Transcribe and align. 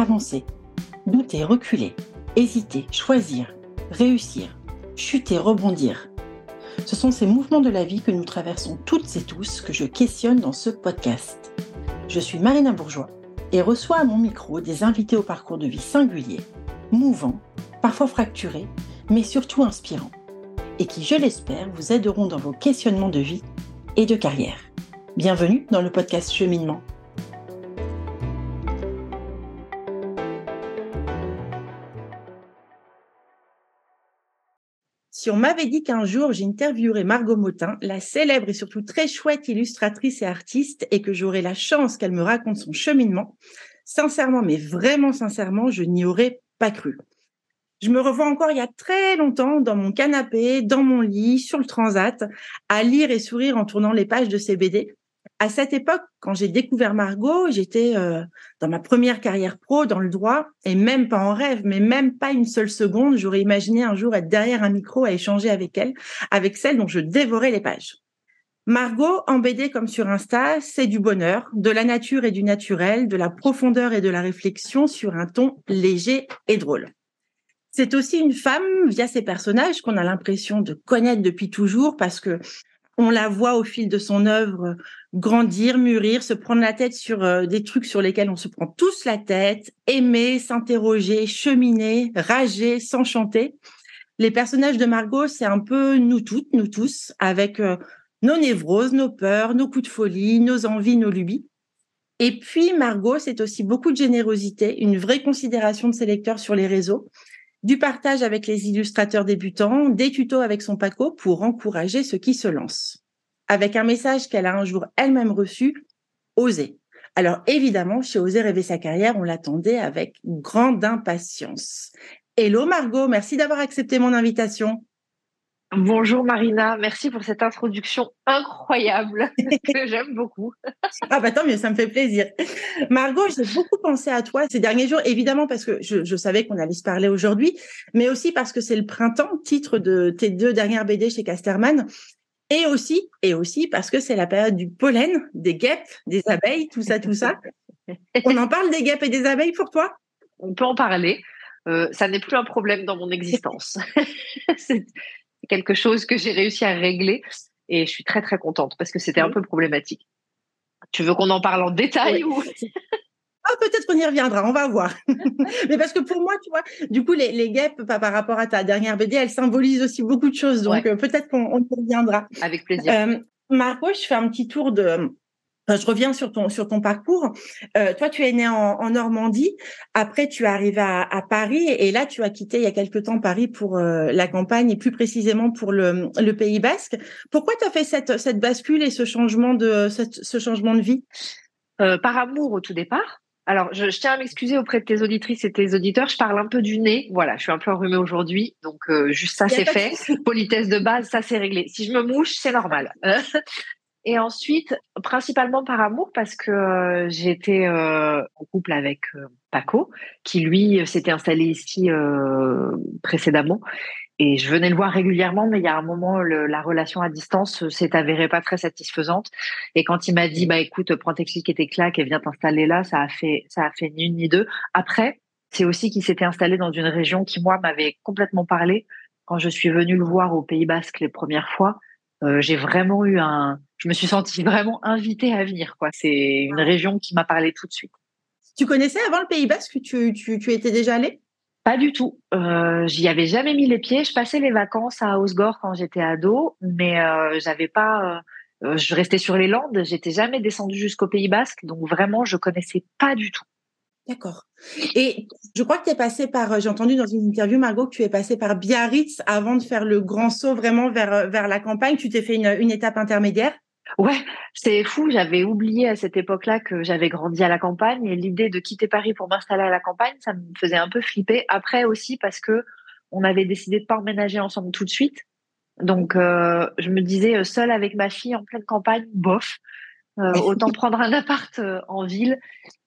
Avancer, 0.00 0.46
douter, 1.06 1.44
reculer, 1.44 1.94
hésiter, 2.34 2.86
choisir, 2.90 3.54
réussir, 3.90 4.56
chuter, 4.96 5.36
rebondir. 5.36 6.08
Ce 6.86 6.96
sont 6.96 7.10
ces 7.10 7.26
mouvements 7.26 7.60
de 7.60 7.68
la 7.68 7.84
vie 7.84 8.00
que 8.00 8.10
nous 8.10 8.24
traversons 8.24 8.78
toutes 8.86 9.14
et 9.16 9.20
tous 9.20 9.60
que 9.60 9.74
je 9.74 9.84
questionne 9.84 10.40
dans 10.40 10.54
ce 10.54 10.70
podcast. 10.70 11.52
Je 12.08 12.18
suis 12.18 12.38
Marina 12.38 12.72
Bourgeois 12.72 13.10
et 13.52 13.60
reçois 13.60 13.98
à 13.98 14.04
mon 14.04 14.16
micro 14.16 14.62
des 14.62 14.84
invités 14.84 15.18
au 15.18 15.22
parcours 15.22 15.58
de 15.58 15.66
vie 15.66 15.76
singulier, 15.76 16.40
mouvant, 16.92 17.38
parfois 17.82 18.06
fracturé, 18.06 18.66
mais 19.10 19.22
surtout 19.22 19.64
inspirant, 19.64 20.10
et 20.78 20.86
qui, 20.86 21.04
je 21.04 21.16
l'espère, 21.16 21.68
vous 21.74 21.92
aideront 21.92 22.26
dans 22.26 22.38
vos 22.38 22.52
questionnements 22.52 23.10
de 23.10 23.20
vie 23.20 23.42
de 24.06 24.16
carrière. 24.16 24.58
Bienvenue 25.16 25.66
dans 25.70 25.82
le 25.82 25.90
podcast 25.90 26.32
Cheminement 26.32 26.80
Si 35.10 35.28
on 35.28 35.36
m'avait 35.36 35.66
dit 35.66 35.82
qu'un 35.82 36.06
jour 36.06 36.32
j'interviewerais 36.32 37.04
Margot 37.04 37.36
Motin, 37.36 37.76
la 37.82 38.00
célèbre 38.00 38.48
et 38.48 38.54
surtout 38.54 38.80
très 38.80 39.06
chouette 39.06 39.48
illustratrice 39.48 40.22
et 40.22 40.26
artiste, 40.26 40.88
et 40.90 41.02
que 41.02 41.12
j'aurais 41.12 41.42
la 41.42 41.52
chance 41.52 41.98
qu'elle 41.98 42.12
me 42.12 42.22
raconte 42.22 42.56
son 42.56 42.72
cheminement, 42.72 43.36
sincèrement, 43.84 44.40
mais 44.40 44.56
vraiment 44.56 45.12
sincèrement, 45.12 45.70
je 45.70 45.82
n'y 45.82 46.06
aurais 46.06 46.40
pas 46.58 46.70
cru. 46.70 46.96
Je 47.80 47.90
me 47.90 48.00
revois 48.00 48.26
encore 48.26 48.50
il 48.50 48.58
y 48.58 48.60
a 48.60 48.68
très 48.76 49.16
longtemps 49.16 49.60
dans 49.60 49.76
mon 49.76 49.92
canapé, 49.92 50.62
dans 50.62 50.82
mon 50.82 51.00
lit, 51.00 51.38
sur 51.38 51.58
le 51.58 51.64
transat, 51.64 52.24
à 52.68 52.82
lire 52.82 53.10
et 53.10 53.18
sourire 53.18 53.56
en 53.56 53.64
tournant 53.64 53.92
les 53.92 54.04
pages 54.04 54.28
de 54.28 54.38
ces 54.38 54.56
BD 54.56 54.94
à 55.40 55.48
cette 55.48 55.72
époque, 55.72 56.02
quand 56.20 56.34
j'ai 56.34 56.48
découvert 56.48 56.92
Margot, 56.92 57.50
j'étais 57.50 57.96
euh, 57.96 58.22
dans 58.60 58.68
ma 58.68 58.78
première 58.78 59.22
carrière 59.22 59.58
pro 59.58 59.86
dans 59.86 59.98
le 59.98 60.10
droit 60.10 60.46
et 60.66 60.74
même 60.74 61.08
pas 61.08 61.18
en 61.18 61.32
rêve, 61.32 61.62
mais 61.64 61.80
même 61.80 62.18
pas 62.18 62.30
une 62.30 62.44
seule 62.44 62.68
seconde, 62.68 63.16
j'aurais 63.16 63.40
imaginé 63.40 63.82
un 63.82 63.94
jour 63.94 64.14
être 64.14 64.28
derrière 64.28 64.62
un 64.62 64.68
micro 64.68 65.06
à 65.06 65.12
échanger 65.12 65.48
avec 65.48 65.78
elle, 65.78 65.94
avec 66.30 66.58
celle 66.58 66.76
dont 66.76 66.86
je 66.86 67.00
dévorais 67.00 67.50
les 67.50 67.62
pages. 67.62 67.96
Margot, 68.66 69.22
en 69.26 69.38
BD 69.38 69.70
comme 69.70 69.88
sur 69.88 70.08
Insta, 70.08 70.60
c'est 70.60 70.86
du 70.86 71.00
bonheur, 71.00 71.48
de 71.54 71.70
la 71.70 71.84
nature 71.84 72.24
et 72.24 72.30
du 72.32 72.42
naturel, 72.42 73.08
de 73.08 73.16
la 73.16 73.30
profondeur 73.30 73.94
et 73.94 74.02
de 74.02 74.10
la 74.10 74.20
réflexion 74.20 74.86
sur 74.86 75.16
un 75.16 75.26
ton 75.26 75.56
léger 75.68 76.28
et 76.48 76.58
drôle. 76.58 76.92
C'est 77.70 77.94
aussi 77.94 78.18
une 78.18 78.32
femme 78.32 78.88
via 78.88 79.06
ses 79.06 79.22
personnages 79.22 79.80
qu'on 79.80 79.96
a 79.96 80.02
l'impression 80.02 80.60
de 80.60 80.74
connaître 80.74 81.22
depuis 81.22 81.50
toujours 81.50 81.96
parce 81.96 82.20
que 82.20 82.40
on 82.98 83.10
la 83.10 83.28
voit 83.28 83.56
au 83.56 83.64
fil 83.64 83.88
de 83.88 83.98
son 83.98 84.26
œuvre 84.26 84.76
grandir, 85.14 85.78
mûrir, 85.78 86.22
se 86.22 86.34
prendre 86.34 86.60
la 86.60 86.74
tête 86.74 86.92
sur 86.92 87.24
euh, 87.24 87.46
des 87.46 87.64
trucs 87.64 87.86
sur 87.86 88.02
lesquels 88.02 88.28
on 88.28 88.36
se 88.36 88.48
prend 88.48 88.66
tous 88.66 89.04
la 89.06 89.16
tête, 89.16 89.72
aimer, 89.86 90.38
s'interroger, 90.38 91.26
cheminer, 91.26 92.12
rager, 92.14 92.78
s'enchanter. 92.78 93.56
Les 94.18 94.30
personnages 94.30 94.76
de 94.76 94.84
Margot, 94.84 95.28
c'est 95.28 95.46
un 95.46 95.60
peu 95.60 95.96
nous 95.96 96.20
toutes, 96.20 96.52
nous 96.52 96.68
tous, 96.68 97.12
avec 97.18 97.58
euh, 97.58 97.78
nos 98.20 98.36
névroses, 98.36 98.92
nos 98.92 99.08
peurs, 99.08 99.54
nos 99.54 99.68
coups 99.68 99.88
de 99.88 99.92
folie, 99.92 100.40
nos 100.40 100.66
envies, 100.66 100.98
nos 100.98 101.10
lubies. 101.10 101.46
Et 102.18 102.38
puis 102.38 102.74
Margot, 102.74 103.18
c'est 103.18 103.40
aussi 103.40 103.64
beaucoup 103.64 103.92
de 103.92 103.96
générosité, 103.96 104.82
une 104.82 104.98
vraie 104.98 105.22
considération 105.22 105.88
de 105.88 105.94
ses 105.94 106.04
lecteurs 106.04 106.38
sur 106.38 106.54
les 106.54 106.66
réseaux 106.66 107.08
du 107.62 107.78
partage 107.78 108.22
avec 108.22 108.46
les 108.46 108.68
illustrateurs 108.68 109.24
débutants, 109.24 109.88
des 109.88 110.10
tutos 110.10 110.40
avec 110.40 110.62
son 110.62 110.76
Paco 110.76 111.10
pour 111.12 111.42
encourager 111.42 112.02
ceux 112.02 112.18
qui 112.18 112.34
se 112.34 112.48
lancent. 112.48 113.04
Avec 113.48 113.76
un 113.76 113.84
message 113.84 114.28
qu'elle 114.28 114.46
a 114.46 114.56
un 114.56 114.64
jour 114.64 114.86
elle-même 114.96 115.32
reçu, 115.32 115.86
oser. 116.36 116.78
Alors 117.16 117.42
évidemment, 117.46 118.02
chez 118.02 118.18
Oser 118.18 118.40
rêver 118.40 118.62
sa 118.62 118.78
carrière, 118.78 119.16
on 119.16 119.24
l'attendait 119.24 119.78
avec 119.78 120.16
grande 120.24 120.84
impatience. 120.84 121.92
Hello 122.36 122.64
Margot, 122.66 123.08
merci 123.08 123.36
d'avoir 123.36 123.58
accepté 123.58 123.98
mon 123.98 124.14
invitation. 124.14 124.84
Bonjour 125.76 126.24
Marina, 126.24 126.76
merci 126.76 127.10
pour 127.10 127.22
cette 127.22 127.44
introduction 127.44 128.10
incroyable 128.26 129.30
que 129.38 129.86
j'aime 129.86 130.14
beaucoup. 130.16 130.52
ah 131.10 131.20
bah 131.20 131.30
tant 131.30 131.46
mieux, 131.46 131.56
ça 131.56 131.70
me 131.70 131.76
fait 131.76 131.86
plaisir. 131.86 132.26
Margot, 132.90 133.28
j'ai 133.28 133.44
beaucoup 133.54 133.78
pensé 133.80 134.10
à 134.10 134.22
toi 134.22 134.46
ces 134.50 134.58
derniers 134.58 134.88
jours, 134.88 135.00
évidemment 135.04 135.46
parce 135.46 135.64
que 135.64 135.80
je, 135.80 136.16
savais 136.16 136.44
qu'on 136.44 136.58
allait 136.58 136.72
se 136.72 136.82
parler 136.82 137.06
aujourd'hui, 137.06 137.56
mais 137.94 138.08
aussi 138.08 138.32
parce 138.32 138.52
que 138.52 138.60
c'est 138.60 138.74
le 138.74 138.84
printemps, 138.84 139.38
titre 139.44 139.78
de 139.78 140.10
tes 140.10 140.30
deux 140.30 140.52
dernières 140.52 140.84
BD 140.84 141.08
chez 141.08 141.22
Casterman, 141.22 141.86
et 142.50 142.66
aussi, 142.66 143.08
et 143.22 143.34
aussi 143.34 143.68
parce 143.68 143.90
que 143.90 144.00
c'est 144.00 144.16
la 144.16 144.26
période 144.26 144.56
du 144.56 144.68
pollen, 144.68 145.28
des 145.34 145.54
guêpes, 145.54 145.86
des 146.08 146.22
abeilles, 146.26 146.66
tout 146.66 146.82
ça, 146.82 146.98
tout 146.98 147.14
ça. 147.14 147.34
On 148.24 148.36
en 148.36 148.48
parle 148.48 148.70
des 148.70 148.82
guêpes 148.82 149.04
et 149.04 149.08
des 149.08 149.24
abeilles 149.24 149.52
pour 149.52 149.70
toi? 149.70 149.92
On 150.40 150.52
peut 150.52 150.64
en 150.64 150.74
parler. 150.74 151.22
Euh, 151.68 151.88
ça 151.92 152.08
n'est 152.08 152.20
plus 152.20 152.36
un 152.36 152.44
problème 152.44 152.84
dans 152.84 152.96
mon 152.96 153.10
existence. 153.10 153.78
quelque 155.50 155.74
chose 155.74 156.06
que 156.06 156.16
j'ai 156.16 156.30
réussi 156.30 156.64
à 156.64 156.74
régler 156.74 157.22
et 157.68 157.84
je 157.84 157.90
suis 157.90 158.04
très 158.04 158.22
très 158.22 158.38
contente 158.38 158.76
parce 158.78 158.92
que 158.92 159.00
c'était 159.00 159.20
un 159.20 159.30
peu 159.30 159.42
problématique. 159.42 160.06
Tu 160.92 161.02
veux 161.02 161.14
qu'on 161.14 161.28
en 161.28 161.40
parle 161.40 161.64
en 161.64 161.70
détail 161.70 162.22
ou 162.22 162.42
ah, 163.44 163.56
peut-être 163.60 163.84
qu'on 163.86 163.98
y 163.98 164.06
reviendra, 164.06 164.48
on 164.48 164.52
va 164.52 164.68
voir. 164.68 164.94
Mais 165.68 165.76
parce 165.76 165.92
que 165.92 166.00
pour 166.00 166.20
moi, 166.20 166.34
tu 166.42 166.50
vois, 166.50 166.62
du 166.88 167.04
coup, 167.04 167.14
les, 167.14 167.32
les 167.32 167.50
guêpes, 167.50 167.82
par 167.82 168.12
rapport 168.12 168.38
à 168.38 168.46
ta 168.46 168.62
dernière 168.62 168.96
BD, 168.96 169.16
elles 169.16 169.30
symbolisent 169.30 169.82
aussi 169.82 170.02
beaucoup 170.02 170.30
de 170.30 170.34
choses. 170.34 170.62
Donc, 170.62 170.86
euh, 170.86 170.96
peut-être 170.96 171.28
qu'on 171.28 171.58
y 171.58 171.74
reviendra. 171.76 172.28
Avec 172.40 172.64
plaisir. 172.64 172.92
Euh, 172.92 173.18
Marco, 173.50 173.88
je 173.92 174.06
fais 174.06 174.14
un 174.14 174.28
petit 174.28 174.46
tour 174.46 174.70
de, 174.70 175.10
je 175.76 175.86
reviens 175.86 176.12
sur 176.12 176.32
ton 176.32 176.48
sur 176.48 176.68
ton 176.68 176.80
parcours. 176.80 177.32
Euh, 177.76 177.94
toi, 177.94 178.08
tu 178.08 178.22
es 178.22 178.32
né 178.32 178.48
en, 178.48 178.90
Normandie. 178.90 179.56
Après, 179.94 180.28
tu 180.28 180.44
es 180.44 180.46
arrivé 180.46 180.80
à, 180.80 181.22
Paris 181.28 181.68
et 181.68 181.92
là, 181.92 182.06
tu 182.06 182.22
as 182.22 182.30
quitté 182.30 182.58
il 182.58 182.64
y 182.64 182.66
a 182.66 182.72
quelque 182.72 182.98
temps 182.98 183.20
Paris 183.20 183.46
pour 183.46 183.76
euh, 183.76 184.10
la 184.10 184.26
campagne 184.26 184.70
et 184.70 184.76
plus 184.76 184.90
précisément 184.90 185.50
pour 185.50 185.72
le, 185.72 186.10
Pays 186.32 186.60
Basque. 186.60 186.96
Pourquoi 187.30 187.54
tu 187.60 187.66
as 187.66 187.70
fait 187.70 187.84
cette 187.84 188.18
cette 188.18 188.38
bascule 188.38 188.82
et 188.82 188.90
ce 188.90 189.04
changement 189.04 189.54
de 189.54 189.88
ce 189.88 190.38
changement 190.38 190.74
de 190.74 190.80
vie? 190.80 191.04
Euh, 191.80 191.98
Par 191.98 192.16
amour 192.16 192.52
au 192.52 192.60
tout 192.60 192.74
départ. 192.74 193.20
Alors, 193.46 193.68
je, 193.72 193.86
tiens 193.86 194.12
à 194.12 194.16
m'excuser 194.16 194.58
auprès 194.58 194.80
de 194.80 194.84
tes 194.84 195.02
auditrices 195.02 195.44
et 195.44 195.52
tes 195.52 195.74
auditeurs. 195.74 196.08
Je 196.08 196.16
parle 196.16 196.38
un 196.38 196.46
peu 196.46 196.62
du 196.62 196.78
nez. 196.78 197.08
Voilà, 197.12 197.36
je 197.36 197.42
suis 197.42 197.52
un 197.52 197.58
peu 197.58 197.72
enrhumée 197.72 197.96
aujourd'hui. 197.96 198.54
Donc, 198.62 198.78
juste 199.08 199.36
ça, 199.36 199.48
c'est 199.48 199.64
fait. 199.64 199.92
Politesse 200.24 200.68
de 200.68 200.78
base, 200.78 201.08
ça, 201.08 201.20
c'est 201.20 201.38
réglé. 201.38 201.66
Si 201.66 201.84
je 201.84 201.92
me 201.92 202.02
mouche, 202.02 202.34
c'est 202.34 202.52
normal. 202.52 202.92
Et 204.04 204.18
ensuite, 204.18 204.74
principalement 205.02 205.62
par 205.62 205.80
amour, 205.80 206.10
parce 206.14 206.34
que 206.34 206.50
euh, 206.50 207.08
j'étais 207.10 207.66
euh, 207.66 208.22
en 208.36 208.44
couple 208.46 208.72
avec 208.72 209.00
euh, 209.14 209.26
Paco, 209.50 209.90
qui 210.24 210.40
lui 210.40 210.86
s'était 210.86 211.10
installé 211.10 211.44
ici 211.44 211.90
précédemment. 213.02 213.60
Et 214.18 214.36
je 214.36 214.50
venais 214.50 214.68
le 214.68 214.76
voir 214.76 214.92
régulièrement, 214.92 215.46
mais 215.46 215.60
il 215.60 215.64
y 215.64 215.68
a 215.68 215.76
un 215.76 215.82
moment, 215.82 216.20
la 216.20 216.60
relation 216.60 217.00
à 217.00 217.08
distance 217.08 217.66
s'est 217.70 217.96
avérée 217.96 218.28
pas 218.28 218.42
très 218.42 218.58
satisfaisante. 218.58 219.30
Et 219.74 219.82
quand 219.82 220.08
il 220.08 220.14
m'a 220.14 220.28
dit, 220.28 220.46
bah 220.46 220.58
écoute, 220.58 220.94
prends 220.96 221.14
tes 221.14 221.24
clics 221.24 221.48
et 221.48 221.54
tes 221.54 221.68
claques 221.68 221.98
et 221.98 222.04
viens 222.04 222.20
t'installer 222.20 222.66
là, 222.66 222.84
ça 222.84 223.00
a 223.00 223.08
fait, 223.08 223.44
ça 223.48 223.64
a 223.64 223.70
fait 223.70 223.90
ni 223.90 224.06
une 224.06 224.16
ni 224.16 224.28
deux. 224.28 224.46
Après, 224.74 225.20
c'est 225.50 225.64
aussi 225.64 225.90
qu'il 225.90 226.04
s'était 226.04 226.26
installé 226.26 226.58
dans 226.58 226.70
une 226.70 226.86
région 226.86 227.24
qui 227.24 227.40
moi 227.40 227.58
m'avait 227.58 227.96
complètement 228.02 228.44
parlé. 228.44 228.86
Quand 229.24 229.38
je 229.38 229.48
suis 229.48 229.70
venue 229.70 229.96
le 229.96 230.04
voir 230.04 230.34
au 230.34 230.42
Pays 230.42 230.66
Basque 230.66 231.00
les 231.00 231.08
premières 231.08 231.50
fois, 231.50 231.78
j'ai 232.38 232.56
vraiment 232.56 233.04
eu 233.04 233.18
un, 233.18 233.58
je 233.78 233.88
me 233.88 233.94
suis 233.94 234.06
sentie 234.06 234.42
vraiment 234.42 234.78
invitée 234.84 235.32
à 235.32 235.44
venir. 235.44 235.76
Quoi. 235.78 235.88
C'est 235.92 236.42
une 236.42 236.60
région 236.60 236.98
qui 236.98 237.14
m'a 237.14 237.24
parlé 237.24 237.52
tout 237.52 237.66
de 237.66 237.72
suite. 237.72 237.92
Tu 238.58 238.66
connaissais 238.66 239.00
avant 239.06 239.20
le 239.20 239.26
Pays 239.26 239.46
Basque? 239.46 239.78
Tu, 239.82 240.12
tu, 240.12 240.38
tu 240.38 240.52
étais 240.52 240.70
déjà 240.70 240.96
allée? 240.96 241.20
Pas 241.64 241.76
du 241.76 241.92
tout. 241.92 242.20
Euh, 242.34 242.86
J'y 242.86 243.08
avais 243.08 243.26
jamais 243.26 243.54
mis 243.54 243.66
les 243.66 243.78
pieds. 243.78 244.04
Je 244.04 244.12
passais 244.12 244.40
les 244.40 244.50
vacances 244.50 245.00
à 245.02 245.18
Osgore 245.18 245.58
quand 245.60 245.74
j'étais 245.74 246.02
ado, 246.02 246.56
mais 246.60 247.00
euh, 247.00 247.38
j'avais 247.40 247.68
pas. 247.68 248.22
Euh, 248.62 248.76
je 248.76 248.94
restais 248.94 249.18
sur 249.18 249.36
les 249.36 249.46
Landes. 249.46 249.82
J'étais 249.84 250.10
jamais 250.10 250.40
descendue 250.40 250.78
jusqu'au 250.78 251.06
Pays 251.06 251.28
Basque, 251.28 251.64
donc 251.64 251.88
vraiment, 251.88 252.24
je 252.24 252.36
connaissais 252.36 252.84
pas 252.98 253.14
du 253.14 253.30
tout. 253.30 253.44
D'accord. 254.10 254.42
Et 254.96 255.28
je 255.56 255.62
crois 255.62 255.78
que 255.78 255.84
tu 255.84 255.90
es 255.90 255.94
passé 255.94 256.26
par, 256.26 256.60
j'ai 256.60 256.68
entendu 256.68 256.96
dans 256.96 257.06
une 257.06 257.28
interview, 257.28 257.60
Margot, 257.60 257.86
que 257.86 257.94
tu 257.94 258.02
es 258.02 258.08
passé 258.08 258.36
par 258.36 258.56
Biarritz 258.56 259.22
avant 259.24 259.54
de 259.54 259.62
faire 259.62 259.84
le 259.84 260.00
grand 260.00 260.30
saut 260.30 260.56
vraiment 260.56 260.90
vers, 260.90 261.30
vers 261.30 261.46
la 261.46 261.60
campagne. 261.60 261.96
Tu 261.96 262.08
t'es 262.08 262.20
fait 262.20 262.34
une, 262.34 262.70
étape 262.72 262.96
intermédiaire? 262.96 263.56
Ouais, 263.98 264.18
c'est 264.52 264.82
fou. 264.82 265.10
J'avais 265.12 265.44
oublié 265.44 265.88
à 265.88 265.94
cette 265.94 266.16
époque-là 266.16 266.58
que 266.58 266.82
j'avais 266.82 267.08
grandi 267.08 267.44
à 267.44 267.48
la 267.48 267.60
campagne 267.60 268.04
et 268.04 268.16
l'idée 268.16 268.48
de 268.48 268.58
quitter 268.58 268.88
Paris 268.88 269.14
pour 269.14 269.28
m'installer 269.28 269.62
à 269.62 269.70
la 269.70 269.80
campagne, 269.80 270.14
ça 270.18 270.32
me 270.32 270.42
faisait 270.58 270.76
un 270.76 270.88
peu 270.88 271.00
flipper. 271.00 271.44
Après 271.48 271.84
aussi 271.84 272.16
parce 272.16 272.40
que 272.40 272.64
on 273.12 273.22
avait 273.22 273.44
décidé 273.44 273.78
de 273.78 273.86
pas 273.86 273.98
emménager 273.98 274.40
ensemble 274.40 274.72
tout 274.72 274.84
de 274.84 274.90
suite. 274.90 275.18
Donc 275.80 276.16
euh, 276.16 276.68
je 276.78 276.90
me 276.90 277.00
disais 277.00 277.36
euh, 277.36 277.44
seule 277.44 277.70
avec 277.70 277.94
ma 277.94 278.10
fille 278.10 278.34
en 278.34 278.44
pleine 278.44 278.64
campagne, 278.64 279.06
bof. 279.14 279.58
Euh, 280.18 280.32
autant 280.44 280.70
prendre 280.70 281.00
un 281.00 281.12
appart 281.12 281.60
en 281.88 282.04
ville 282.04 282.38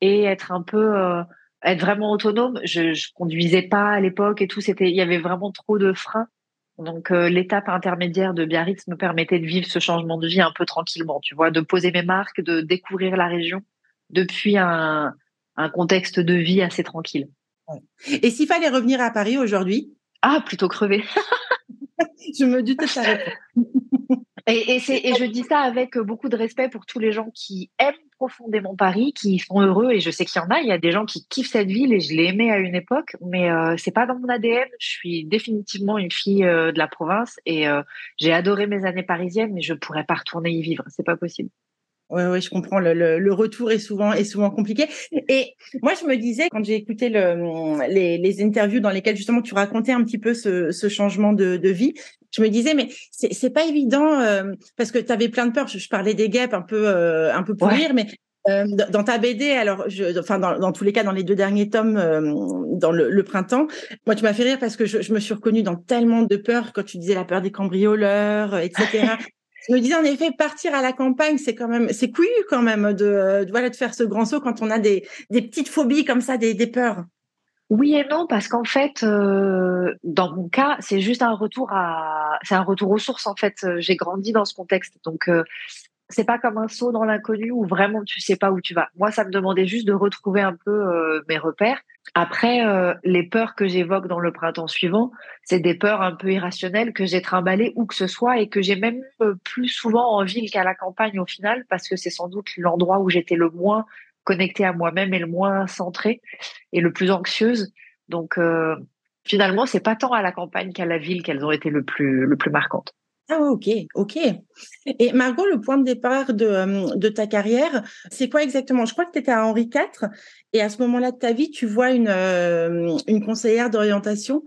et 0.01 0.23
être 0.23 0.51
un 0.51 0.61
peu 0.61 0.95
être 1.63 1.79
vraiment 1.79 2.11
autonome. 2.11 2.59
Je, 2.63 2.93
je 2.93 3.07
conduisais 3.13 3.63
pas 3.63 3.89
à 3.89 3.99
l'époque 3.99 4.41
et 4.41 4.47
tout. 4.47 4.61
C'était 4.61 4.89
il 4.89 4.95
y 4.95 5.01
avait 5.01 5.19
vraiment 5.19 5.51
trop 5.51 5.77
de 5.77 5.93
freins 5.93 6.27
Donc 6.77 7.09
l'étape 7.09 7.69
intermédiaire 7.69 8.33
de 8.33 8.45
Biarritz 8.45 8.87
me 8.87 8.97
permettait 8.97 9.39
de 9.39 9.45
vivre 9.45 9.67
ce 9.67 9.79
changement 9.79 10.17
de 10.17 10.27
vie 10.27 10.41
un 10.41 10.51
peu 10.55 10.65
tranquillement, 10.65 11.19
tu 11.21 11.35
vois, 11.35 11.51
de 11.51 11.61
poser 11.61 11.91
mes 11.91 12.03
marques, 12.03 12.41
de 12.41 12.61
découvrir 12.61 13.15
la 13.15 13.27
région 13.27 13.61
depuis 14.09 14.57
un, 14.57 15.13
un 15.55 15.69
contexte 15.69 16.19
de 16.19 16.33
vie 16.33 16.61
assez 16.61 16.83
tranquille. 16.83 17.27
Et 18.07 18.29
s'il 18.29 18.47
fallait 18.47 18.69
revenir 18.69 19.01
à 19.01 19.11
Paris 19.11 19.37
aujourd'hui? 19.37 19.93
Ah, 20.21 20.41
plutôt 20.45 20.67
crever. 20.67 21.03
je 22.39 22.45
me 22.45 22.61
doutais 22.63 22.87
ça. 22.87 23.03
et, 24.48 24.75
et, 24.75 25.10
et 25.10 25.13
je 25.16 25.25
dis 25.25 25.44
ça 25.44 25.60
avec 25.60 25.98
beaucoup 25.98 26.30
de 26.30 26.36
respect 26.36 26.69
pour 26.69 26.86
tous 26.86 27.00
les 27.00 27.12
gens 27.12 27.30
qui 27.34 27.72
aiment 27.80 27.94
profondément 28.24 28.75
Paris, 28.75 29.13
qui 29.13 29.40
sont 29.40 29.60
heureux. 29.62 29.92
Et 29.92 30.00
je 30.00 30.10
sais 30.10 30.25
qu'il 30.25 30.42
y 30.42 30.45
en 30.45 30.50
a. 30.50 30.62
Il 30.62 30.68
y 30.68 30.72
a 30.72 30.78
des 30.78 30.92
gens 30.92 31.06
qui 31.06 31.25
kiffent 31.28 31.51
cette 31.51 31.68
ville 31.68 31.94
et 31.94 32.00
je 32.00 32.13
l'ai 32.13 32.25
aimée 32.25 32.51
à 32.51 32.57
une 32.57 32.75
époque, 32.75 33.16
mais 33.22 33.50
euh, 33.50 33.75
c'est 33.78 33.92
pas 33.92 34.06
dans 34.06 34.18
mon 34.18 34.30
ADN. 34.30 34.68
Je 34.80 34.88
suis 34.88 35.25
définitivement 35.25 35.98
une 35.98 36.12
fille 36.12 36.45
euh, 36.45 36.72
de 36.72 36.78
la 36.78 36.88
province 36.88 37.38
et 37.45 37.68
euh, 37.68 37.81
j'ai 38.18 38.31
adoré 38.31 38.66
mes 38.68 38.86
années 38.86 39.04
parisiennes, 39.04 39.54
mais 39.54 39.62
je 39.62 39.74
pourrais 39.74 40.06
pas 40.06 40.16
retourner 40.16 40.51
y 40.51 40.62
vivre. 40.62 40.84
C'est 40.88 41.06
pas 41.06 41.18
possible. 41.18 41.50
Oui, 42.10 42.24
ouais, 42.24 42.42
je 42.42 42.50
comprends. 42.50 42.80
Le, 42.80 42.94
le, 42.94 43.18
le, 43.18 43.34
retour 43.34 43.72
est 43.72 43.80
souvent 43.80 44.13
est 44.13 44.24
souvent 44.24 44.51
compliqué. 44.51 44.86
Et 45.30 45.56
moi, 45.81 45.94
je 46.00 46.06
me 46.06 46.16
disais 46.16 46.48
quand 46.51 46.63
j'ai 46.63 46.75
écouté 46.75 47.10
le, 47.10 47.88
les, 47.90 48.18
les, 48.19 48.44
interviews 48.44 48.81
dans 48.81 48.92
lesquelles 48.92 49.18
justement 49.18 49.42
tu 49.42 49.54
racontais 49.54 49.94
un 49.94 50.04
petit 50.04 50.19
peu 50.19 50.34
ce, 50.34 50.72
ce 50.72 50.90
changement 50.90 51.34
de, 51.34 51.57
de, 51.57 51.69
vie, 51.69 51.94
je 52.33 52.41
me 52.41 52.50
disais 52.50 52.74
mais 52.74 52.89
c'est 53.12 53.50
pas 53.51 53.65
évident 53.65 54.19
euh, 54.19 54.53
parce 54.75 54.91
que 54.91 55.00
tu 55.00 55.12
avais 55.12 55.30
plein 55.30 55.45
de 55.45 55.53
peurs. 55.53 55.68
Je, 55.68 55.88
parlais 55.88 56.13
des 56.13 56.30
guêpes 56.30 56.53
un 56.53 56.62
peu 56.62 56.88
euh, 56.88 57.33
un 57.33 57.44
peu 57.44 57.56
pour 57.56 57.69
rire, 57.69 57.94
mais 57.94 58.07
euh, 58.50 58.65
dans 58.89 59.03
ta 59.03 59.18
BD, 59.18 59.51
alors, 59.51 59.85
je, 59.88 60.19
enfin, 60.19 60.38
dans, 60.38 60.59
dans, 60.59 60.74
tous 60.74 60.83
les 60.83 60.91
cas, 60.91 61.03
dans 61.03 61.13
les 61.13 61.24
deux 61.24 61.35
derniers 61.35 61.69
tomes, 61.69 61.95
euh, 61.95 62.19
dans 62.74 62.91
le, 62.91 63.09
le, 63.09 63.24
printemps, 63.24 63.68
moi, 64.06 64.15
tu 64.15 64.24
m'as 64.24 64.33
fait 64.33 64.44
rire 64.44 64.59
parce 64.59 64.75
que 64.75 64.85
je, 64.85 65.01
je, 65.01 65.13
me 65.13 65.19
suis 65.19 65.33
reconnue 65.33 65.63
dans 65.63 65.75
tellement 65.75 66.24
de 66.24 66.35
peurs 66.35 66.74
quand 66.74 66.83
tu 66.83 66.97
disais 66.97 67.15
la 67.15 67.24
peur 67.24 67.41
des 67.41 67.51
cambrioleurs, 67.51 68.57
etc. 68.57 69.15
Je 69.69 69.74
me 69.74 69.80
disais 69.80 69.95
en 69.95 70.03
effet, 70.03 70.30
partir 70.38 70.75
à 70.75 70.81
la 70.81 70.91
campagne, 70.91 71.38
c'est 71.38 71.56
quand 71.56 71.69
même, 71.69 71.88
c'est 71.94 72.12
couillu 72.12 72.27
quand 72.50 72.62
même 72.62 72.91
de, 72.91 73.45
de, 73.45 73.50
voilà, 73.50 73.69
de 73.69 73.75
faire 73.77 73.94
ce 73.94 74.03
grand 74.03 74.25
saut 74.25 74.41
quand 74.41 74.62
on 74.62 74.69
a 74.69 74.77
des, 74.77 75.07
des 75.30 75.41
petites 75.41 75.69
phobies 75.69 76.03
comme 76.03 76.19
ça, 76.19 76.35
des, 76.35 76.53
des 76.53 76.68
peurs. 76.68 77.06
Oui 77.73 77.95
et 77.95 78.05
non, 78.07 78.27
parce 78.27 78.47
qu'en 78.47 78.63
fait, 78.63 79.01
euh, 79.01 79.95
dans 80.03 80.31
mon 80.35 80.47
cas, 80.47 80.77
c'est 80.79 80.99
juste 80.99 81.23
un 81.23 81.33
retour 81.33 81.71
à, 81.71 82.37
c'est 82.43 82.53
un 82.53 82.61
retour 82.61 82.91
aux 82.91 82.99
sources. 82.99 83.25
En 83.25 83.35
fait, 83.35 83.65
j'ai 83.79 83.95
grandi 83.95 84.31
dans 84.31 84.45
ce 84.45 84.53
contexte, 84.53 84.99
donc 85.03 85.27
euh, 85.27 85.43
c'est 86.09 86.25
pas 86.25 86.37
comme 86.37 86.57
un 86.57 86.67
saut 86.67 86.91
dans 86.91 87.03
l'inconnu 87.03 87.51
où 87.51 87.65
vraiment 87.65 88.03
tu 88.03 88.21
sais 88.21 88.35
pas 88.35 88.51
où 88.51 88.61
tu 88.61 88.73
vas. 88.73 88.89
Moi, 88.97 89.11
ça 89.11 89.25
me 89.25 89.31
demandait 89.31 89.65
juste 89.65 89.87
de 89.87 89.93
retrouver 89.93 90.41
un 90.41 90.55
peu 90.65 90.71
euh, 90.71 91.21
mes 91.27 91.37
repères. 91.37 91.81
Après, 92.15 92.65
euh, 92.65 92.93
les 93.03 93.23
peurs 93.23 93.55
que 93.55 93.67
j'évoque 93.67 94.07
dans 94.07 94.19
le 94.19 94.31
printemps 94.31 94.67
suivant, 94.67 95.11
c'est 95.43 95.59
des 95.59 95.73
peurs 95.73 96.01
un 96.01 96.11
peu 96.13 96.31
irrationnelles 96.31 96.93
que 96.93 97.05
j'ai 97.05 97.21
trimballées 97.21 97.73
où 97.75 97.85
que 97.85 97.95
ce 97.95 98.07
soit 98.07 98.39
et 98.39 98.49
que 98.49 98.61
j'ai 98.61 98.75
même 98.75 99.01
euh, 99.21 99.35
plus 99.43 99.69
souvent 99.69 100.17
en 100.17 100.23
ville 100.23 100.49
qu'à 100.51 100.63
la 100.63 100.75
campagne 100.75 101.19
au 101.19 101.25
final, 101.25 101.65
parce 101.69 101.87
que 101.87 101.95
c'est 101.95 102.09
sans 102.09 102.27
doute 102.27 102.49
l'endroit 102.57 102.99
où 102.99 103.09
j'étais 103.09 103.35
le 103.35 103.49
moins 103.49 103.85
connectée 104.23 104.65
à 104.65 104.73
moi-même 104.73 105.13
et 105.13 105.19
le 105.19 105.27
moins 105.27 105.67
centrée 105.67 106.21
et 106.71 106.81
le 106.81 106.91
plus 106.91 107.11
anxieuse. 107.11 107.71
Donc 108.09 108.37
finalement, 109.25 109.65
c'est 109.65 109.79
pas 109.79 109.95
tant 109.95 110.11
à 110.11 110.21
la 110.21 110.31
campagne 110.31 110.73
qu'à 110.73 110.85
la 110.85 110.97
ville 110.97 111.23
qu'elles 111.23 111.45
ont 111.45 111.51
été 111.51 111.69
le 111.69 111.83
plus 111.83 112.25
le 112.25 112.35
plus 112.35 112.51
marquantes. 112.51 112.93
Ah 113.29 113.39
ok, 113.39 113.69
ok. 113.95 114.19
Et 114.85 115.13
Margot, 115.13 115.45
le 115.45 115.61
point 115.61 115.77
de 115.77 115.85
départ 115.85 116.33
de, 116.33 116.45
euh, 116.45 117.09
ta 117.11 117.25
carrière, 117.25 117.83
c'est 118.11 118.29
quoi 118.29 118.43
exactement? 118.43 118.85
Je 118.85 118.91
crois 118.91 119.05
que 119.05 119.11
tu 119.11 119.19
étais 119.19 119.31
à 119.31 119.45
Henri 119.45 119.69
IV 119.73 120.09
et 120.51 120.61
à 120.61 120.67
ce 120.67 120.81
moment-là 120.81 121.11
de 121.11 121.17
ta 121.17 121.31
vie, 121.31 121.49
tu 121.49 121.65
vois 121.65 121.91
une, 121.91 122.09
euh, 122.09 122.97
une 123.07 123.25
conseillère 123.25 123.69
d'orientation 123.69 124.43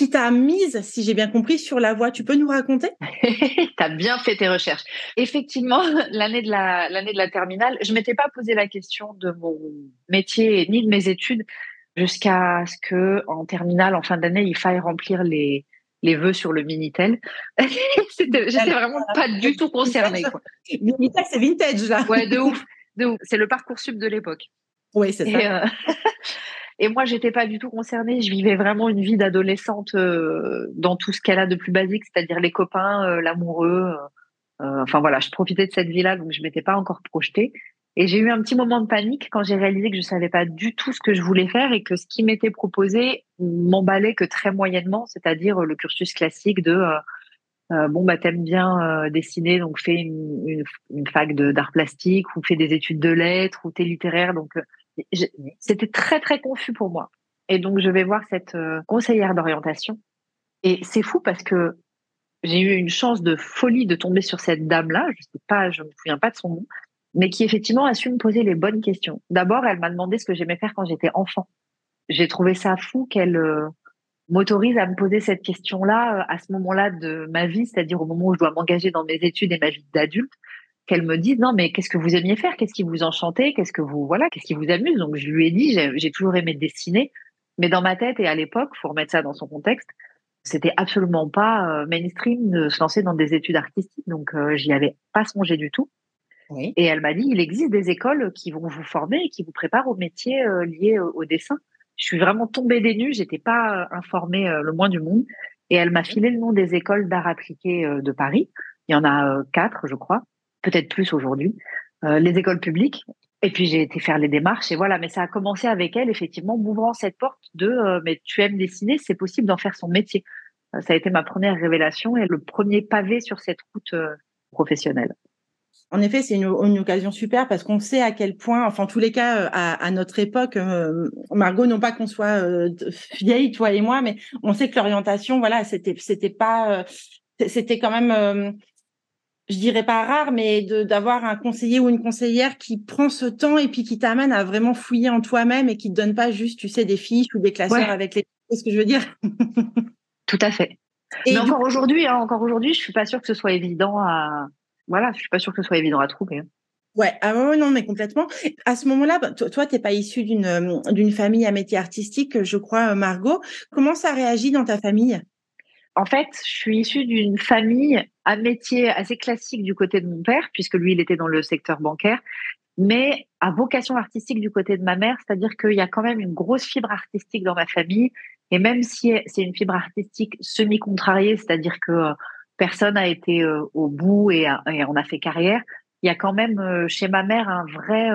qui 0.00 0.08
t'a 0.08 0.30
mise, 0.30 0.80
si 0.80 1.02
j'ai 1.02 1.12
bien 1.12 1.28
compris, 1.28 1.58
sur 1.58 1.78
la 1.78 1.92
voie. 1.92 2.10
Tu 2.10 2.24
peux 2.24 2.34
nous 2.34 2.48
raconter? 2.48 2.88
Tu 3.20 3.84
as 3.84 3.90
bien 3.90 4.18
fait 4.18 4.34
tes 4.34 4.48
recherches. 4.48 4.84
Effectivement, 5.18 5.82
l'année 6.10 6.40
de 6.40 6.50
la 6.50 6.88
l'année 6.88 7.12
de 7.12 7.18
la 7.18 7.28
terminale, 7.28 7.76
je 7.82 7.92
m'étais 7.92 8.14
pas 8.14 8.28
posé 8.34 8.54
la 8.54 8.66
question 8.66 9.12
de 9.18 9.30
mon 9.32 9.58
métier 10.08 10.66
ni 10.70 10.82
de 10.82 10.88
mes 10.88 11.10
études 11.10 11.44
jusqu'à 11.96 12.64
ce 12.66 12.76
que 12.80 13.22
en 13.26 13.44
terminale, 13.44 13.94
en 13.94 14.00
fin 14.00 14.16
d'année, 14.16 14.42
il 14.42 14.56
faille 14.56 14.80
remplir 14.80 15.22
les 15.22 15.66
les 16.02 16.16
vœux 16.16 16.32
sur 16.32 16.52
le 16.54 16.62
Minitel. 16.62 17.20
J'étais 18.18 18.70
vraiment 18.70 19.04
pas 19.14 19.28
du 19.28 19.54
tout 19.54 19.68
concernée. 19.68 20.22
Quoi. 20.22 20.40
Minitel, 20.80 21.24
c'est 21.30 21.38
vintage, 21.38 21.86
là. 21.90 22.06
Ouais, 22.08 22.26
de 22.26 22.38
ouf. 22.38 22.64
De 22.96 23.04
ouf. 23.04 23.18
C'est 23.24 23.36
le 23.36 23.48
Parcoursup 23.48 23.98
de 23.98 24.06
l'époque. 24.06 24.44
Oui, 24.94 25.12
c'est 25.12 25.30
ça. 25.30 25.64
Euh... 25.64 25.66
et 26.82 26.88
moi, 26.88 27.04
j'étais 27.04 27.30
pas 27.30 27.46
du 27.46 27.58
tout 27.58 27.68
concernée. 27.68 28.22
Je 28.22 28.30
vivais 28.30 28.56
vraiment 28.56 28.88
une 28.88 29.02
vie 29.02 29.18
d'adolescente 29.18 29.94
euh, 29.94 30.66
dans 30.74 30.96
tout 30.96 31.12
ce 31.12 31.20
qu'elle 31.20 31.38
a 31.38 31.46
de 31.46 31.54
plus 31.54 31.72
basique, 31.72 32.04
c'est-à-dire 32.06 32.40
les 32.40 32.50
copains, 32.50 33.04
euh, 33.04 33.20
l'amoureux. 33.20 33.94
Euh, 34.62 34.82
enfin 34.82 34.98
voilà, 35.00 35.20
je 35.20 35.30
profitais 35.30 35.66
de 35.66 35.72
cette 35.72 35.88
vie-là, 35.88 36.16
donc 36.16 36.32
je 36.32 36.42
m'étais 36.42 36.62
pas 36.62 36.76
encore 36.76 37.02
projetée. 37.02 37.52
Et 37.96 38.06
j'ai 38.06 38.18
eu 38.18 38.30
un 38.30 38.40
petit 38.40 38.54
moment 38.54 38.80
de 38.80 38.86
panique 38.86 39.28
quand 39.30 39.42
j'ai 39.42 39.56
réalisé 39.56 39.90
que 39.90 39.96
je 39.96 40.00
savais 40.00 40.30
pas 40.30 40.46
du 40.46 40.74
tout 40.74 40.94
ce 40.94 41.00
que 41.00 41.12
je 41.12 41.20
voulais 41.20 41.48
faire 41.48 41.70
et 41.72 41.82
que 41.82 41.96
ce 41.96 42.06
qui 42.06 42.22
m'était 42.22 42.50
proposé 42.50 43.24
m'emballait 43.38 44.14
que 44.14 44.24
très 44.24 44.50
moyennement, 44.50 45.04
c'est-à-dire 45.04 45.60
le 45.60 45.74
cursus 45.74 46.14
classique 46.14 46.62
de 46.62 46.82
bon 47.88 48.04
bah 48.04 48.16
t'aimes 48.16 48.42
bien 48.42 49.08
dessiner 49.10 49.60
donc 49.60 49.80
fais 49.80 49.94
une, 49.94 50.44
une, 50.48 50.64
une 50.90 51.06
fac 51.06 51.34
d'art 51.34 51.72
plastique 51.72 52.34
ou 52.36 52.42
fais 52.44 52.56
des 52.56 52.74
études 52.74 53.00
de 53.00 53.10
lettres 53.10 53.60
ou 53.64 53.70
t'es 53.70 53.84
littéraire 53.84 54.34
donc 54.34 54.52
c'était 55.58 55.88
très 55.88 56.20
très 56.20 56.40
confus 56.40 56.72
pour 56.72 56.90
moi 56.90 57.10
et 57.48 57.58
donc 57.58 57.80
je 57.80 57.90
vais 57.90 58.04
voir 58.04 58.22
cette 58.30 58.54
euh, 58.54 58.80
conseillère 58.86 59.34
d'orientation 59.34 59.98
et 60.62 60.80
c'est 60.82 61.02
fou 61.02 61.20
parce 61.20 61.42
que 61.42 61.78
j'ai 62.42 62.60
eu 62.60 62.74
une 62.74 62.88
chance 62.88 63.22
de 63.22 63.36
folie 63.36 63.86
de 63.86 63.96
tomber 63.96 64.22
sur 64.22 64.40
cette 64.40 64.66
dame 64.66 64.90
là 64.90 65.06
je 65.16 65.22
sais 65.22 65.42
pas 65.46 65.70
je 65.70 65.82
me 65.82 65.90
souviens 65.96 66.18
pas 66.18 66.30
de 66.30 66.36
son 66.36 66.48
nom 66.48 66.66
mais 67.14 67.30
qui 67.30 67.44
effectivement 67.44 67.86
a 67.86 67.94
su 67.94 68.10
me 68.10 68.18
poser 68.18 68.42
les 68.42 68.54
bonnes 68.54 68.80
questions. 68.80 69.20
D'abord, 69.30 69.64
elle 69.66 69.78
m'a 69.78 69.90
demandé 69.90 70.18
ce 70.18 70.24
que 70.24 70.34
j'aimais 70.34 70.56
faire 70.56 70.74
quand 70.74 70.84
j'étais 70.84 71.10
enfant. 71.14 71.48
J'ai 72.08 72.28
trouvé 72.28 72.54
ça 72.54 72.76
fou 72.76 73.06
qu'elle 73.06 73.36
euh, 73.36 73.68
m'autorise 74.28 74.78
à 74.78 74.86
me 74.86 74.94
poser 74.94 75.20
cette 75.20 75.42
question-là 75.42 76.20
euh, 76.20 76.24
à 76.28 76.38
ce 76.38 76.52
moment-là 76.52 76.90
de 76.90 77.26
ma 77.30 77.46
vie, 77.46 77.66
c'est-à-dire 77.66 78.00
au 78.00 78.06
moment 78.06 78.26
où 78.26 78.34
je 78.34 78.38
dois 78.38 78.52
m'engager 78.52 78.90
dans 78.90 79.04
mes 79.04 79.18
études 79.22 79.52
et 79.52 79.58
ma 79.58 79.70
vie 79.70 79.84
d'adulte, 79.92 80.32
qu'elle 80.90 81.06
me 81.06 81.16
dise 81.16 81.38
non 81.38 81.52
mais 81.52 81.72
qu'est-ce 81.72 81.88
que 81.88 81.98
vous 81.98 82.14
aimiez 82.14 82.36
faire, 82.36 82.56
qu'est-ce 82.56 82.74
qui 82.74 82.82
vous 82.82 83.02
enchantait, 83.02 83.54
qu'est-ce 83.54 83.72
que 83.72 83.82
vous 83.82 84.06
voilà, 84.06 84.28
qu'est-ce 84.30 84.44
qui 84.44 84.54
vous 84.54 84.70
amuse? 84.70 84.98
Donc 84.98 85.16
je 85.16 85.28
lui 85.28 85.46
ai 85.46 85.50
dit 85.50 85.78
j'ai 85.94 86.10
toujours 86.10 86.36
aimé 86.36 86.54
dessiner, 86.54 87.12
mais 87.58 87.68
dans 87.68 87.82
ma 87.82 87.96
tête 87.96 88.20
et 88.20 88.26
à 88.26 88.34
l'époque, 88.34 88.70
faut 88.80 88.88
remettre 88.88 89.12
ça 89.12 89.22
dans 89.22 89.32
son 89.32 89.46
contexte, 89.46 89.88
c'était 90.42 90.72
absolument 90.76 91.28
pas 91.28 91.82
euh, 91.82 91.86
mainstream 91.86 92.50
de 92.50 92.68
se 92.68 92.80
lancer 92.80 93.02
dans 93.02 93.14
des 93.14 93.34
études 93.34 93.56
artistiques, 93.56 94.08
donc 94.08 94.32
j'y 94.56 94.72
avais 94.72 94.96
pas 95.12 95.24
songé 95.24 95.56
du 95.56 95.70
tout. 95.70 95.88
Oui. 96.50 96.72
Et 96.76 96.84
elle 96.84 97.00
m'a 97.00 97.14
dit, 97.14 97.26
il 97.28 97.40
existe 97.40 97.70
des 97.70 97.90
écoles 97.90 98.32
qui 98.34 98.50
vont 98.50 98.66
vous 98.66 98.82
former 98.82 99.22
et 99.24 99.30
qui 99.30 99.42
vous 99.44 99.52
préparent 99.52 99.88
au 99.88 99.94
métier 99.94 100.44
euh, 100.44 100.64
lié 100.64 100.98
au, 100.98 101.12
au, 101.14 101.24
dessin. 101.24 101.56
Je 101.96 102.04
suis 102.04 102.18
vraiment 102.18 102.46
tombée 102.46 102.80
des 102.80 102.94
nues, 102.96 103.14
j'étais 103.14 103.38
pas 103.38 103.82
euh, 103.82 103.86
informée 103.92 104.48
euh, 104.48 104.62
le 104.62 104.72
moins 104.72 104.88
du 104.88 105.00
monde. 105.00 105.24
Et 105.70 105.76
elle 105.76 105.90
m'a 105.90 106.02
filé 106.02 106.30
le 106.30 106.38
nom 106.38 106.52
des 106.52 106.74
écoles 106.74 107.08
d'art 107.08 107.28
appliqué 107.28 107.86
de 107.86 108.10
Paris. 108.10 108.50
Il 108.88 108.92
y 108.92 108.96
en 108.96 109.04
a 109.04 109.44
quatre, 109.52 109.86
je 109.86 109.94
crois, 109.94 110.24
peut-être 110.62 110.88
plus 110.88 111.12
aujourd'hui. 111.12 111.56
les 112.02 112.38
écoles 112.38 112.60
publiques. 112.60 113.04
Et 113.42 113.50
puis 113.50 113.64
j'ai 113.66 113.80
été 113.80 114.00
faire 114.00 114.18
les 114.18 114.28
démarches 114.28 114.70
et 114.70 114.76
voilà. 114.76 114.98
Mais 114.98 115.08
ça 115.08 115.22
a 115.22 115.26
commencé 115.28 115.66
avec 115.66 115.96
elle, 115.96 116.10
effectivement, 116.10 116.58
m'ouvrant 116.58 116.92
cette 116.92 117.16
porte 117.18 117.42
de 117.54 118.00
mais 118.04 118.20
tu 118.24 118.42
aimes 118.42 118.58
dessiner, 118.58 118.98
c'est 118.98 119.14
possible 119.14 119.46
d'en 119.46 119.56
faire 119.56 119.74
son 119.76 119.88
métier. 119.88 120.24
ça 120.80 120.92
a 120.92 120.96
été 120.96 121.10
ma 121.10 121.22
première 121.22 121.54
révélation 121.54 122.16
et 122.16 122.26
le 122.26 122.38
premier 122.38 122.82
pavé 122.82 123.20
sur 123.20 123.40
cette 123.40 123.60
route 123.74 123.94
professionnelle. 124.50 125.14
En 125.92 126.00
effet, 126.00 126.22
c'est 126.22 126.36
une, 126.36 126.44
une, 126.44 126.78
occasion 126.78 127.10
super 127.10 127.48
parce 127.48 127.64
qu'on 127.64 127.80
sait 127.80 128.00
à 128.00 128.12
quel 128.12 128.36
point, 128.36 128.64
enfin, 128.64 128.84
en 128.84 128.86
tous 128.86 129.00
les 129.00 129.10
cas, 129.10 129.48
à, 129.52 129.72
à 129.84 129.90
notre 129.90 130.20
époque, 130.20 130.56
euh, 130.56 131.10
Margot, 131.32 131.66
non 131.66 131.80
pas 131.80 131.90
qu'on 131.90 132.06
soit 132.06 132.44
euh, 132.44 132.70
vieille, 133.20 133.50
toi 133.50 133.72
et 133.72 133.80
moi, 133.80 134.00
mais 134.00 134.16
on 134.44 134.52
sait 134.52 134.70
que 134.70 134.76
l'orientation, 134.76 135.40
voilà, 135.40 135.64
c'était, 135.64 135.96
c'était 135.98 136.30
pas, 136.30 136.80
euh, 136.80 136.84
c'était 137.48 137.80
quand 137.80 137.90
même, 137.90 138.12
euh, 138.12 138.52
je 139.50 139.58
dirais 139.58 139.84
pas 139.84 140.04
rare, 140.04 140.32
mais 140.32 140.62
d'avoir 140.62 141.24
un 141.24 141.36
conseiller 141.36 141.80
ou 141.80 141.88
une 141.88 142.02
conseillère 142.02 142.56
qui 142.56 142.78
prend 142.78 143.08
ce 143.08 143.26
temps 143.26 143.58
et 143.58 143.68
puis 143.68 143.82
qui 143.82 143.98
t'amène 143.98 144.32
à 144.32 144.44
vraiment 144.44 144.74
fouiller 144.74 145.10
en 145.10 145.20
toi-même 145.20 145.68
et 145.68 145.76
qui 145.76 145.90
te 145.90 145.94
donne 145.94 146.14
pas 146.14 146.30
juste, 146.30 146.58
tu 146.58 146.68
sais, 146.68 146.84
des 146.84 146.96
fiches 146.96 147.34
ou 147.34 147.40
des 147.40 147.52
classeurs 147.52 147.78
ouais. 147.78 147.84
avec 147.84 148.14
les, 148.14 148.24
ce 148.52 148.64
que 148.64 148.70
je 148.70 148.78
veux 148.78 148.84
dire? 148.84 149.02
Tout 150.26 150.38
à 150.40 150.50
fait. 150.50 150.78
Et 151.26 151.32
mais 151.32 151.38
encore 151.38 151.60
aujourd'hui, 151.60 152.06
hein, 152.06 152.14
encore 152.14 152.40
aujourd'hui, 152.40 152.72
je 152.72 152.80
suis 152.80 152.92
pas 152.92 153.04
sûre 153.04 153.20
que 153.20 153.26
ce 153.26 153.34
soit 153.34 153.52
évident 153.52 153.98
à 153.98 154.46
voilà, 154.86 155.12
je 155.12 155.18
suis 155.18 155.28
pas 155.28 155.38
sûre 155.38 155.52
que 155.52 155.62
ce 155.62 155.68
soit 155.68 155.78
évident 155.78 156.00
à 156.00 156.08
trouver. 156.08 156.38
Hein. 156.38 156.46
Ouais, 156.96 157.12
ah 157.20 157.34
ouais, 157.34 157.56
non, 157.56 157.70
mais 157.70 157.84
complètement. 157.84 158.26
À 158.64 158.74
ce 158.74 158.88
moment-là, 158.88 159.20
bah, 159.20 159.30
toi, 159.30 159.66
t'es 159.66 159.78
pas 159.78 159.92
issue 159.92 160.24
d'une 160.24 160.44
euh, 160.44 160.80
d'une 160.90 161.12
famille 161.12 161.46
à 161.46 161.52
métier 161.52 161.78
artistique, 161.78 162.42
je 162.42 162.56
crois, 162.56 162.90
euh, 162.90 162.94
Margot. 162.96 163.40
Comment 163.70 163.94
ça 163.94 164.12
réagit 164.12 164.50
dans 164.50 164.64
ta 164.64 164.78
famille? 164.78 165.20
En 165.96 166.04
fait, 166.04 166.28
je 166.44 166.50
suis 166.50 166.78
issue 166.78 167.04
d'une 167.04 167.38
famille 167.38 168.02
à 168.24 168.36
métier 168.36 168.88
assez 168.88 169.16
classique 169.16 169.62
du 169.62 169.74
côté 169.74 170.00
de 170.00 170.06
mon 170.06 170.22
père, 170.22 170.48
puisque 170.52 170.74
lui, 170.74 170.92
il 170.92 171.00
était 171.00 171.16
dans 171.16 171.26
le 171.26 171.42
secteur 171.42 171.80
bancaire, 171.80 172.20
mais 172.78 173.26
à 173.40 173.50
vocation 173.50 173.96
artistique 173.96 174.40
du 174.40 174.50
côté 174.50 174.78
de 174.78 174.82
ma 174.82 174.96
mère, 174.96 175.16
c'est-à-dire 175.18 175.56
qu'il 175.60 175.74
y 175.74 175.80
a 175.80 175.88
quand 175.88 176.02
même 176.02 176.20
une 176.20 176.32
grosse 176.32 176.64
fibre 176.64 176.90
artistique 176.90 177.42
dans 177.42 177.54
ma 177.54 177.66
famille. 177.66 178.12
Et 178.50 178.58
même 178.58 178.82
si 178.82 179.12
c'est 179.26 179.42
une 179.42 179.54
fibre 179.54 179.74
artistique 179.74 180.36
semi-contrariée, 180.40 181.36
c'est-à-dire 181.36 181.78
que 181.80 182.12
personne 182.56 182.94
n'a 182.94 183.06
été 183.06 183.44
au 183.44 183.88
bout 183.88 184.30
et, 184.30 184.46
on 184.66 184.96
a 184.96 185.04
fait 185.04 185.18
carrière, 185.18 185.62
il 186.02 186.06
y 186.06 186.10
a 186.10 186.14
quand 186.14 186.32
même 186.32 186.88
chez 186.88 187.08
ma 187.08 187.22
mère 187.22 187.48
un 187.48 187.64
vrai 187.66 188.10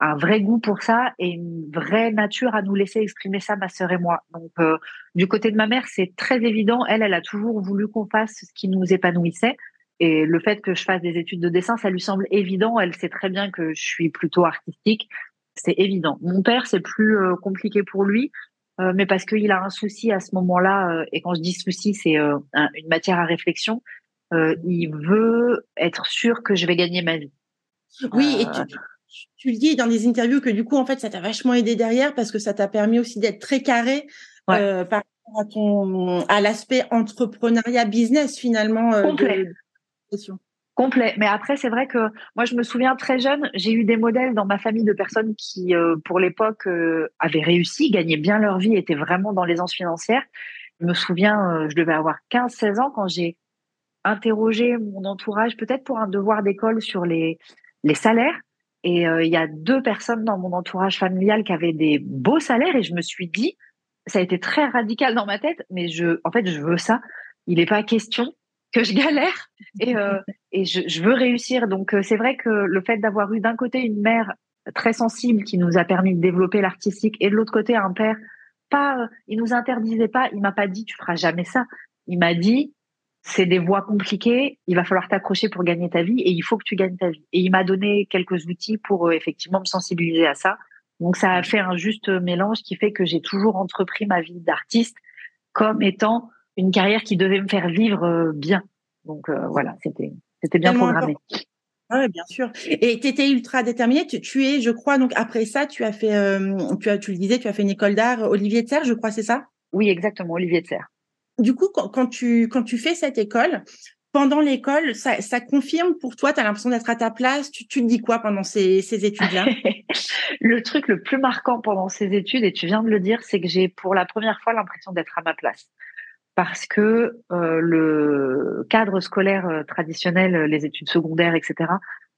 un 0.00 0.16
vrai 0.16 0.40
goût 0.40 0.58
pour 0.58 0.82
ça 0.82 1.12
et 1.18 1.28
une 1.28 1.70
vraie 1.72 2.12
nature 2.12 2.54
à 2.54 2.62
nous 2.62 2.74
laisser 2.74 3.00
exprimer 3.00 3.40
ça, 3.40 3.56
ma 3.56 3.68
sœur 3.68 3.90
et 3.90 3.98
moi. 3.98 4.22
Donc, 4.32 4.52
euh, 4.60 4.78
du 5.14 5.26
côté 5.26 5.50
de 5.50 5.56
ma 5.56 5.66
mère, 5.66 5.86
c'est 5.86 6.12
très 6.16 6.36
évident. 6.36 6.84
Elle, 6.86 7.02
elle 7.02 7.14
a 7.14 7.20
toujours 7.20 7.60
voulu 7.60 7.88
qu'on 7.88 8.06
fasse 8.06 8.44
ce 8.46 8.52
qui 8.54 8.68
nous 8.68 8.92
épanouissait. 8.92 9.56
Et 10.00 10.24
le 10.24 10.38
fait 10.38 10.60
que 10.60 10.76
je 10.76 10.84
fasse 10.84 11.02
des 11.02 11.18
études 11.18 11.40
de 11.40 11.48
dessin, 11.48 11.76
ça 11.76 11.90
lui 11.90 12.00
semble 12.00 12.26
évident. 12.30 12.78
Elle 12.78 12.94
sait 12.94 13.08
très 13.08 13.28
bien 13.28 13.50
que 13.50 13.74
je 13.74 13.82
suis 13.82 14.10
plutôt 14.10 14.44
artistique. 14.44 15.08
C'est 15.56 15.74
évident. 15.76 16.18
Mon 16.22 16.42
père, 16.42 16.66
c'est 16.66 16.80
plus 16.80 17.18
euh, 17.18 17.34
compliqué 17.34 17.82
pour 17.82 18.04
lui, 18.04 18.30
euh, 18.80 18.92
mais 18.94 19.06
parce 19.06 19.24
qu'il 19.24 19.50
a 19.50 19.64
un 19.64 19.70
souci 19.70 20.12
à 20.12 20.20
ce 20.20 20.32
moment-là. 20.36 21.04
et 21.10 21.20
quand 21.20 21.34
je 21.34 21.40
dis 21.40 21.52
souci, 21.52 21.94
c'est 21.94 22.14
une 22.14 22.88
matière 22.88 23.18
à 23.18 23.24
réflexion. 23.24 23.82
il 24.32 24.90
veut 24.92 25.66
être 25.76 26.06
sûr 26.06 26.44
que 26.44 26.54
je 26.54 26.66
vais 26.68 26.76
gagner 26.76 27.02
ma 27.02 27.16
vie. 27.16 27.32
Oui, 28.12 28.36
et 28.38 28.44
tu, 28.44 28.76
tu 29.36 29.50
le 29.50 29.56
dis 29.56 29.76
dans 29.76 29.86
des 29.86 30.06
interviews 30.06 30.40
que 30.40 30.50
du 30.50 30.64
coup, 30.64 30.76
en 30.76 30.84
fait, 30.84 31.00
ça 31.00 31.10
t'a 31.10 31.20
vachement 31.20 31.54
aidé 31.54 31.76
derrière 31.76 32.14
parce 32.14 32.30
que 32.30 32.38
ça 32.38 32.54
t'a 32.54 32.68
permis 32.68 32.98
aussi 32.98 33.20
d'être 33.20 33.40
très 33.40 33.62
carré 33.62 34.06
euh, 34.50 34.84
par 34.84 35.02
rapport 35.26 35.40
à 35.40 35.44
ton 35.44 36.20
à 36.26 36.40
l'aspect 36.40 36.84
entrepreneuriat 36.90 37.84
business 37.84 38.38
finalement. 38.38 38.92
Euh, 38.94 39.02
Complet. 39.02 39.48
Complet. 40.74 41.14
Mais 41.18 41.26
après, 41.26 41.56
c'est 41.56 41.68
vrai 41.68 41.86
que 41.86 41.98
moi, 42.36 42.44
je 42.44 42.54
me 42.54 42.62
souviens 42.62 42.94
très 42.94 43.18
jeune, 43.18 43.50
j'ai 43.54 43.72
eu 43.72 43.84
des 43.84 43.96
modèles 43.96 44.34
dans 44.34 44.44
ma 44.44 44.58
famille 44.58 44.84
de 44.84 44.92
personnes 44.92 45.34
qui, 45.34 45.74
euh, 45.74 45.96
pour 46.04 46.20
l'époque, 46.20 46.68
avaient 47.18 47.42
réussi, 47.42 47.90
gagnaient 47.90 48.16
bien 48.16 48.38
leur 48.38 48.58
vie, 48.58 48.76
étaient 48.76 48.94
vraiment 48.94 49.32
dans 49.32 49.44
l'aisance 49.44 49.74
financière. 49.74 50.22
Je 50.80 50.86
me 50.86 50.94
souviens, 50.94 51.68
je 51.68 51.74
devais 51.74 51.94
avoir 51.94 52.18
15-16 52.30 52.78
ans 52.78 52.92
quand 52.94 53.08
j'ai 53.08 53.36
interrogé 54.04 54.76
mon 54.76 55.04
entourage, 55.04 55.56
peut-être 55.56 55.82
pour 55.82 55.98
un 55.98 56.06
devoir 56.06 56.44
d'école 56.44 56.80
sur 56.80 57.04
les, 57.04 57.38
les 57.82 57.94
salaires. 57.94 58.40
Et 58.84 59.08
euh, 59.08 59.24
il 59.24 59.30
y 59.30 59.36
a 59.36 59.46
deux 59.46 59.82
personnes 59.82 60.24
dans 60.24 60.38
mon 60.38 60.52
entourage 60.52 60.98
familial 60.98 61.44
qui 61.44 61.52
avaient 61.52 61.72
des 61.72 61.98
beaux 61.98 62.40
salaires 62.40 62.76
et 62.76 62.82
je 62.82 62.94
me 62.94 63.02
suis 63.02 63.28
dit, 63.28 63.56
ça 64.06 64.20
a 64.20 64.22
été 64.22 64.38
très 64.38 64.66
radical 64.66 65.14
dans 65.14 65.26
ma 65.26 65.38
tête, 65.38 65.62
mais 65.70 65.88
je, 65.88 66.20
en 66.24 66.30
fait, 66.30 66.46
je 66.46 66.60
veux 66.60 66.78
ça. 66.78 67.00
Il 67.46 67.58
n'est 67.58 67.66
pas 67.66 67.82
question 67.82 68.32
que 68.72 68.84
je 68.84 68.94
galère 68.94 69.48
et, 69.80 69.96
euh, 69.96 70.20
et 70.52 70.64
je, 70.64 70.82
je, 70.86 71.02
veux 71.02 71.14
réussir. 71.14 71.66
Donc, 71.66 71.94
euh, 71.94 72.02
c'est 72.02 72.16
vrai 72.16 72.36
que 72.36 72.48
le 72.48 72.80
fait 72.82 72.98
d'avoir 72.98 73.32
eu 73.32 73.40
d'un 73.40 73.56
côté 73.56 73.80
une 73.80 74.00
mère 74.00 74.32
très 74.74 74.92
sensible 74.92 75.44
qui 75.44 75.58
nous 75.58 75.78
a 75.78 75.84
permis 75.84 76.14
de 76.14 76.20
développer 76.20 76.60
l'artistique 76.60 77.16
et 77.20 77.30
de 77.30 77.34
l'autre 77.34 77.52
côté 77.52 77.74
un 77.74 77.92
père 77.92 78.16
pas, 78.70 79.08
il 79.26 79.38
nous 79.38 79.54
interdisait 79.54 80.08
pas, 80.08 80.28
il 80.32 80.40
m'a 80.40 80.52
pas 80.52 80.66
dit 80.66 80.84
tu 80.84 80.94
feras 80.96 81.16
jamais 81.16 81.44
ça. 81.44 81.64
Il 82.06 82.18
m'a 82.18 82.34
dit 82.34 82.74
c'est 83.28 83.46
des 83.46 83.58
voies 83.58 83.82
compliquées, 83.82 84.58
il 84.66 84.74
va 84.74 84.84
falloir 84.84 85.06
t'accrocher 85.06 85.48
pour 85.50 85.62
gagner 85.62 85.90
ta 85.90 86.02
vie 86.02 86.20
et 86.20 86.30
il 86.30 86.40
faut 86.40 86.56
que 86.56 86.64
tu 86.64 86.76
gagnes 86.76 86.96
ta 86.96 87.10
vie. 87.10 87.24
Et 87.32 87.40
il 87.40 87.50
m'a 87.50 87.62
donné 87.62 88.06
quelques 88.06 88.46
outils 88.46 88.78
pour 88.78 89.08
euh, 89.08 89.12
effectivement 89.12 89.60
me 89.60 89.66
sensibiliser 89.66 90.26
à 90.26 90.34
ça. 90.34 90.56
Donc 90.98 91.16
ça 91.16 91.34
a 91.34 91.42
fait 91.42 91.58
un 91.58 91.76
juste 91.76 92.08
mélange 92.08 92.62
qui 92.62 92.74
fait 92.76 92.92
que 92.92 93.04
j'ai 93.04 93.20
toujours 93.20 93.56
entrepris 93.56 94.06
ma 94.06 94.22
vie 94.22 94.40
d'artiste 94.40 94.96
comme 95.52 95.82
étant 95.82 96.30
une 96.56 96.70
carrière 96.70 97.02
qui 97.02 97.16
devait 97.16 97.40
me 97.40 97.48
faire 97.48 97.68
vivre 97.68 98.02
euh, 98.04 98.32
bien. 98.34 98.62
Donc 99.04 99.28
euh, 99.28 99.46
voilà, 99.48 99.76
c'était 99.82 100.12
c'était 100.42 100.58
bien 100.58 100.72
programmé. 100.72 101.14
Oui, 101.90 102.08
bien 102.08 102.24
sûr. 102.28 102.50
Et 102.66 102.98
tu 103.00 103.08
étais 103.08 103.30
ultra 103.30 103.62
déterminée. 103.62 104.06
Tu, 104.06 104.44
es, 104.44 104.60
je 104.60 104.70
crois, 104.70 104.98
donc 104.98 105.12
après 105.16 105.46
ça, 105.46 105.66
tu 105.66 105.84
as 105.84 105.92
fait, 105.92 106.12
tu 106.80 106.90
as, 106.90 106.98
tu 106.98 107.12
le 107.12 107.18
disais, 107.18 107.38
tu 107.38 107.48
as 107.48 107.52
fait 107.54 107.62
une 107.62 107.70
école 107.70 107.94
d'art 107.94 108.22
Olivier 108.22 108.62
de 108.62 108.68
Serre, 108.68 108.84
je 108.84 108.92
crois, 108.92 109.10
c'est 109.10 109.22
ça? 109.22 109.46
Oui, 109.72 109.88
exactement, 109.88 110.34
Olivier 110.34 110.60
de 110.60 110.66
Serre 110.66 110.86
du 111.38 111.54
coup, 111.54 111.68
quand, 111.72 112.06
tu, 112.06 112.48
quand 112.48 112.62
tu 112.62 112.78
fais 112.78 112.94
cette 112.94 113.18
école, 113.18 113.62
pendant 114.12 114.40
l'école, 114.40 114.94
ça, 114.94 115.40
confirme 115.40 115.94
pour 115.98 116.16
toi, 116.16 116.32
tu 116.32 116.40
as 116.40 116.44
l'impression 116.44 116.70
d'être 116.70 116.88
à 116.88 116.96
ta 116.96 117.10
place. 117.10 117.50
Tu, 117.50 117.66
tu 117.66 117.82
te 117.82 117.86
dis 117.86 118.00
quoi 118.00 118.18
pendant 118.20 118.42
ces, 118.42 118.82
ces 118.82 119.04
études-là? 119.04 119.46
Le 120.40 120.62
truc 120.62 120.88
le 120.88 121.02
plus 121.02 121.18
marquant 121.18 121.60
pendant 121.60 121.88
ces 121.88 122.06
études, 122.06 122.44
et 122.44 122.52
tu 122.52 122.66
viens 122.66 122.82
de 122.82 122.88
le 122.88 123.00
dire, 123.00 123.22
c'est 123.22 123.40
que 123.40 123.48
j'ai 123.48 123.68
pour 123.68 123.94
la 123.94 124.06
première 124.06 124.40
fois 124.40 124.52
l'impression 124.52 124.92
d'être 124.92 125.16
à 125.18 125.22
ma 125.22 125.34
place. 125.34 125.68
Parce 126.34 126.66
que 126.66 127.18
euh, 127.32 127.60
le 127.60 128.66
cadre 128.70 129.00
scolaire 129.00 129.46
euh, 129.48 129.62
traditionnel, 129.64 130.44
les 130.44 130.64
études 130.64 130.88
secondaires, 130.88 131.34
etc., 131.34 131.70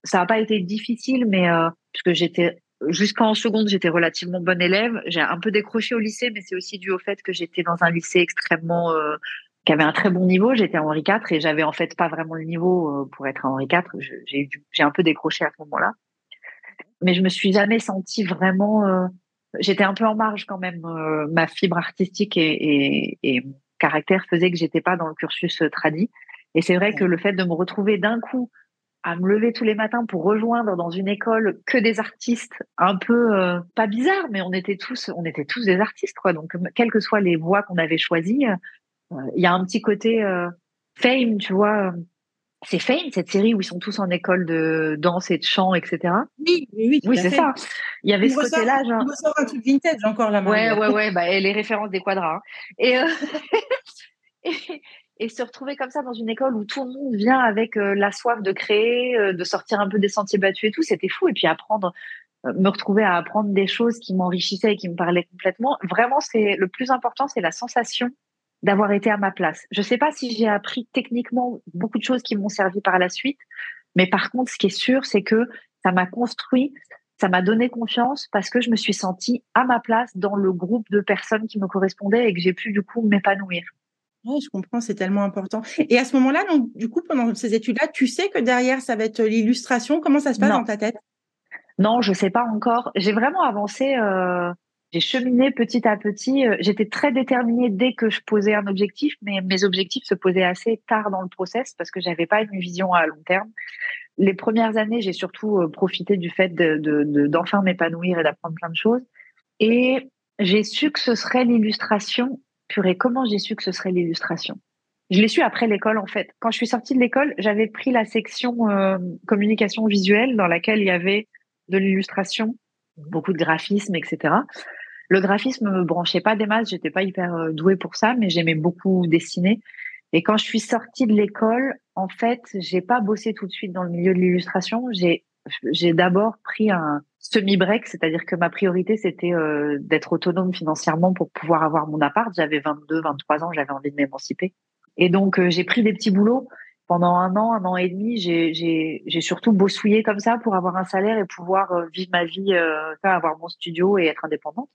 ça 0.04 0.18
n'a 0.18 0.26
pas 0.26 0.38
été 0.38 0.60
difficile, 0.60 1.26
mais 1.26 1.50
euh, 1.50 1.68
puisque 1.92 2.16
j'étais 2.16 2.62
jusqu'en 2.88 3.34
seconde, 3.34 3.68
j'étais 3.68 3.88
relativement 3.88 4.40
bonne 4.40 4.62
élève. 4.62 5.00
J'ai 5.06 5.20
un 5.20 5.38
peu 5.38 5.50
décroché 5.50 5.94
au 5.94 5.98
lycée, 5.98 6.30
mais 6.30 6.40
c'est 6.40 6.54
aussi 6.54 6.78
dû 6.78 6.90
au 6.90 6.98
fait 6.98 7.22
que 7.22 7.32
j'étais 7.32 7.62
dans 7.62 7.76
un 7.80 7.90
lycée 7.90 8.20
extrêmement 8.20 8.92
euh, 8.92 9.16
qui 9.64 9.72
avait 9.72 9.84
un 9.84 9.92
très 9.92 10.10
bon 10.10 10.26
niveau. 10.26 10.54
J'étais 10.54 10.78
à 10.78 10.82
Henri 10.82 11.02
IV 11.06 11.20
et 11.30 11.40
j'avais 11.40 11.62
en 11.62 11.72
fait 11.72 11.96
pas 11.96 12.08
vraiment 12.08 12.34
le 12.34 12.44
niveau 12.44 12.88
euh, 12.88 13.08
pour 13.12 13.26
être 13.26 13.44
à 13.44 13.48
Henri 13.48 13.66
IV. 13.70 13.82
J'ai 14.26 14.48
j'ai 14.70 14.82
un 14.82 14.90
peu 14.90 15.02
décroché 15.02 15.44
à 15.44 15.50
ce 15.50 15.62
moment-là, 15.62 15.92
mais 17.02 17.14
je 17.14 17.22
me 17.22 17.28
suis 17.28 17.52
jamais 17.52 17.78
sentie 17.78 18.24
vraiment. 18.24 18.86
Euh, 18.86 19.06
j'étais 19.58 19.84
un 19.84 19.94
peu 19.94 20.06
en 20.06 20.14
marge 20.14 20.46
quand 20.46 20.58
même. 20.58 20.80
ma 21.32 21.46
fibre 21.46 21.76
artistique 21.76 22.36
et, 22.36 22.52
et, 22.52 23.18
et 23.22 23.40
mon 23.42 23.60
caractère 23.78 24.24
faisait 24.30 24.50
que 24.50 24.56
j'étais 24.56 24.80
pas 24.80 24.96
dans 24.96 25.08
le 25.08 25.14
cursus 25.14 25.62
tradit. 25.72 26.10
Et 26.54 26.62
c'est 26.62 26.76
vrai 26.76 26.94
que 26.94 27.04
le 27.04 27.16
fait 27.16 27.32
de 27.32 27.44
me 27.44 27.52
retrouver 27.52 27.98
d'un 27.98 28.20
coup 28.20 28.50
à 29.02 29.16
me 29.16 29.28
lever 29.28 29.52
tous 29.52 29.64
les 29.64 29.74
matins 29.74 30.04
pour 30.04 30.22
rejoindre 30.22 30.76
dans 30.76 30.90
une 30.90 31.08
école 31.08 31.60
que 31.66 31.78
des 31.78 32.00
artistes 32.00 32.52
un 32.76 32.96
peu 32.96 33.34
euh, 33.34 33.60
pas 33.74 33.86
bizarre 33.86 34.26
mais 34.30 34.42
on 34.42 34.52
était 34.52 34.76
tous 34.76 35.10
on 35.16 35.24
était 35.24 35.44
tous 35.44 35.64
des 35.64 35.80
artistes 35.80 36.16
quoi. 36.16 36.32
Donc 36.32 36.52
quelles 36.74 36.90
que 36.90 37.00
soient 37.00 37.20
les 37.20 37.36
voies 37.36 37.62
qu'on 37.62 37.78
avait 37.78 37.98
choisies 37.98 38.46
euh, 38.46 39.16
il 39.36 39.42
y 39.42 39.46
a 39.46 39.52
un 39.52 39.64
petit 39.64 39.80
côté 39.80 40.22
euh, 40.22 40.48
fame 40.94 41.38
tu 41.38 41.52
vois 41.52 41.94
c'est 42.66 42.78
Fame 42.78 43.10
cette 43.12 43.30
série 43.30 43.54
où 43.54 43.62
ils 43.62 43.64
sont 43.64 43.78
tous 43.78 43.98
en 44.00 44.10
école 44.10 44.44
de 44.44 44.96
danse 44.98 45.30
et 45.30 45.38
de 45.38 45.44
chant 45.44 45.74
etc 45.74 46.12
oui 46.46 46.68
oui 46.74 47.00
oui 47.04 47.16
c'est 47.16 47.30
ça. 47.30 47.54
Il 48.02 48.10
y 48.10 48.12
avait 48.12 48.28
ce 48.28 48.36
côté 48.36 48.66
là 48.66 48.82
genre. 48.84 49.02
sort 49.14 49.34
un 49.38 49.44
truc 49.46 49.64
vintage 49.64 50.04
encore 50.04 50.30
là 50.30 50.42
ouais 50.42 50.72
ouais 50.72 50.88
ouais 50.88 51.10
bah, 51.10 51.30
et 51.30 51.40
les 51.40 51.52
références 51.52 51.90
des 51.90 52.00
quadras 52.00 52.36
hein. 52.36 52.40
et, 52.78 52.96
et 54.44 54.82
et 55.20 55.28
se 55.28 55.42
retrouver 55.42 55.76
comme 55.76 55.90
ça 55.90 56.02
dans 56.02 56.14
une 56.14 56.30
école 56.30 56.56
où 56.56 56.64
tout 56.64 56.82
le 56.84 56.92
monde 56.92 57.14
vient 57.14 57.38
avec 57.38 57.76
euh, 57.76 57.94
la 57.94 58.10
soif 58.10 58.42
de 58.42 58.52
créer, 58.52 59.16
euh, 59.18 59.32
de 59.34 59.44
sortir 59.44 59.78
un 59.78 59.88
peu 59.88 59.98
des 59.98 60.08
sentiers 60.08 60.38
battus 60.38 60.70
et 60.70 60.72
tout, 60.72 60.82
c'était 60.82 61.08
fou. 61.08 61.28
Et 61.28 61.34
puis 61.34 61.46
apprendre, 61.46 61.92
euh, 62.46 62.54
me 62.54 62.70
retrouver 62.70 63.04
à 63.04 63.16
apprendre 63.16 63.50
des 63.50 63.66
choses 63.66 63.98
qui 63.98 64.14
m'enrichissaient 64.14 64.72
et 64.72 64.76
qui 64.76 64.88
me 64.88 64.96
parlaient 64.96 65.28
complètement. 65.30 65.76
Vraiment, 65.82 66.20
c'est 66.20 66.56
le 66.56 66.68
plus 66.68 66.90
important, 66.90 67.28
c'est 67.28 67.42
la 67.42 67.52
sensation 67.52 68.08
d'avoir 68.62 68.92
été 68.92 69.10
à 69.10 69.18
ma 69.18 69.30
place. 69.30 69.66
Je 69.70 69.82
sais 69.82 69.98
pas 69.98 70.10
si 70.10 70.34
j'ai 70.34 70.48
appris 70.48 70.88
techniquement 70.92 71.60
beaucoup 71.74 71.98
de 71.98 72.04
choses 72.04 72.22
qui 72.22 72.36
m'ont 72.36 72.48
servi 72.48 72.80
par 72.80 72.98
la 72.98 73.10
suite, 73.10 73.38
mais 73.96 74.06
par 74.06 74.30
contre, 74.30 74.50
ce 74.50 74.56
qui 74.56 74.66
est 74.66 74.70
sûr, 74.70 75.04
c'est 75.04 75.22
que 75.22 75.48
ça 75.82 75.92
m'a 75.92 76.06
construit, 76.06 76.72
ça 77.20 77.28
m'a 77.28 77.42
donné 77.42 77.68
confiance 77.68 78.28
parce 78.32 78.48
que 78.48 78.62
je 78.62 78.70
me 78.70 78.76
suis 78.76 78.94
sentie 78.94 79.44
à 79.54 79.64
ma 79.64 79.80
place 79.80 80.14
dans 80.16 80.36
le 80.36 80.52
groupe 80.52 80.86
de 80.90 81.00
personnes 81.00 81.46
qui 81.46 81.58
me 81.58 81.66
correspondaient 81.66 82.28
et 82.28 82.34
que 82.34 82.40
j'ai 82.40 82.54
pu 82.54 82.72
du 82.72 82.82
coup 82.82 83.02
m'épanouir. 83.02 83.62
Oui, 84.24 84.40
je 84.44 84.50
comprends, 84.50 84.80
c'est 84.80 84.94
tellement 84.94 85.22
important. 85.22 85.62
Et 85.78 85.98
à 85.98 86.04
ce 86.04 86.14
moment-là, 86.16 86.44
donc, 86.50 86.68
du 86.74 86.88
coup, 86.88 87.00
pendant 87.06 87.34
ces 87.34 87.54
études-là, 87.54 87.88
tu 87.88 88.06
sais 88.06 88.28
que 88.28 88.38
derrière, 88.38 88.80
ça 88.80 88.96
va 88.96 89.04
être 89.04 89.22
l'illustration? 89.22 90.00
Comment 90.00 90.20
ça 90.20 90.34
se 90.34 90.40
passe 90.40 90.50
dans 90.50 90.64
ta 90.64 90.76
tête? 90.76 90.96
Non, 91.78 92.02
je 92.02 92.12
sais 92.12 92.28
pas 92.28 92.44
encore. 92.44 92.90
J'ai 92.94 93.12
vraiment 93.12 93.42
avancé. 93.42 93.94
Euh, 93.94 94.52
j'ai 94.92 95.00
cheminé 95.00 95.50
petit 95.50 95.88
à 95.88 95.96
petit. 95.96 96.46
Euh, 96.46 96.56
j'étais 96.60 96.86
très 96.86 97.12
déterminée 97.12 97.70
dès 97.70 97.94
que 97.94 98.10
je 98.10 98.20
posais 98.20 98.54
un 98.54 98.66
objectif, 98.66 99.14
mais 99.22 99.40
mes 99.40 99.64
objectifs 99.64 100.04
se 100.04 100.14
posaient 100.14 100.44
assez 100.44 100.82
tard 100.86 101.10
dans 101.10 101.22
le 101.22 101.28
process 101.28 101.74
parce 101.78 101.90
que 101.90 102.00
j'avais 102.00 102.26
pas 102.26 102.42
une 102.42 102.60
vision 102.60 102.92
à 102.92 103.06
long 103.06 103.22
terme. 103.24 103.48
Les 104.18 104.34
premières 104.34 104.76
années, 104.76 105.00
j'ai 105.00 105.14
surtout 105.14 105.58
euh, 105.58 105.68
profité 105.68 106.18
du 106.18 106.28
fait 106.28 106.48
d'enfin 106.50 107.60
de, 107.60 107.64
m'épanouir 107.64 108.18
et 108.18 108.22
d'apprendre 108.24 108.56
plein 108.56 108.68
de 108.68 108.76
choses. 108.76 109.02
Et 109.60 110.10
j'ai 110.38 110.64
su 110.64 110.90
que 110.90 111.00
ce 111.00 111.14
serait 111.14 111.44
l'illustration 111.44 112.40
purée, 112.70 112.96
comment 112.96 113.24
j'ai 113.26 113.38
su 113.38 113.56
que 113.56 113.62
ce 113.62 113.72
serait 113.72 113.90
l'illustration? 113.90 114.58
Je 115.10 115.20
l'ai 115.20 115.28
su 115.28 115.42
après 115.42 115.66
l'école, 115.66 115.98
en 115.98 116.06
fait. 116.06 116.30
Quand 116.38 116.50
je 116.50 116.56
suis 116.56 116.68
sortie 116.68 116.94
de 116.94 117.00
l'école, 117.00 117.34
j'avais 117.36 117.66
pris 117.66 117.90
la 117.90 118.04
section 118.04 118.70
euh, 118.70 118.96
communication 119.26 119.86
visuelle 119.86 120.36
dans 120.36 120.46
laquelle 120.46 120.78
il 120.78 120.86
y 120.86 120.90
avait 120.90 121.28
de 121.68 121.78
l'illustration, 121.78 122.56
beaucoup 122.96 123.32
de 123.32 123.38
graphisme, 123.38 123.96
etc. 123.96 124.34
Le 125.08 125.20
graphisme 125.20 125.68
me 125.68 125.84
branchait 125.84 126.20
pas 126.20 126.36
des 126.36 126.46
masses, 126.46 126.70
j'étais 126.70 126.90
pas 126.90 127.02
hyper 127.02 127.34
euh, 127.34 127.50
douée 127.50 127.76
pour 127.76 127.96
ça, 127.96 128.14
mais 128.14 128.30
j'aimais 128.30 128.54
beaucoup 128.54 129.06
dessiner. 129.08 129.60
Et 130.12 130.22
quand 130.22 130.36
je 130.36 130.44
suis 130.44 130.60
sortie 130.60 131.06
de 131.06 131.12
l'école, 131.12 131.74
en 131.96 132.08
fait, 132.08 132.40
j'ai 132.54 132.80
pas 132.80 133.00
bossé 133.00 133.34
tout 133.34 133.46
de 133.46 133.52
suite 133.52 133.72
dans 133.72 133.82
le 133.82 133.90
milieu 133.90 134.14
de 134.14 134.18
l'illustration. 134.18 134.86
J'ai 134.92 135.24
j'ai 135.72 135.92
d'abord 135.92 136.36
pris 136.44 136.70
un 136.70 137.02
semi-break, 137.20 137.86
c'est-à-dire 137.86 138.24
que 138.24 138.34
ma 138.34 138.50
priorité, 138.50 138.96
c'était 138.96 139.32
euh, 139.32 139.76
d'être 139.80 140.12
autonome 140.12 140.52
financièrement 140.52 141.12
pour 141.12 141.30
pouvoir 141.30 141.62
avoir 141.62 141.86
mon 141.86 142.00
appart. 142.00 142.32
J'avais 142.34 142.60
22, 142.60 143.02
23 143.02 143.44
ans, 143.44 143.52
j'avais 143.52 143.70
envie 143.70 143.90
de 143.90 143.96
m'émanciper. 143.96 144.54
Et 144.96 145.10
donc, 145.10 145.38
euh, 145.38 145.50
j'ai 145.50 145.64
pris 145.64 145.82
des 145.82 145.92
petits 145.92 146.10
boulots. 146.10 146.48
Pendant 146.86 147.14
un 147.14 147.36
an, 147.36 147.52
un 147.52 147.64
an 147.66 147.76
et 147.76 147.88
demi, 147.88 148.16
j'ai 148.18 149.20
surtout 149.20 149.52
bossouillé 149.52 150.02
comme 150.02 150.18
ça 150.18 150.38
pour 150.42 150.56
avoir 150.56 150.76
un 150.76 150.82
salaire 150.82 151.18
et 151.18 151.24
pouvoir 151.24 151.70
euh, 151.70 151.86
vivre 151.94 152.10
ma 152.10 152.24
vie, 152.24 152.52
avoir 153.04 153.38
mon 153.38 153.46
studio 153.46 153.96
et 153.96 154.06
être 154.06 154.24
indépendante. 154.24 154.68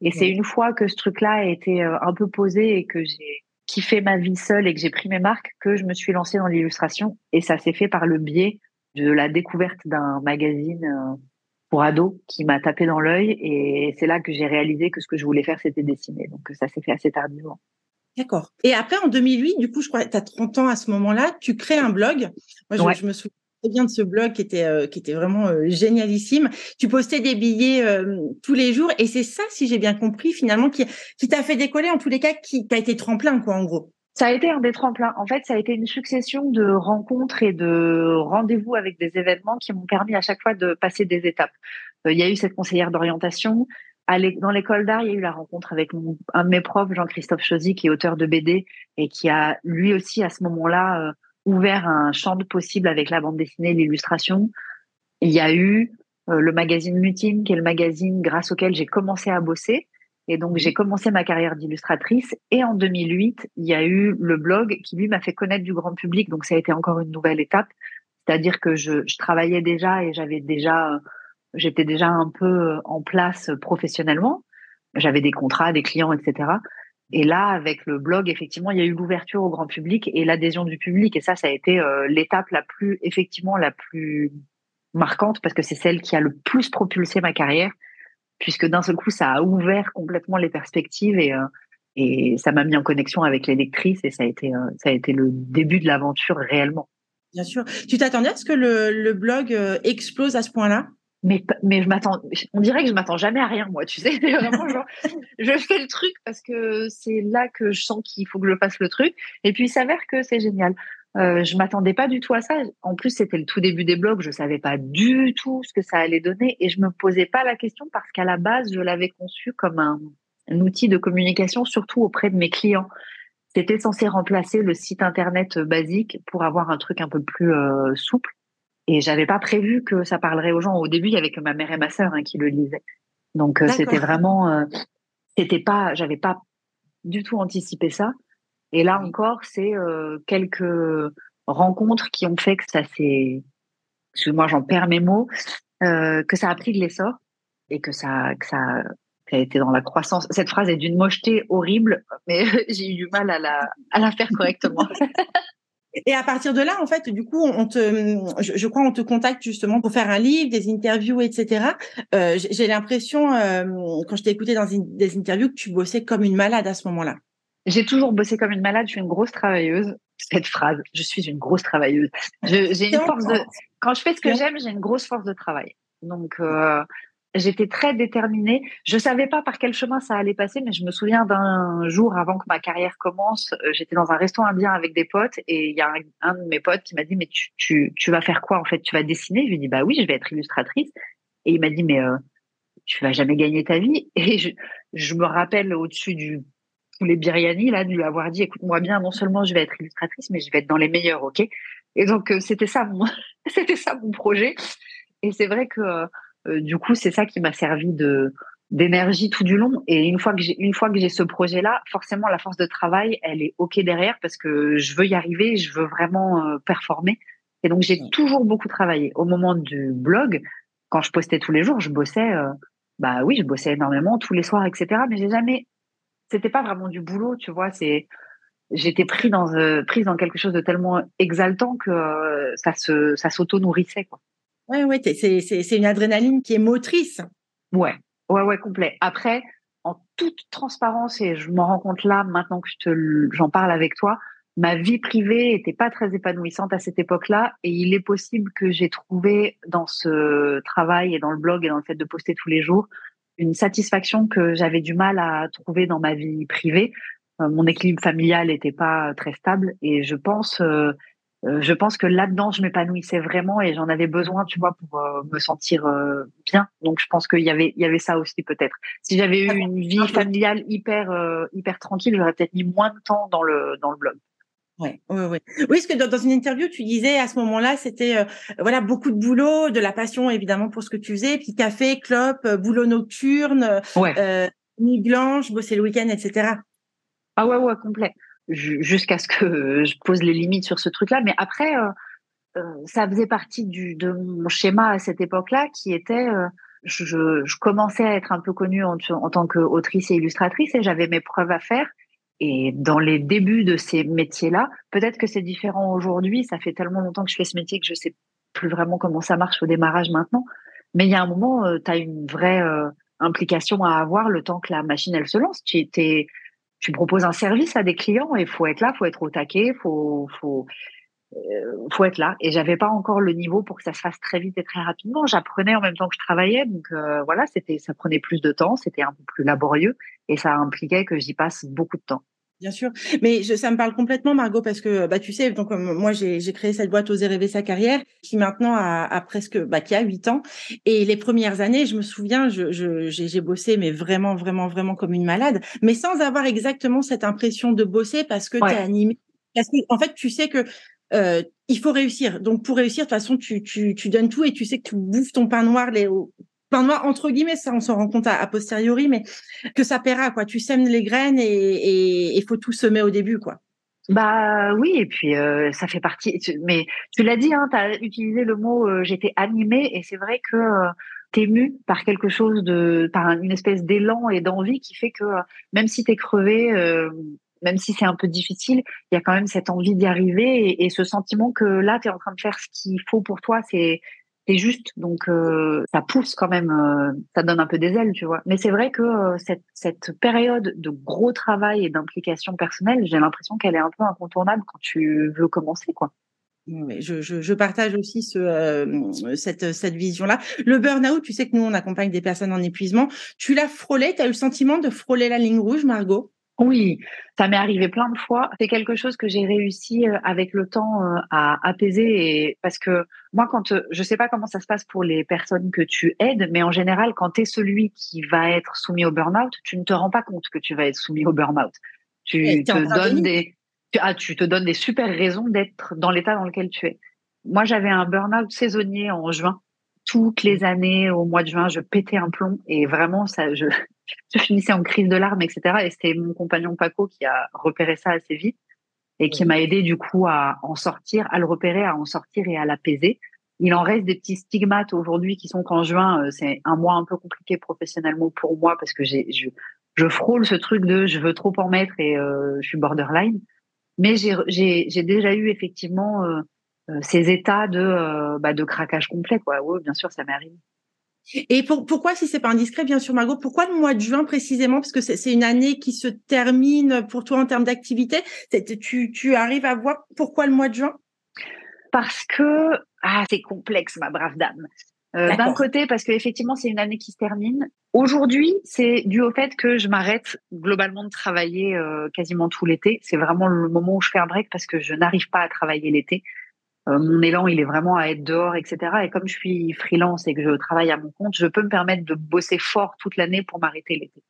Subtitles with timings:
[0.00, 3.44] Et c'est une fois que ce truc-là a été un peu posé et que j'ai
[3.66, 6.38] kiffé ma vie seule et que j'ai pris mes marques que je me suis lancée
[6.38, 7.16] dans l'illustration.
[7.30, 8.58] Et ça s'est fait par le biais
[8.96, 11.16] de la découverte d'un magazine
[11.74, 15.08] pour ados qui m'a tapé dans l'œil et c'est là que j'ai réalisé que ce
[15.08, 16.28] que je voulais faire c'était dessiner.
[16.28, 17.58] Donc ça s'est fait assez tardivement.
[18.16, 18.52] D'accord.
[18.62, 20.88] Et après en 2008, du coup, je crois que tu as 30 ans à ce
[20.92, 22.30] moment-là, tu crées un blog.
[22.70, 25.64] Moi je, me souviens bien de ce blog qui était euh, qui était vraiment euh,
[25.66, 26.48] génialissime.
[26.78, 30.32] Tu postais des billets euh, tous les jours et c'est ça si j'ai bien compris
[30.32, 30.86] finalement qui
[31.18, 33.90] qui t'a fait décoller en tous les cas qui t'a été tremplin quoi en gros.
[34.14, 35.12] Ça a été un des tremplins.
[35.16, 39.58] En fait, ça a été une succession de rencontres et de rendez-vous avec des événements
[39.58, 41.50] qui m'ont permis à chaque fois de passer des étapes.
[42.06, 43.66] Euh, il y a eu cette conseillère d'orientation.
[44.06, 45.90] Dans l'école d'art, il y a eu la rencontre avec
[46.34, 48.66] un de mes profs, Jean-Christophe Chosy, qui est auteur de BD
[48.98, 51.12] et qui a lui aussi à ce moment-là euh,
[51.46, 54.50] ouvert un champ de possible avec la bande dessinée et l'illustration.
[55.22, 55.92] Il y a eu
[56.28, 59.88] euh, le magazine Mutine, qui est le magazine grâce auquel j'ai commencé à bosser.
[60.28, 62.34] Et donc, j'ai commencé ma carrière d'illustratrice.
[62.50, 65.74] Et en 2008, il y a eu le blog qui, lui, m'a fait connaître du
[65.74, 66.30] grand public.
[66.30, 67.68] Donc, ça a été encore une nouvelle étape.
[68.26, 70.98] C'est-à-dire que je, je, travaillais déjà et j'avais déjà,
[71.52, 74.44] j'étais déjà un peu en place professionnellement.
[74.96, 76.52] J'avais des contrats, des clients, etc.
[77.12, 80.24] Et là, avec le blog, effectivement, il y a eu l'ouverture au grand public et
[80.24, 81.16] l'adhésion du public.
[81.16, 84.32] Et ça, ça a été euh, l'étape la plus, effectivement, la plus
[84.94, 87.72] marquante parce que c'est celle qui a le plus propulsé ma carrière
[88.38, 91.44] puisque d'un seul coup, ça a ouvert complètement les perspectives et, euh,
[91.96, 94.90] et ça m'a mis en connexion avec les lectrices et ça a été, euh, ça
[94.90, 96.88] a été le début de l'aventure réellement.
[97.32, 97.64] Bien sûr.
[97.88, 100.88] Tu t'attendais à ce que le, le blog euh, explose à ce point-là?
[101.24, 102.20] Mais, mais je m'attends,
[102.52, 104.10] on dirait que je m'attends jamais à rien, moi, tu sais.
[104.18, 104.84] Vraiment, genre,
[105.38, 108.56] je fais le truc parce que c'est là que je sens qu'il faut que je
[108.56, 109.14] fasse le truc.
[109.42, 110.74] Et puis, il s'avère que c'est génial.
[111.16, 112.56] Euh, je m'attendais pas du tout à ça.
[112.82, 114.20] En plus, c'était le tout début des blogs.
[114.20, 117.44] Je savais pas du tout ce que ça allait donner et je me posais pas
[117.44, 120.00] la question parce qu'à la base, je l'avais conçu comme un,
[120.50, 122.88] outil de communication, surtout auprès de mes clients.
[123.54, 127.94] C'était censé remplacer le site internet basique pour avoir un truc un peu plus euh,
[127.94, 128.30] souple.
[128.86, 130.74] Et j'avais pas prévu que ça parlerait aux gens.
[130.74, 132.82] Au début, il y avait que ma mère et ma sœur hein, qui le lisaient.
[133.34, 134.64] Donc euh, c'était vraiment, euh,
[135.36, 136.38] c'était pas, j'avais pas
[137.04, 138.12] du tout anticipé ça.
[138.74, 140.64] Et là encore, c'est euh, quelques
[141.46, 143.44] rencontres qui ont fait que ça s'est,
[144.12, 145.28] excuse-moi, j'en perds mes mots,
[145.84, 147.12] euh, que ça a pris de l'essor
[147.70, 148.82] et que ça, que ça,
[149.30, 150.26] a été dans la croissance.
[150.30, 153.60] Cette phrase est d'une mocheté horrible, mais j'ai eu du mal à la,
[153.92, 154.88] à la faire correctement.
[156.06, 157.78] Et à partir de là, en fait, du coup, on te,
[158.40, 161.66] je, crois, on te contacte justement pour faire un livre, des interviews, etc.
[162.12, 163.28] Euh, j'ai l'impression,
[164.08, 166.88] quand je t'ai écouté dans des interviews, que tu bossais comme une malade à ce
[166.88, 167.14] moment-là.
[167.66, 168.86] J'ai toujours bossé comme une malade.
[168.86, 169.96] Je suis une grosse travailleuse.
[170.18, 172.10] Cette phrase, je suis une grosse travailleuse.
[172.42, 173.38] J'ai une force de.
[173.80, 175.74] Quand je fais ce que j'aime, j'ai une grosse force de travail.
[176.02, 176.84] Donc, euh,
[177.34, 178.62] j'étais très déterminée.
[178.84, 182.16] Je savais pas par quel chemin ça allait passer, mais je me souviens d'un jour
[182.16, 185.70] avant que ma carrière commence, euh, j'étais dans un restaurant indien avec des potes et
[185.70, 188.20] il y a un, de mes potes qui m'a dit mais tu, tu, tu vas
[188.20, 188.80] faire quoi en fait?
[188.80, 189.42] Tu vas dessiner?
[189.44, 190.90] Je lui ai dit bah oui, je vais être illustratrice.
[191.44, 192.16] Et il m'a dit mais euh,
[192.86, 194.10] tu vas jamais gagner ta vie.
[194.16, 194.50] Et je,
[194.92, 196.44] je me rappelle au-dessus du
[196.98, 199.74] tous les biryani là de lui avoir dit écoute-moi bien non seulement je vais être
[199.80, 201.46] illustratrice mais je vais être dans les meilleurs ok?
[201.96, 203.04] Et donc euh, c'était ça mon
[203.46, 204.54] c'était ça mon projet.
[205.22, 208.32] Et c'est vrai que euh, du coup c'est ça qui m'a servi de
[208.70, 209.82] d'énergie tout du long.
[209.86, 212.56] Et une fois que j'ai une fois que j'ai ce projet là forcément la force
[212.56, 216.44] de travail elle est ok derrière parce que je veux y arriver je veux vraiment
[216.44, 217.18] euh, performer.
[217.62, 219.12] Et donc j'ai toujours beaucoup travaillé.
[219.14, 220.42] Au moment du blog
[220.88, 222.32] quand je postais tous les jours je bossais
[222.98, 225.66] bah oui je bossais énormément tous les soirs etc mais j'ai jamais
[226.30, 227.70] c'était pas vraiment du boulot, tu vois.
[227.70, 228.08] C'est
[228.70, 233.16] j'étais pris dans euh, prise dans quelque chose de tellement exaltant que euh, ça se
[233.16, 234.20] ça s'auto nourrissait quoi.
[234.68, 237.20] Ouais ouais, c'est c'est une adrénaline qui est motrice.
[237.72, 237.94] Ouais
[238.28, 238.96] ouais ouais complet.
[239.00, 239.42] Après
[239.84, 243.94] en toute transparence et je m'en rends compte là maintenant que je j'en parle avec
[243.94, 244.18] toi,
[244.56, 248.70] ma vie privée était pas très épanouissante à cette époque-là et il est possible que
[248.70, 252.34] j'ai trouvé dans ce travail et dans le blog et dans le fait de poster
[252.34, 252.88] tous les jours
[253.38, 256.92] une satisfaction que j'avais du mal à trouver dans ma vie privée.
[257.40, 260.92] Euh, mon équilibre familial n'était pas très stable et je pense, euh,
[261.44, 265.00] euh, je pense que là-dedans, je m'épanouissais vraiment et j'en avais besoin, tu vois, pour
[265.32, 265.84] me sentir
[266.46, 266.68] bien.
[266.82, 268.76] Donc, je pense qu'il y avait, il y avait ça aussi peut-être.
[269.02, 273.28] Si j'avais eu une vie familiale hyper, hyper tranquille, j'aurais peut-être mis moins de temps
[273.30, 274.16] dans le dans le blog.
[274.78, 275.40] Ouais, ouais, ouais.
[275.58, 278.24] Oui, parce que dans, une interview, tu disais à ce moment-là, c'était euh,
[278.58, 282.00] voilà beaucoup de boulot, de la passion évidemment pour ce que tu faisais, puis café,
[282.00, 284.48] clope, euh, boulot nocturne, euh,
[284.80, 286.54] nuit blanche, bosser le week-end, etc.
[287.36, 288.14] Ah ouais, ouais, complet.
[288.48, 291.72] Jusqu'à ce que je pose les limites sur ce truc-là, mais après,
[292.86, 296.26] ça faisait partie du de mon schéma à cette époque-là, qui était
[296.82, 297.04] je,
[297.44, 301.06] je, commençais à être un peu connue en, en tant qu'autrice et illustratrice et j'avais
[301.06, 301.88] mes preuves à faire.
[302.40, 306.44] Et dans les débuts de ces métiers-là, peut-être que c'est différent aujourd'hui.
[306.44, 308.14] Ça fait tellement longtemps que je fais ce métier que je sais
[308.52, 310.44] plus vraiment comment ça marche au démarrage maintenant.
[310.94, 312.88] Mais il y a un moment, euh, tu as une vraie euh,
[313.20, 315.62] implication à avoir le temps que la machine elle se lance.
[315.64, 319.30] Tu, proposes un service à des clients et il faut être là, faut être au
[319.30, 320.66] taquet, faut, faut,
[321.36, 322.36] euh, faut être là.
[322.40, 324.80] Et j'avais pas encore le niveau pour que ça se fasse très vite et très
[324.80, 325.26] rapidement.
[325.26, 328.52] J'apprenais en même temps que je travaillais, donc euh, voilà, c'était, ça prenait plus de
[328.52, 329.96] temps, c'était un peu plus laborieux
[330.28, 332.22] et ça impliquait que j'y passe beaucoup de temps.
[332.60, 335.70] Bien sûr, mais je, ça me parle complètement, Margot, parce que bah tu sais, donc
[335.72, 339.58] moi j'ai, j'ai créé cette boîte Oser rêver sa carrière, qui maintenant a, a presque,
[339.58, 340.40] bah qui a huit ans,
[340.86, 344.68] et les premières années, je me souviens, je, je j'ai, j'ai bossé, mais vraiment, vraiment,
[344.68, 348.72] vraiment comme une malade, mais sans avoir exactement cette impression de bosser parce que tu
[348.72, 349.18] es animé,
[349.52, 350.64] parce que en fait tu sais que
[351.12, 352.40] euh, il faut réussir.
[352.40, 353.60] Donc pour réussir, de toute façon, tu,
[354.06, 356.08] donnes tout et tu sais que tu bouffes ton pain noir, les
[356.70, 359.22] pain noir entre guillemets, ça on s'en rend compte à, posteriori, mais
[359.74, 360.44] que ça paiera quoi.
[360.44, 363.60] Tu sèmes les graines et il faut tout semer au début quoi.
[364.10, 366.38] Bah oui, et puis euh, ça fait partie.
[366.62, 370.16] Mais tu l'as dit, hein, tu as utilisé le mot euh, j'étais animée, et c'est
[370.16, 370.90] vrai que euh,
[371.32, 375.10] tu es ému par quelque chose de, par une espèce d'élan et d'envie qui fait
[375.10, 375.24] que
[375.72, 376.70] même si tu es crevé,
[377.64, 380.84] même si c'est un peu difficile, il y a quand même cette envie d'y arriver
[380.84, 383.40] et, ce sentiment que là, tu es en train de faire ce qu'il faut pour
[383.40, 384.00] toi, c'est
[384.48, 384.92] juste.
[384.96, 388.42] Donc, euh, ça pousse quand même, euh, ça donne un peu des ailes, tu vois.
[388.46, 393.18] Mais c'est vrai que euh, cette, cette période de gros travail et d'implication personnelle, j'ai
[393.18, 396.12] l'impression qu'elle est un peu incontournable quand tu veux commencer, quoi.
[396.66, 400.38] Je, je, je, partage aussi ce, cette, cette vision-là.
[400.64, 403.08] Le burn-out, tu sais que nous, on accompagne des personnes en épuisement.
[403.36, 406.32] Tu l'as frôlé, tu as eu le sentiment de frôler la ligne rouge, Margot?
[406.58, 407.00] Oui,
[407.36, 408.50] ça m'est arrivé plein de fois.
[408.60, 412.78] C'est quelque chose que j'ai réussi euh, avec le temps euh, à apaiser et parce
[412.78, 415.82] que moi, quand euh, je sais pas comment ça se passe pour les personnes que
[415.82, 419.52] tu aides, mais en général, quand tu es celui qui va être soumis au burn-out,
[419.64, 421.72] tu ne te rends pas compte que tu vas être soumis au burn-out.
[422.24, 423.56] Tu te donnes des
[424.00, 426.98] ah, tu te donnes des super raisons d'être dans l'état dans lequel tu es.
[427.44, 429.60] Moi, j'avais un burn-out saisonnier en juin.
[430.04, 433.66] Toutes les années, au mois de juin, je pétais un plomb et vraiment, ça, je,
[434.34, 435.78] je finissais en crise de larmes, etc.
[435.84, 438.58] Et c'était mon compagnon Paco qui a repéré ça assez vite
[439.18, 442.48] et qui m'a aidé du coup à en sortir, à le repérer, à en sortir
[442.48, 443.20] et à l'apaiser.
[443.60, 446.94] Il en reste des petits stigmates aujourd'hui qui sont qu'en juin, euh, c'est un mois
[446.94, 449.48] un peu compliqué professionnellement pour moi parce que j'ai, je,
[449.94, 453.40] je frôle ce truc de je veux trop en mettre et euh, je suis borderline.
[453.96, 456.40] Mais j'ai, déjà eu effectivement euh,
[457.00, 459.38] ces états de, bah, de craquage complet.
[459.38, 459.62] Quoi.
[459.62, 460.56] Oui, bien sûr, ça m'est arrivé.
[461.32, 464.24] Et pour, pourquoi, si c'est pas indiscret, bien sûr, Margot, pourquoi le mois de juin
[464.24, 464.80] précisément?
[464.80, 468.18] Parce que c'est une année qui se termine pour toi en termes d'activité.
[468.80, 470.94] Tu, tu arrives à voir pourquoi le mois de juin?
[471.92, 472.70] Parce que
[473.02, 474.66] ah, c'est complexe, ma brave dame.
[475.16, 477.68] Euh, D'un côté, parce qu'effectivement, c'est une année qui se termine.
[477.92, 482.98] Aujourd'hui, c'est dû au fait que je m'arrête globalement de travailler euh, quasiment tout l'été.
[483.02, 485.48] C'est vraiment le moment où je fais un break parce que je n'arrive pas à
[485.48, 486.24] travailler l'été.
[486.88, 488.78] Euh, mon élan, il est vraiment à être dehors, etc.
[489.04, 491.68] Et comme je suis freelance et que je travaille à mon compte, je peux me
[491.68, 494.22] permettre de bosser fort toute l'année pour m'arrêter l'été.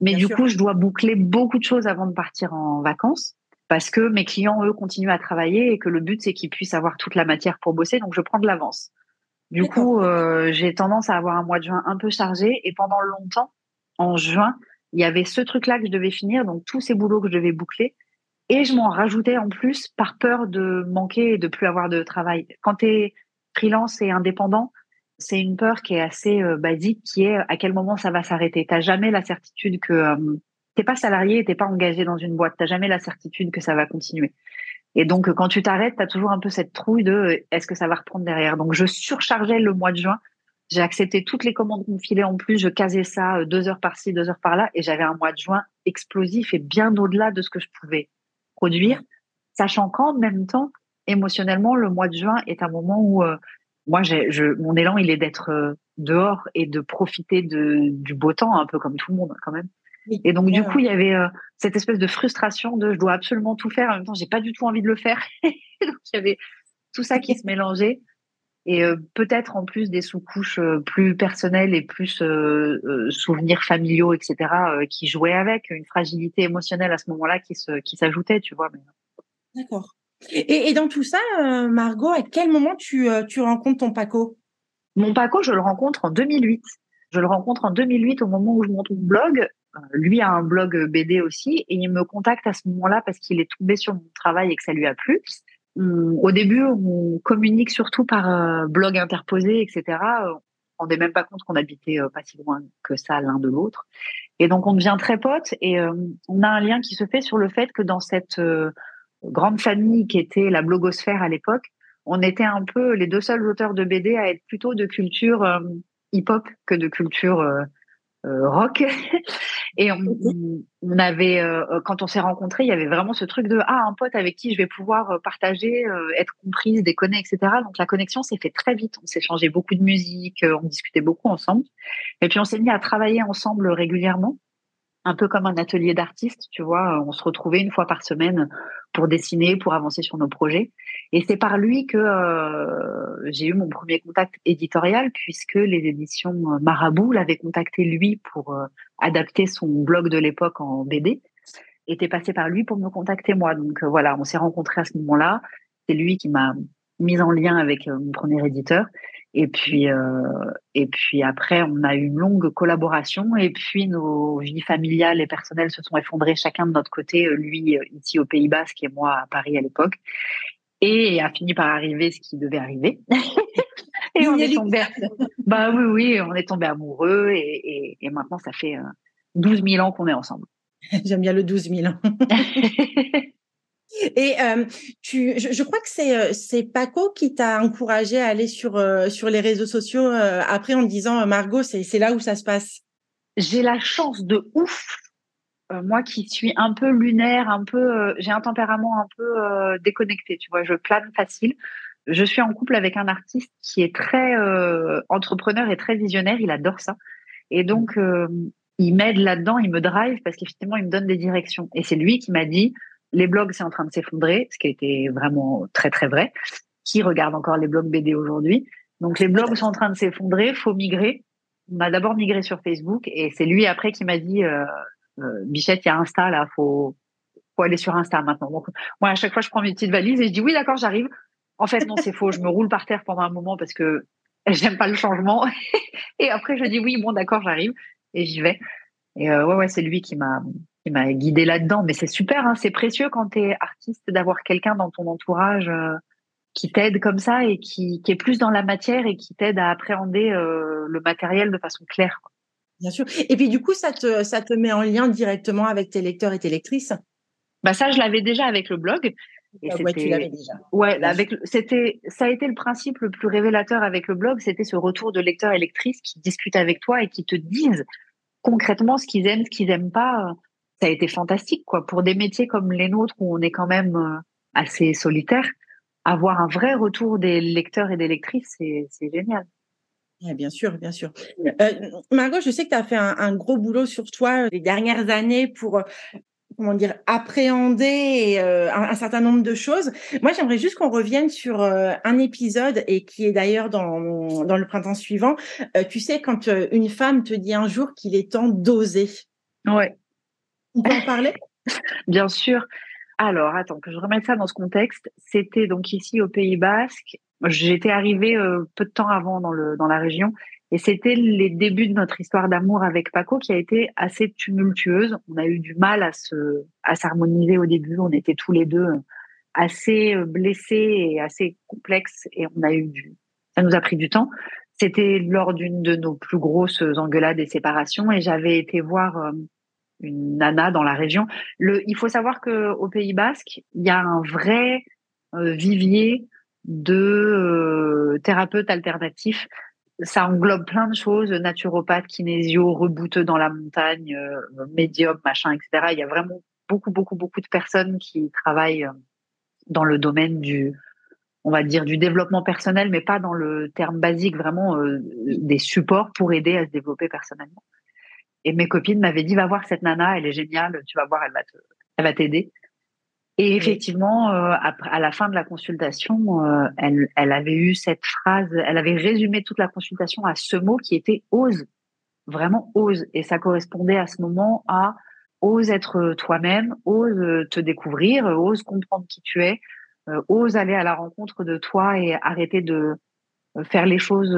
[0.00, 3.36] Mais du coup, je dois boucler beaucoup de choses avant de partir en vacances
[3.68, 6.74] parce que mes clients, eux, continuent à travailler et que le but, c'est qu'ils puissent
[6.74, 8.00] avoir toute la matière pour bosser.
[8.00, 8.90] Donc, je prends de l'avance.
[9.50, 12.72] Du coup, euh, j'ai tendance à avoir un mois de juin un peu chargé et
[12.72, 13.52] pendant longtemps,
[13.98, 14.56] en juin,
[14.92, 17.34] il y avait ce truc-là que je devais finir, donc tous ces boulots que je
[17.34, 17.94] devais boucler.
[18.54, 22.02] Et je m'en rajoutais en plus par peur de manquer et de plus avoir de
[22.02, 22.46] travail.
[22.60, 23.14] Quand tu es
[23.56, 24.74] freelance et indépendant,
[25.16, 28.22] c'est une peur qui est assez euh, basique, qui est à quel moment ça va
[28.22, 28.66] s'arrêter?
[28.68, 30.36] Tu jamais la certitude que euh,
[30.74, 32.52] t'es pas salarié, t'es pas engagé dans une boîte.
[32.58, 34.34] T'as jamais la certitude que ça va continuer.
[34.96, 37.66] Et donc, quand tu t'arrêtes, tu as toujours un peu cette trouille de euh, est-ce
[37.66, 38.58] que ça va reprendre derrière?
[38.58, 40.18] Donc, je surchargeais le mois de juin.
[40.70, 42.58] J'ai accepté toutes les commandes qu'on me filait en plus.
[42.58, 44.68] Je casais ça deux heures par-ci, deux heures par-là.
[44.74, 48.10] Et j'avais un mois de juin explosif et bien au-delà de ce que je pouvais
[48.62, 49.02] produire,
[49.54, 50.70] sachant qu'en même temps,
[51.08, 53.36] émotionnellement, le mois de juin est un moment où euh,
[53.88, 58.32] moi, je, mon élan, il est d'être euh, dehors et de profiter de, du beau
[58.32, 59.66] temps, un peu comme tout le monde quand même.
[60.22, 61.26] Et donc, du coup, il y avait euh,
[61.58, 63.90] cette espèce de frustration de je dois absolument tout faire.
[63.90, 65.20] En même temps, j'ai pas du tout envie de le faire.
[65.42, 66.38] donc, il y avait
[66.94, 68.00] tout ça qui se mélangeait.
[68.64, 72.22] Et peut-être en plus des sous-couches plus personnelles et plus
[73.10, 74.36] souvenirs familiaux, etc.,
[74.88, 78.70] qui jouaient avec une fragilité émotionnelle à ce moment-là qui se, qui s'ajoutait, tu vois.
[79.56, 79.96] D'accord.
[80.30, 81.18] Et, et, dans tout ça,
[81.70, 84.38] Margot, à quel moment tu, tu rencontres ton Paco?
[84.94, 86.62] Mon Paco, je le rencontre en 2008.
[87.10, 89.48] Je le rencontre en 2008 au moment où je monte mon blog.
[89.92, 93.40] Lui a un blog BD aussi et il me contacte à ce moment-là parce qu'il
[93.40, 95.20] est tombé sur mon travail et que ça lui a plu
[95.76, 99.98] au début, on communique surtout par euh, blog interposé, etc.
[100.78, 103.86] rendait même pas compte qu'on habitait pas si loin que ça l'un de l'autre.
[104.38, 105.78] Et donc on devient très potes et
[106.28, 108.40] on a un lien qui se fait sur le fait que dans cette
[109.24, 111.66] grande famille qui était la blogosphère à l'époque,
[112.04, 115.46] on était un peu les deux seuls auteurs de BD à être plutôt de culture
[116.12, 117.40] hip-hop que de culture
[118.24, 118.84] euh, rock.
[119.76, 119.98] Et on,
[120.82, 123.84] on avait, euh, quand on s'est rencontrés, il y avait vraiment ce truc de ah
[123.88, 125.84] un pote avec qui je vais pouvoir euh, partager,
[126.16, 127.52] être comprise, déconner, etc.
[127.64, 128.96] Donc la connexion s'est fait très vite.
[129.02, 131.64] On s'est changé beaucoup de musique, on discutait beaucoup ensemble.
[132.20, 134.36] Et puis on s'est mis à travailler ensemble régulièrement
[135.04, 137.02] un peu comme un atelier d'artiste, tu vois.
[137.06, 138.48] On se retrouvait une fois par semaine
[138.92, 140.70] pour dessiner, pour avancer sur nos projets.
[141.12, 146.32] Et c'est par lui que euh, j'ai eu mon premier contact éditorial, puisque les éditions
[146.62, 148.66] Marabout l'avaient contacté lui pour euh,
[148.98, 151.20] adapter son blog de l'époque en BD.
[151.86, 153.54] Était passé par lui pour me contacter moi.
[153.54, 155.42] Donc euh, voilà, on s'est rencontrés à ce moment-là.
[155.86, 156.54] C'est lui qui m'a
[156.98, 158.86] mise en lien avec mon premier éditeur.
[159.34, 163.34] Et puis, euh, et puis après, on a eu une longue collaboration.
[163.36, 167.26] Et puis, nos vies familiales et personnelles se sont effondrées chacun de notre côté.
[167.26, 169.94] Euh, lui euh, ici au Pays Basque et moi à Paris à l'époque.
[170.82, 172.98] Et a fini par arriver ce qui devait arriver.
[174.14, 174.82] et on est tombé.
[175.46, 177.30] Bah oui, oui, on est tombé amoureux.
[177.30, 178.74] Et, et, maintenant, ça fait
[179.36, 180.46] 12 000 ans qu'on est ensemble.
[181.04, 181.98] J'aime bien le 12 000 ans.
[184.16, 184.64] Et euh,
[185.02, 189.10] tu, je, crois que c'est euh, c'est Paco qui t'a encouragé à aller sur euh,
[189.10, 192.80] sur les réseaux sociaux après en disant Margot c'est c'est là où ça se passe.
[193.36, 194.96] J'ai la chance de ouf
[195.84, 200.50] moi qui suis un peu lunaire, un peu j'ai un tempérament un peu déconnecté, tu
[200.50, 201.54] vois, je plane facile.
[202.08, 204.34] Je suis en couple avec un artiste qui est très
[205.08, 206.96] entrepreneur et très visionnaire, il adore ça.
[207.50, 207.96] Et donc
[208.78, 211.96] il m'aide là-dedans, il me drive parce qu'effectivement il me donne des directions et c'est
[211.96, 212.74] lui qui m'a dit
[213.12, 216.32] les blogs, c'est en train de s'effondrer, ce qui a été vraiment très, très vrai.
[216.84, 218.66] Qui regarde encore les blogs BD aujourd'hui
[219.00, 221.24] Donc, les blogs sont en train de s'effondrer, faut migrer.
[221.70, 224.64] On a d'abord migré sur Facebook et c'est lui après qui m'a dit euh,
[225.18, 226.96] euh, Bichette, il y a Insta là, faut,
[227.56, 228.50] faut aller sur Insta maintenant.
[228.50, 228.66] Donc,
[229.00, 231.08] moi, à chaque fois, je prends mes petites valises et je dis oui, d'accord, j'arrive.
[231.58, 232.32] En fait, non, c'est faux.
[232.32, 234.06] Je me roule par terre pendant un moment parce que
[234.46, 235.46] j'aime pas le changement.
[236.18, 237.72] et après, je dis oui, bon, d'accord, j'arrive
[238.14, 238.58] et j'y vais.
[239.16, 240.42] Et euh, ouais, ouais, c'est lui qui m'a
[240.84, 241.82] qui m'a guidé là-dedans.
[241.84, 245.68] Mais c'est super, hein, c'est précieux quand tu es artiste d'avoir quelqu'un dans ton entourage
[245.68, 245.94] euh,
[246.54, 249.58] qui t'aide comme ça et qui, qui, est plus dans la matière et qui t'aide
[249.58, 252.20] à appréhender euh, le matériel de façon claire.
[252.82, 253.06] Bien sûr.
[253.28, 256.34] Et puis du coup, ça te, ça te met en lien directement avec tes lecteurs
[256.34, 256.92] et tes lectrices?
[257.62, 259.14] Bah ça, je l'avais déjà avec le blog.
[259.62, 260.52] Et ouais, tu l'avais déjà.
[260.72, 264.64] Ouais, avec c'était ça a été le principe le plus révélateur avec le blog, c'était
[264.64, 267.84] ce retour de lecteurs et lectrices qui discutent avec toi et qui te disent
[268.40, 270.34] concrètement ce qu'ils aiment, ce qu'ils n'aiment pas
[270.82, 271.86] ça a été fantastique, quoi.
[271.86, 274.18] Pour des métiers comme les nôtres où on est quand même euh,
[274.52, 275.48] assez solitaire,
[276.04, 279.46] avoir un vrai retour des lecteurs et des lectrices, c'est génial.
[280.34, 281.12] Bien sûr, bien sûr.
[281.60, 281.70] Euh,
[282.10, 285.10] Margot, je sais que tu as fait un, gros boulot sur toi euh, les dernières
[285.10, 285.82] années pour
[286.56, 289.90] comment dire appréhender un, certain nombre de choses.
[290.20, 294.66] Moi, j'aimerais juste qu'on revienne sur un épisode et qui est d'ailleurs dans dans le
[294.66, 295.34] printemps suivant.
[295.88, 299.08] tu sais quand une femme te dit un jour qu'il est temps d'oser.
[299.66, 299.96] Ouais.
[300.74, 301.34] On peut en parler?
[302.06, 302.66] Bien sûr.
[303.18, 305.10] Alors, attends, que je remette ça dans ce contexte.
[305.18, 307.18] C'était donc ici au Pays Basque.
[307.44, 310.32] J'étais arrivée euh, peu de temps avant dans, le, dans la région
[310.70, 315.18] et c'était les débuts de notre histoire d'amour avec Paco qui a été assez tumultueuse.
[315.28, 317.98] On a eu du mal à se à s'harmoniser au début.
[317.98, 318.86] On était tous les deux
[319.54, 323.14] assez euh, blessés et assez complexes et on a eu du
[323.54, 324.30] ça nous a pris du temps.
[324.80, 329.32] C'était lors d'une de nos plus grosses engueulades et séparations et j'avais été voir euh,
[330.00, 331.26] une nana dans la région.
[331.58, 334.84] Le, il faut savoir que au Pays Basque, il y a un vrai
[335.34, 336.26] euh, vivier
[336.64, 339.48] de euh, thérapeutes alternatifs.
[340.02, 345.88] Ça englobe plein de choses, naturopathes, kinésio, rebouteux dans la montagne, euh, médium, machin, etc.
[345.92, 348.88] Il y a vraiment beaucoup, beaucoup, beaucoup de personnes qui travaillent
[349.66, 350.72] dans le domaine du,
[351.44, 354.76] on va dire, du développement personnel, mais pas dans le terme basique, vraiment
[355.26, 357.62] des supports pour aider à se développer personnellement.
[358.44, 361.22] Et mes copines m'avaient dit, va voir cette nana, elle est géniale, tu vas voir,
[361.24, 362.52] elle va t'aider.
[363.38, 368.04] Et effectivement, euh, à la fin de la consultation, euh, elle, elle avait eu cette
[368.04, 371.64] phrase, elle avait résumé toute la consultation à ce mot qui était ose,
[372.26, 373.06] vraiment ose.
[373.14, 374.96] Et ça correspondait à ce moment à
[375.40, 379.60] ose être toi-même, ose te découvrir, ose comprendre qui tu es,
[380.08, 382.96] euh, ose aller à la rencontre de toi et arrêter de
[383.64, 384.36] faire les choses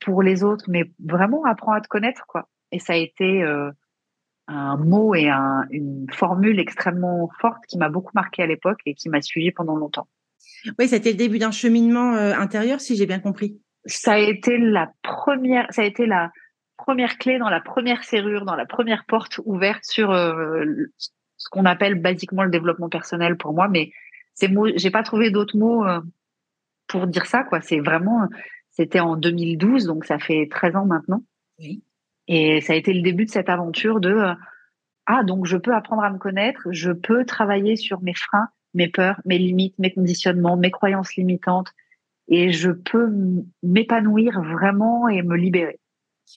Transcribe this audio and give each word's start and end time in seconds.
pour 0.00 0.22
les 0.22 0.42
autres, 0.42 0.64
mais 0.68 0.90
vraiment 0.98 1.44
apprends 1.44 1.72
à 1.72 1.80
te 1.80 1.88
connaître, 1.88 2.24
quoi. 2.26 2.48
Et 2.72 2.78
ça 2.78 2.94
a 2.94 2.96
été 2.96 3.42
euh, 3.42 3.70
un 4.50 4.76
mot 4.76 5.14
et 5.14 5.28
une 5.70 6.06
formule 6.12 6.58
extrêmement 6.58 7.30
forte 7.40 7.64
qui 7.68 7.78
m'a 7.78 7.88
beaucoup 7.88 8.12
marqué 8.14 8.42
à 8.42 8.46
l'époque 8.46 8.80
et 8.86 8.94
qui 8.94 9.08
m'a 9.08 9.22
suivi 9.22 9.52
pendant 9.52 9.76
longtemps. 9.76 10.08
Oui, 10.78 10.88
c'était 10.88 11.10
le 11.10 11.16
début 11.16 11.38
d'un 11.38 11.50
cheminement 11.50 12.14
euh, 12.14 12.34
intérieur, 12.34 12.80
si 12.80 12.96
j'ai 12.96 13.06
bien 13.06 13.20
compris. 13.20 13.60
ça 13.86 14.12
a 14.12 14.18
été 14.18 14.58
la 14.58 14.90
première, 15.02 15.66
ça 15.70 15.82
a 15.82 15.84
été 15.84 16.06
la 16.06 16.32
première 16.76 17.18
clé 17.18 17.38
dans 17.38 17.48
la 17.48 17.60
première 17.60 18.04
serrure, 18.04 18.44
dans 18.44 18.56
la 18.56 18.66
première 18.66 19.04
porte 19.06 19.40
ouverte 19.44 19.84
sur 19.84 20.10
euh, 20.10 20.64
ce 21.36 21.48
qu'on 21.50 21.64
appelle 21.64 21.94
basiquement 22.00 22.42
le 22.42 22.50
développement 22.50 22.88
personnel 22.88 23.36
pour 23.36 23.52
moi. 23.52 23.68
Mais 23.68 23.92
ces 24.34 24.48
mots, 24.48 24.68
j'ai 24.74 24.90
pas 24.90 25.02
trouvé 25.02 25.30
d'autres 25.30 25.56
mots 25.56 25.86
euh, 25.86 26.00
pour 26.88 27.06
dire 27.06 27.26
ça. 27.26 27.44
Quoi, 27.44 27.60
c'est 27.60 27.80
vraiment, 27.80 28.28
c'était 28.70 29.00
en 29.00 29.16
2012, 29.16 29.86
donc 29.86 30.04
ça 30.04 30.18
fait 30.18 30.48
13 30.50 30.76
ans 30.76 30.86
maintenant. 30.86 31.22
Oui. 31.58 31.82
Et 32.32 32.60
ça 32.60 32.74
a 32.74 32.76
été 32.76 32.92
le 32.92 33.02
début 33.02 33.24
de 33.24 33.30
cette 33.30 33.48
aventure 33.48 33.98
de 33.98 34.10
euh, 34.10 34.34
ah 35.06 35.24
donc 35.24 35.46
je 35.46 35.56
peux 35.56 35.74
apprendre 35.74 36.04
à 36.04 36.10
me 36.10 36.18
connaître, 36.18 36.68
je 36.70 36.92
peux 36.92 37.24
travailler 37.24 37.74
sur 37.74 38.00
mes 38.02 38.14
freins, 38.14 38.48
mes 38.72 38.86
peurs, 38.86 39.20
mes 39.24 39.36
limites, 39.36 39.76
mes 39.80 39.92
conditionnements, 39.92 40.56
mes 40.56 40.70
croyances 40.70 41.16
limitantes, 41.16 41.72
et 42.28 42.52
je 42.52 42.70
peux 42.70 43.10
m'épanouir 43.64 44.40
vraiment 44.40 45.08
et 45.08 45.22
me 45.22 45.36
libérer. 45.36 45.80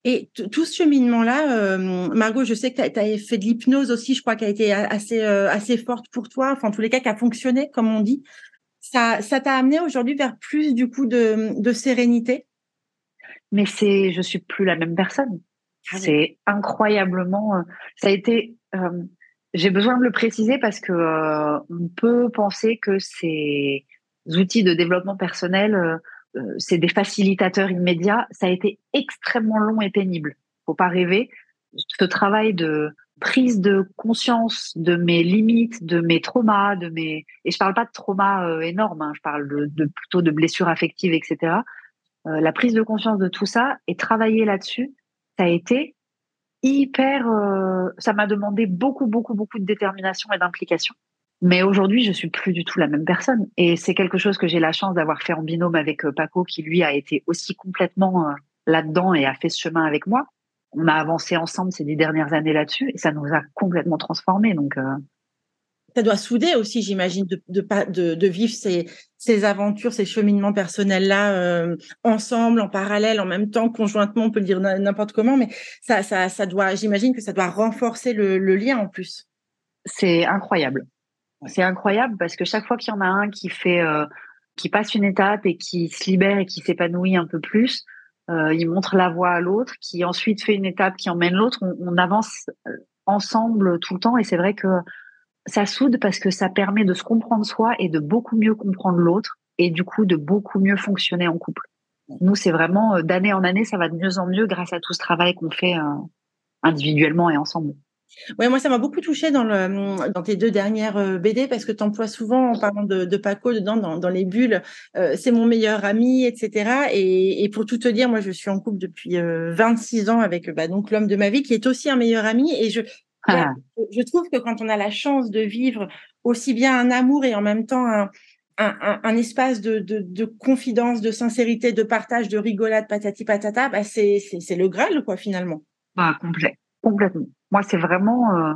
Et 0.04 0.32
tout 0.52 0.66
ce 0.66 0.76
cheminement-là, 0.78 1.56
euh, 1.56 1.78
Margot, 2.10 2.44
je 2.44 2.56
sais 2.56 2.74
que 2.74 2.82
tu 2.82 3.00
as, 3.00 3.18
fait 3.20 3.38
de 3.38 3.44
l'hypnose 3.44 3.92
aussi, 3.92 4.16
je 4.16 4.22
crois 4.22 4.36
qu'elle 4.36 4.48
a 4.48 4.52
été 4.52 4.74
assez, 4.74 5.22
euh, 5.22 5.48
assez 5.52 5.78
forte 5.78 6.08
pour 6.12 6.28
toi, 6.28 6.54
enfin 6.54 6.70
en 6.70 6.72
tous 6.72 6.82
les 6.82 6.90
cas 6.90 7.02
qui 7.02 7.10
a 7.10 7.16
fonctionné, 7.16 7.70
comme 7.70 7.88
on 7.88 8.02
dit. 8.02 8.24
Ça, 8.80 9.22
ça 9.22 9.40
t'a 9.40 9.54
amené 9.56 9.80
aujourd'hui 9.80 10.16
vers 10.16 10.36
plus 10.40 10.74
du 10.74 10.90
coup 10.90 11.06
de, 11.06 11.62
de 11.62 11.72
sérénité? 11.72 12.48
Mais 13.52 13.68
c'est, 13.68 14.12
je 14.12 14.22
suis 14.24 14.40
plus 14.40 14.66
la 14.66 14.76
même 14.76 14.96
personne. 14.96 15.40
C'est 15.84 16.38
incroyablement, 16.46 17.58
euh, 17.58 17.62
ça 17.98 18.08
a 18.08 18.12
été, 18.12 18.56
j'ai 19.54 19.70
besoin 19.70 19.98
de 19.98 20.04
le 20.04 20.12
préciser 20.12 20.58
parce 20.58 20.80
que 20.80 20.94
on 21.70 21.88
peut 21.96 22.30
penser 22.30 22.78
que 22.78 23.00
ces 23.00 23.86
outils 24.28 24.64
de 24.64 24.74
développement 24.74 25.18
personnel 25.18 26.00
euh, 26.36 26.56
c'est 26.58 26.78
des 26.78 26.88
facilitateurs 26.88 27.72
immédiats. 27.72 28.28
Ça 28.32 28.48
a 28.48 28.50
été 28.50 28.80
extrêmement 28.94 29.60
long 29.60 29.82
et 29.82 29.90
pénible. 29.90 30.36
Faut 30.66 30.74
pas 30.74 30.88
rêver. 30.88 31.30
Ce 31.76 32.06
travail 32.06 32.54
de 32.54 32.92
prise 33.20 33.62
de 33.62 33.88
conscience 33.96 34.74
de 34.76 34.96
mes 34.96 35.24
limites, 35.24 35.84
de 35.86 36.02
mes 36.02 36.20
traumas, 36.20 36.76
de 36.76 36.90
mes 36.90 37.26
et 37.46 37.52
je 37.52 37.58
parle 37.58 37.74
pas 37.74 37.86
de 37.86 37.92
traumas 37.92 38.48
euh, 38.48 38.60
énormes, 38.62 39.02
hein, 39.02 39.14
je 39.16 39.22
parle 39.22 39.48
de, 39.48 39.86
plutôt 39.86 40.22
de 40.22 40.32
blessures 40.32 40.68
affectives, 40.68 41.14
etc. 41.14 41.58
Euh, 42.26 42.42
la 42.42 42.52
prise 42.52 42.74
de 42.74 42.82
conscience 42.82 43.20
de 43.20 43.28
tout 43.28 43.46
ça 43.46 43.78
et 43.88 43.96
travailler 43.96 44.46
là-dessus, 44.46 44.94
ça 45.38 45.46
a 45.46 45.48
été 45.48 45.96
hyper. 46.62 47.26
ça 47.98 48.14
m'a 48.14 48.28
demandé 48.28 48.66
beaucoup, 48.66 49.08
beaucoup, 49.08 49.34
beaucoup 49.34 49.60
de 49.60 49.66
détermination 49.66 50.30
et 50.34 50.38
d'implication. 50.38 50.96
Mais 51.44 51.62
aujourd'hui, 51.62 52.06
je 52.06 52.14
suis 52.14 52.30
plus 52.30 52.54
du 52.54 52.64
tout 52.64 52.80
la 52.80 52.88
même 52.88 53.04
personne. 53.04 53.50
Et 53.58 53.76
c'est 53.76 53.94
quelque 53.94 54.18
chose 54.18 54.38
que 54.38 54.48
j'ai 54.48 54.62
la 54.62 54.72
chance 54.72 54.96
d'avoir 54.96 55.22
fait 55.22 55.34
en 55.34 55.44
binôme 55.44 55.76
avec 55.76 56.06
euh, 56.06 56.14
Paco, 56.14 56.46
qui 56.46 56.62
lui 56.62 56.84
a 56.84 56.94
été 56.94 57.22
aussi 57.28 57.54
complètement 57.54 58.30
euh, 58.30 58.34
là-dedans 58.66 59.14
et 59.14 59.26
a 59.26 59.34
fait 59.34 59.50
ce 59.50 59.60
chemin 59.60 59.84
avec 59.84 60.08
moi. 60.08 60.26
On 60.72 60.88
a 60.88 60.94
avancé 60.94 61.36
ensemble 61.36 61.74
ces 61.74 61.84
dix 61.84 61.98
dernières 61.98 62.32
années 62.32 62.54
là-dessus 62.54 62.92
et 62.94 62.98
ça 62.98 63.12
nous 63.12 63.26
a 63.26 63.42
complètement 63.56 63.98
transformés. 63.98 64.54
Donc, 64.54 64.78
euh, 64.78 64.96
ça 65.96 66.04
doit 66.04 66.18
souder 66.18 66.56
aussi, 66.56 66.82
j'imagine, 66.82 67.26
de, 67.26 67.42
de, 67.50 68.16
de, 68.16 68.28
vivre 68.28 68.54
ces, 68.54 68.90
ces 69.18 69.46
aventures, 69.46 69.94
ces 69.94 70.06
cheminements 70.06 70.54
personnels-là 70.54 71.68
ensemble, 72.04 72.62
en 72.62 72.70
parallèle, 72.70 73.20
en 73.20 73.26
même 73.26 73.50
temps, 73.50 73.70
conjointement, 73.70 74.26
on 74.26 74.32
peut 74.32 74.40
le 74.40 74.46
dire 74.46 74.60
n'importe 74.60 75.12
comment, 75.12 75.38
mais 75.38 75.50
ça, 75.82 76.04
ça, 76.04 76.30
ça 76.30 76.46
doit, 76.46 76.76
j'imagine 76.76 77.14
que 77.14 77.22
ça 77.22 77.34
doit 77.34 77.50
renforcer 77.50 78.14
le, 78.14 78.38
le 78.38 78.56
lien 78.56 78.78
en 78.78 78.88
plus. 78.88 79.28
C'est 79.86 80.26
incroyable. 80.26 80.88
C'est 81.48 81.64
incroyable 81.64 82.16
parce 82.18 82.36
que 82.36 82.46
chaque 82.46 82.66
fois 82.66 82.78
qu'il 82.78 82.94
y 82.94 82.98
en 82.98 83.02
a 83.02 83.06
un 83.06 83.30
qui 83.30 83.50
fait, 83.50 83.82
euh, 83.82 84.06
qui 84.56 84.70
passe 84.70 84.96
une 84.96 85.04
étape 85.04 85.46
et 85.46 85.58
qui 85.58 85.90
se 85.90 86.10
libère 86.10 86.38
et 86.38 86.46
qui 86.46 86.62
s'épanouit 86.62 87.18
un 87.18 87.28
peu 87.28 87.40
plus, 87.40 87.84
euh, 88.30 88.54
il 88.54 88.70
montre 88.70 88.96
la 88.96 89.10
voie 89.10 89.32
à 89.32 89.42
l'autre, 89.42 89.74
qui 89.82 90.06
ensuite 90.06 90.44
fait 90.44 90.54
une 90.54 90.66
étape 90.66 90.96
qui 90.96 91.10
emmène 91.10 91.34
l'autre. 91.34 91.60
On, 91.62 91.76
on, 91.80 91.98
avance 91.98 92.50
euh, 92.68 92.72
ensemble 93.06 93.80
tout 93.80 93.96
le 93.96 94.00
temps 94.00 94.18
et 94.18 94.24
c'est 94.24 94.38
vrai 94.38 94.54
que 94.54 94.68
ça 95.46 95.66
soude 95.66 96.00
parce 96.00 96.20
que 96.20 96.32
ça 96.32 96.50
permet 96.50 96.86
de 96.86 96.94
se 96.94 97.04
comprendre 97.04 97.46
soi 97.46 97.74
et 97.80 97.90
de 97.90 98.00
beaucoup 98.00 98.38
mieux 98.38 98.56
comprendre 98.56 98.98
l'autre 98.98 99.38
et 99.58 99.70
du 99.70 99.84
coup 99.84 100.06
de 100.06 100.16
beaucoup 100.16 100.60
mieux 100.60 100.78
fonctionner 100.78 101.28
en 101.28 101.38
couple. 101.38 101.68
Nous, 102.22 102.36
c'est 102.36 102.52
vraiment 102.52 103.02
d'année 103.02 103.34
en 103.34 103.44
année, 103.44 103.66
ça 103.66 103.78
va 103.78 103.90
de 103.90 103.96
mieux 103.96 104.18
en 104.18 104.28
mieux 104.28 104.46
grâce 104.46 104.74
à 104.74 104.80
tout 104.80 104.94
ce 104.94 105.00
travail 105.00 105.36
qu'on 105.36 105.50
fait 105.50 105.76
individuellement 106.64 107.30
et 107.30 107.38
ensemble. 107.38 107.74
Ouais, 108.40 108.48
moi, 108.48 108.60
ça 108.60 108.70
m'a 108.70 108.78
beaucoup 108.78 109.02
touché 109.02 109.32
dans, 109.32 109.44
le, 109.44 110.12
dans 110.12 110.22
tes 110.22 110.36
deux 110.36 110.52
dernières 110.52 110.98
euh, 110.98 111.18
BD 111.18 111.48
parce 111.48 111.66
que 111.66 111.72
tu 111.72 111.84
emploies 111.84 112.08
souvent, 112.08 112.52
en 112.52 112.60
parlant 112.60 112.84
de, 112.84 113.18
Paco, 113.18 113.54
dedans, 113.54 113.76
dans, 113.76 114.10
les 114.10 114.26
bulles, 114.26 114.62
euh, 114.96 115.16
c'est 115.18 115.32
mon 115.32 115.46
meilleur 115.46 115.84
ami, 115.86 116.26
etc. 116.26 116.90
Et, 116.94 117.50
pour 117.54 117.66
tout 117.66 117.78
te 117.78 117.88
dire, 117.88 118.10
moi, 118.10 118.22
je 118.22 118.32
suis 118.32 118.50
en 118.50 118.60
couple 118.60 118.78
depuis 118.78 119.18
26 119.18 120.10
euh, 120.10 120.12
ans 120.12 120.20
avec 120.20 120.50
bah, 120.54 120.68
donc 120.68 120.92
l'homme 120.92 121.08
de 121.08 121.16
ma 121.16 121.30
vie 121.30 121.44
qui 121.44 121.54
est 121.54 121.66
aussi 121.68 121.90
un 121.90 121.96
meilleur 121.96 122.26
ami. 122.26 122.54
Et 122.54 122.70
je, 122.70 122.82
ah. 123.28 123.54
je 123.92 124.02
trouve 124.02 124.28
que 124.32 124.38
quand 124.38 124.62
on 124.62 124.70
a 124.70 124.78
la 124.78 124.92
chance 124.92 125.32
de 125.32 125.40
vivre 125.40 125.88
aussi 126.24 126.54
bien 126.54 126.78
un 126.78 126.92
amour 126.92 127.26
et 127.26 127.36
en 127.36 127.42
même 127.42 127.66
temps 127.66 127.86
un, 127.86 128.10
un, 128.58 129.00
un, 129.04 129.18
espace 129.18 129.62
de, 129.62 129.80
de, 129.80 130.00
de, 130.02 130.26
confidence, 130.26 131.02
de 131.02 131.12
sincérité, 131.12 131.72
de 131.72 131.84
partage, 131.84 132.30
de 132.30 132.38
rigolade, 132.38 132.88
patati 132.88 133.26
patata, 133.26 133.70
bah 133.70 133.84
c'est 133.84 134.20
le 134.56 134.68
Graal, 134.68 135.04
quoi, 135.04 135.18
finalement. 135.18 135.64
Bah, 135.96 136.18
complet, 136.22 136.58
complètement. 136.82 137.26
Moi, 137.52 137.64
c'est 137.64 137.78
vraiment. 137.78 138.36
Euh, 138.36 138.54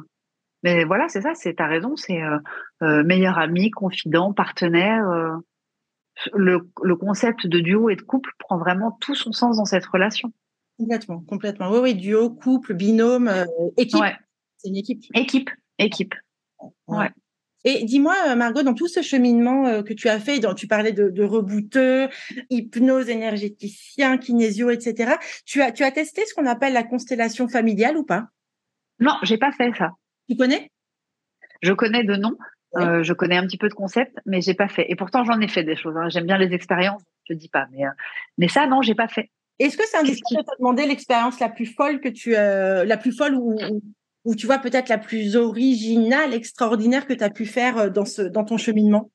mais 0.64 0.84
voilà, 0.86 1.08
c'est 1.08 1.22
ça, 1.22 1.34
c'est 1.36 1.56
ta 1.56 1.68
raison, 1.68 1.96
c'est 1.96 2.22
euh, 2.22 2.38
euh, 2.82 3.04
meilleur 3.04 3.38
ami, 3.38 3.72
confident, 3.72 4.34
partenaire. 4.34 5.04
Le, 6.34 6.68
le, 6.82 6.96
concept 6.96 7.46
de 7.46 7.60
duo 7.60 7.92
et 7.92 7.96
de 7.96 8.02
couple 8.02 8.32
prend 8.40 8.58
vraiment 8.58 8.92
tout 9.02 9.14
son 9.14 9.32
sens 9.32 9.58
dans 9.58 9.66
cette 9.66 9.86
relation. 9.86 10.34
Complètement, 10.80 11.22
complètement. 11.22 11.70
Oui, 11.72 11.80
oui, 11.80 11.96
duo, 11.96 12.32
couple, 12.32 12.74
binôme, 12.74 13.32
équipe. 13.78 14.02
C'est 14.58 14.70
une 14.70 14.78
équipe. 14.78 15.04
Équipe, 15.14 15.50
équipe. 15.80 16.16
Ouais. 16.88 17.10
Et 17.64 17.84
dis-moi, 17.84 18.36
Margot, 18.36 18.64
dans 18.64 18.74
tout 18.74 18.88
ce 18.88 19.02
cheminement 19.02 19.84
que 19.84 19.94
tu 19.94 20.08
as 20.08 20.20
fait, 20.20 20.40
dont 20.40 20.54
tu 20.54 20.68
parlais 20.68 20.94
de, 20.94 21.10
de 21.10 21.24
rebooteux, 21.24 22.08
hypnose 22.50 23.10
énergéticien, 23.10 24.18
kinésio, 24.18 24.70
etc., 24.70 25.16
tu 25.46 25.62
as, 25.62 25.72
tu 25.72 25.84
as 25.84 25.92
testé 25.92 26.26
ce 26.26 26.34
qu'on 26.34 26.46
appelle 26.46 26.74
la 26.74 26.84
constellation 26.84 27.48
familiale 27.48 27.98
ou 27.98 28.04
pas? 28.04 28.28
Non, 29.00 29.18
j'ai 29.24 29.38
pas 29.38 29.52
fait 29.52 29.72
ça. 29.78 29.92
Tu 30.30 30.38
connais? 30.38 30.72
Je 31.62 31.74
connais 31.74 32.04
de 32.04 32.16
nom. 32.16 32.38
Euh, 32.76 33.02
je 33.02 33.14
connais 33.14 33.38
un 33.38 33.46
petit 33.48 33.58
peu 33.58 33.70
de 33.70 33.74
concept, 33.74 34.18
mais 34.26 34.42
j'ai 34.42 34.54
pas 34.54 34.68
fait. 34.68 34.86
Et 34.92 34.96
pourtant, 34.96 35.24
j'en 35.24 35.40
ai 35.40 35.48
fait 35.48 35.64
des 35.64 35.76
choses. 35.76 35.96
Hein. 35.98 36.10
J'aime 36.10 36.26
bien 36.26 36.38
les 36.38 36.54
expériences. 36.54 37.02
Je 37.30 37.34
dis 37.34 37.50
pas, 37.50 37.68
mais 37.72 37.86
euh, 37.86 37.92
mais 38.38 38.48
ça, 38.48 38.68
non, 38.68 38.82
j'ai 38.82 38.96
pas 38.96 39.08
fait. 39.08 39.32
Est-ce 39.60 39.78
que 39.78 39.84
c'est 39.88 39.98
indiscret 39.98 40.36
de 40.36 40.42
te 40.42 40.58
demander 40.60 40.86
l'expérience 40.86 41.40
la 41.40 41.50
plus 41.50 41.66
folle 41.66 42.00
que 42.00 42.10
tu, 42.10 42.36
euh, 42.36 42.86
la 42.86 42.98
plus 42.98 43.12
folle 43.12 43.34
ou, 43.36 43.58
ou, 43.72 43.82
tu 44.36 44.46
vois 44.46 44.60
peut-être 44.60 44.90
la 44.90 44.98
plus 44.98 45.36
originale, 45.36 46.34
extraordinaire 46.34 47.06
que 47.08 47.14
tu 47.14 47.24
as 47.24 47.30
pu 47.30 47.46
faire 47.46 47.92
dans 47.92 48.06
ce, 48.06 48.22
dans 48.22 48.44
ton 48.44 48.58
cheminement? 48.58 49.12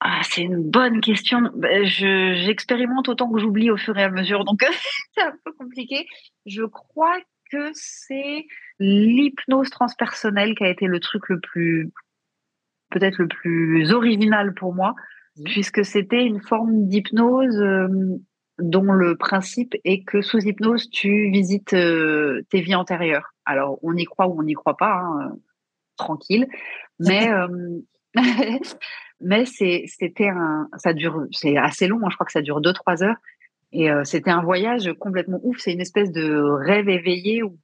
Ah, 0.00 0.20
c'est 0.22 0.42
une 0.42 0.62
bonne 0.62 1.00
question. 1.00 1.50
Ben, 1.56 1.84
j'expérimente 1.84 3.08
autant 3.08 3.30
que 3.30 3.40
j'oublie 3.40 3.70
au 3.70 3.76
fur 3.76 3.98
et 3.98 4.04
à 4.04 4.10
mesure, 4.10 4.44
donc 4.44 4.60
c'est 5.14 5.22
un 5.22 5.34
peu 5.44 5.52
compliqué. 5.52 6.06
Je 6.46 6.62
crois 6.62 7.18
que 7.50 7.70
c'est 7.72 8.46
l'hypnose 8.78 9.70
transpersonnelle 9.70 10.54
qui 10.54 10.64
a 10.64 10.68
été 10.68 10.86
le 10.86 11.00
truc 11.00 11.28
le 11.28 11.40
plus, 11.40 11.90
peut-être 12.90 13.18
le 13.18 13.26
plus 13.26 13.92
original 13.92 14.54
pour 14.54 14.72
moi, 14.72 14.94
puisque 15.44 15.84
c'était 15.84 16.24
une 16.24 16.42
forme 16.42 16.86
d'hypnose 16.86 17.60
euh, 17.60 17.88
dont 18.58 18.92
le 18.92 19.16
principe 19.16 19.74
est 19.84 20.04
que 20.04 20.20
sous 20.20 20.40
hypnose, 20.46 20.90
tu 20.90 21.30
visites 21.30 21.74
euh, 21.74 22.42
tes 22.50 22.60
vies 22.60 22.74
antérieures. 22.74 23.34
Alors, 23.48 23.78
on 23.82 23.96
y 23.96 24.04
croit 24.04 24.28
ou 24.28 24.38
on 24.38 24.42
n'y 24.42 24.54
croit 24.54 24.76
pas, 24.76 24.92
hein, 24.92 25.32
tranquille, 25.96 26.46
mais 27.00 27.28
euh, 27.32 27.80
mais 29.20 29.44
c'était 29.44 30.28
un 30.28 30.68
ça 30.76 30.92
dure 30.92 31.26
c'est 31.32 31.56
assez 31.56 31.88
long, 31.88 31.98
hein, 32.04 32.08
je 32.10 32.16
crois 32.16 32.26
que 32.26 32.32
ça 32.32 32.42
dure 32.42 32.60
deux 32.60 32.72
trois 32.72 33.02
heures 33.02 33.16
et 33.72 33.90
c'était 34.04 34.30
un 34.30 34.42
voyage 34.42 34.90
complètement 34.98 35.40
ouf. 35.42 35.58
C'est 35.58 35.74
une 35.74 35.82
espèce 35.82 36.10
de 36.10 36.40
rêve 36.40 36.88
éveillé 36.88 37.42
où 37.42 37.58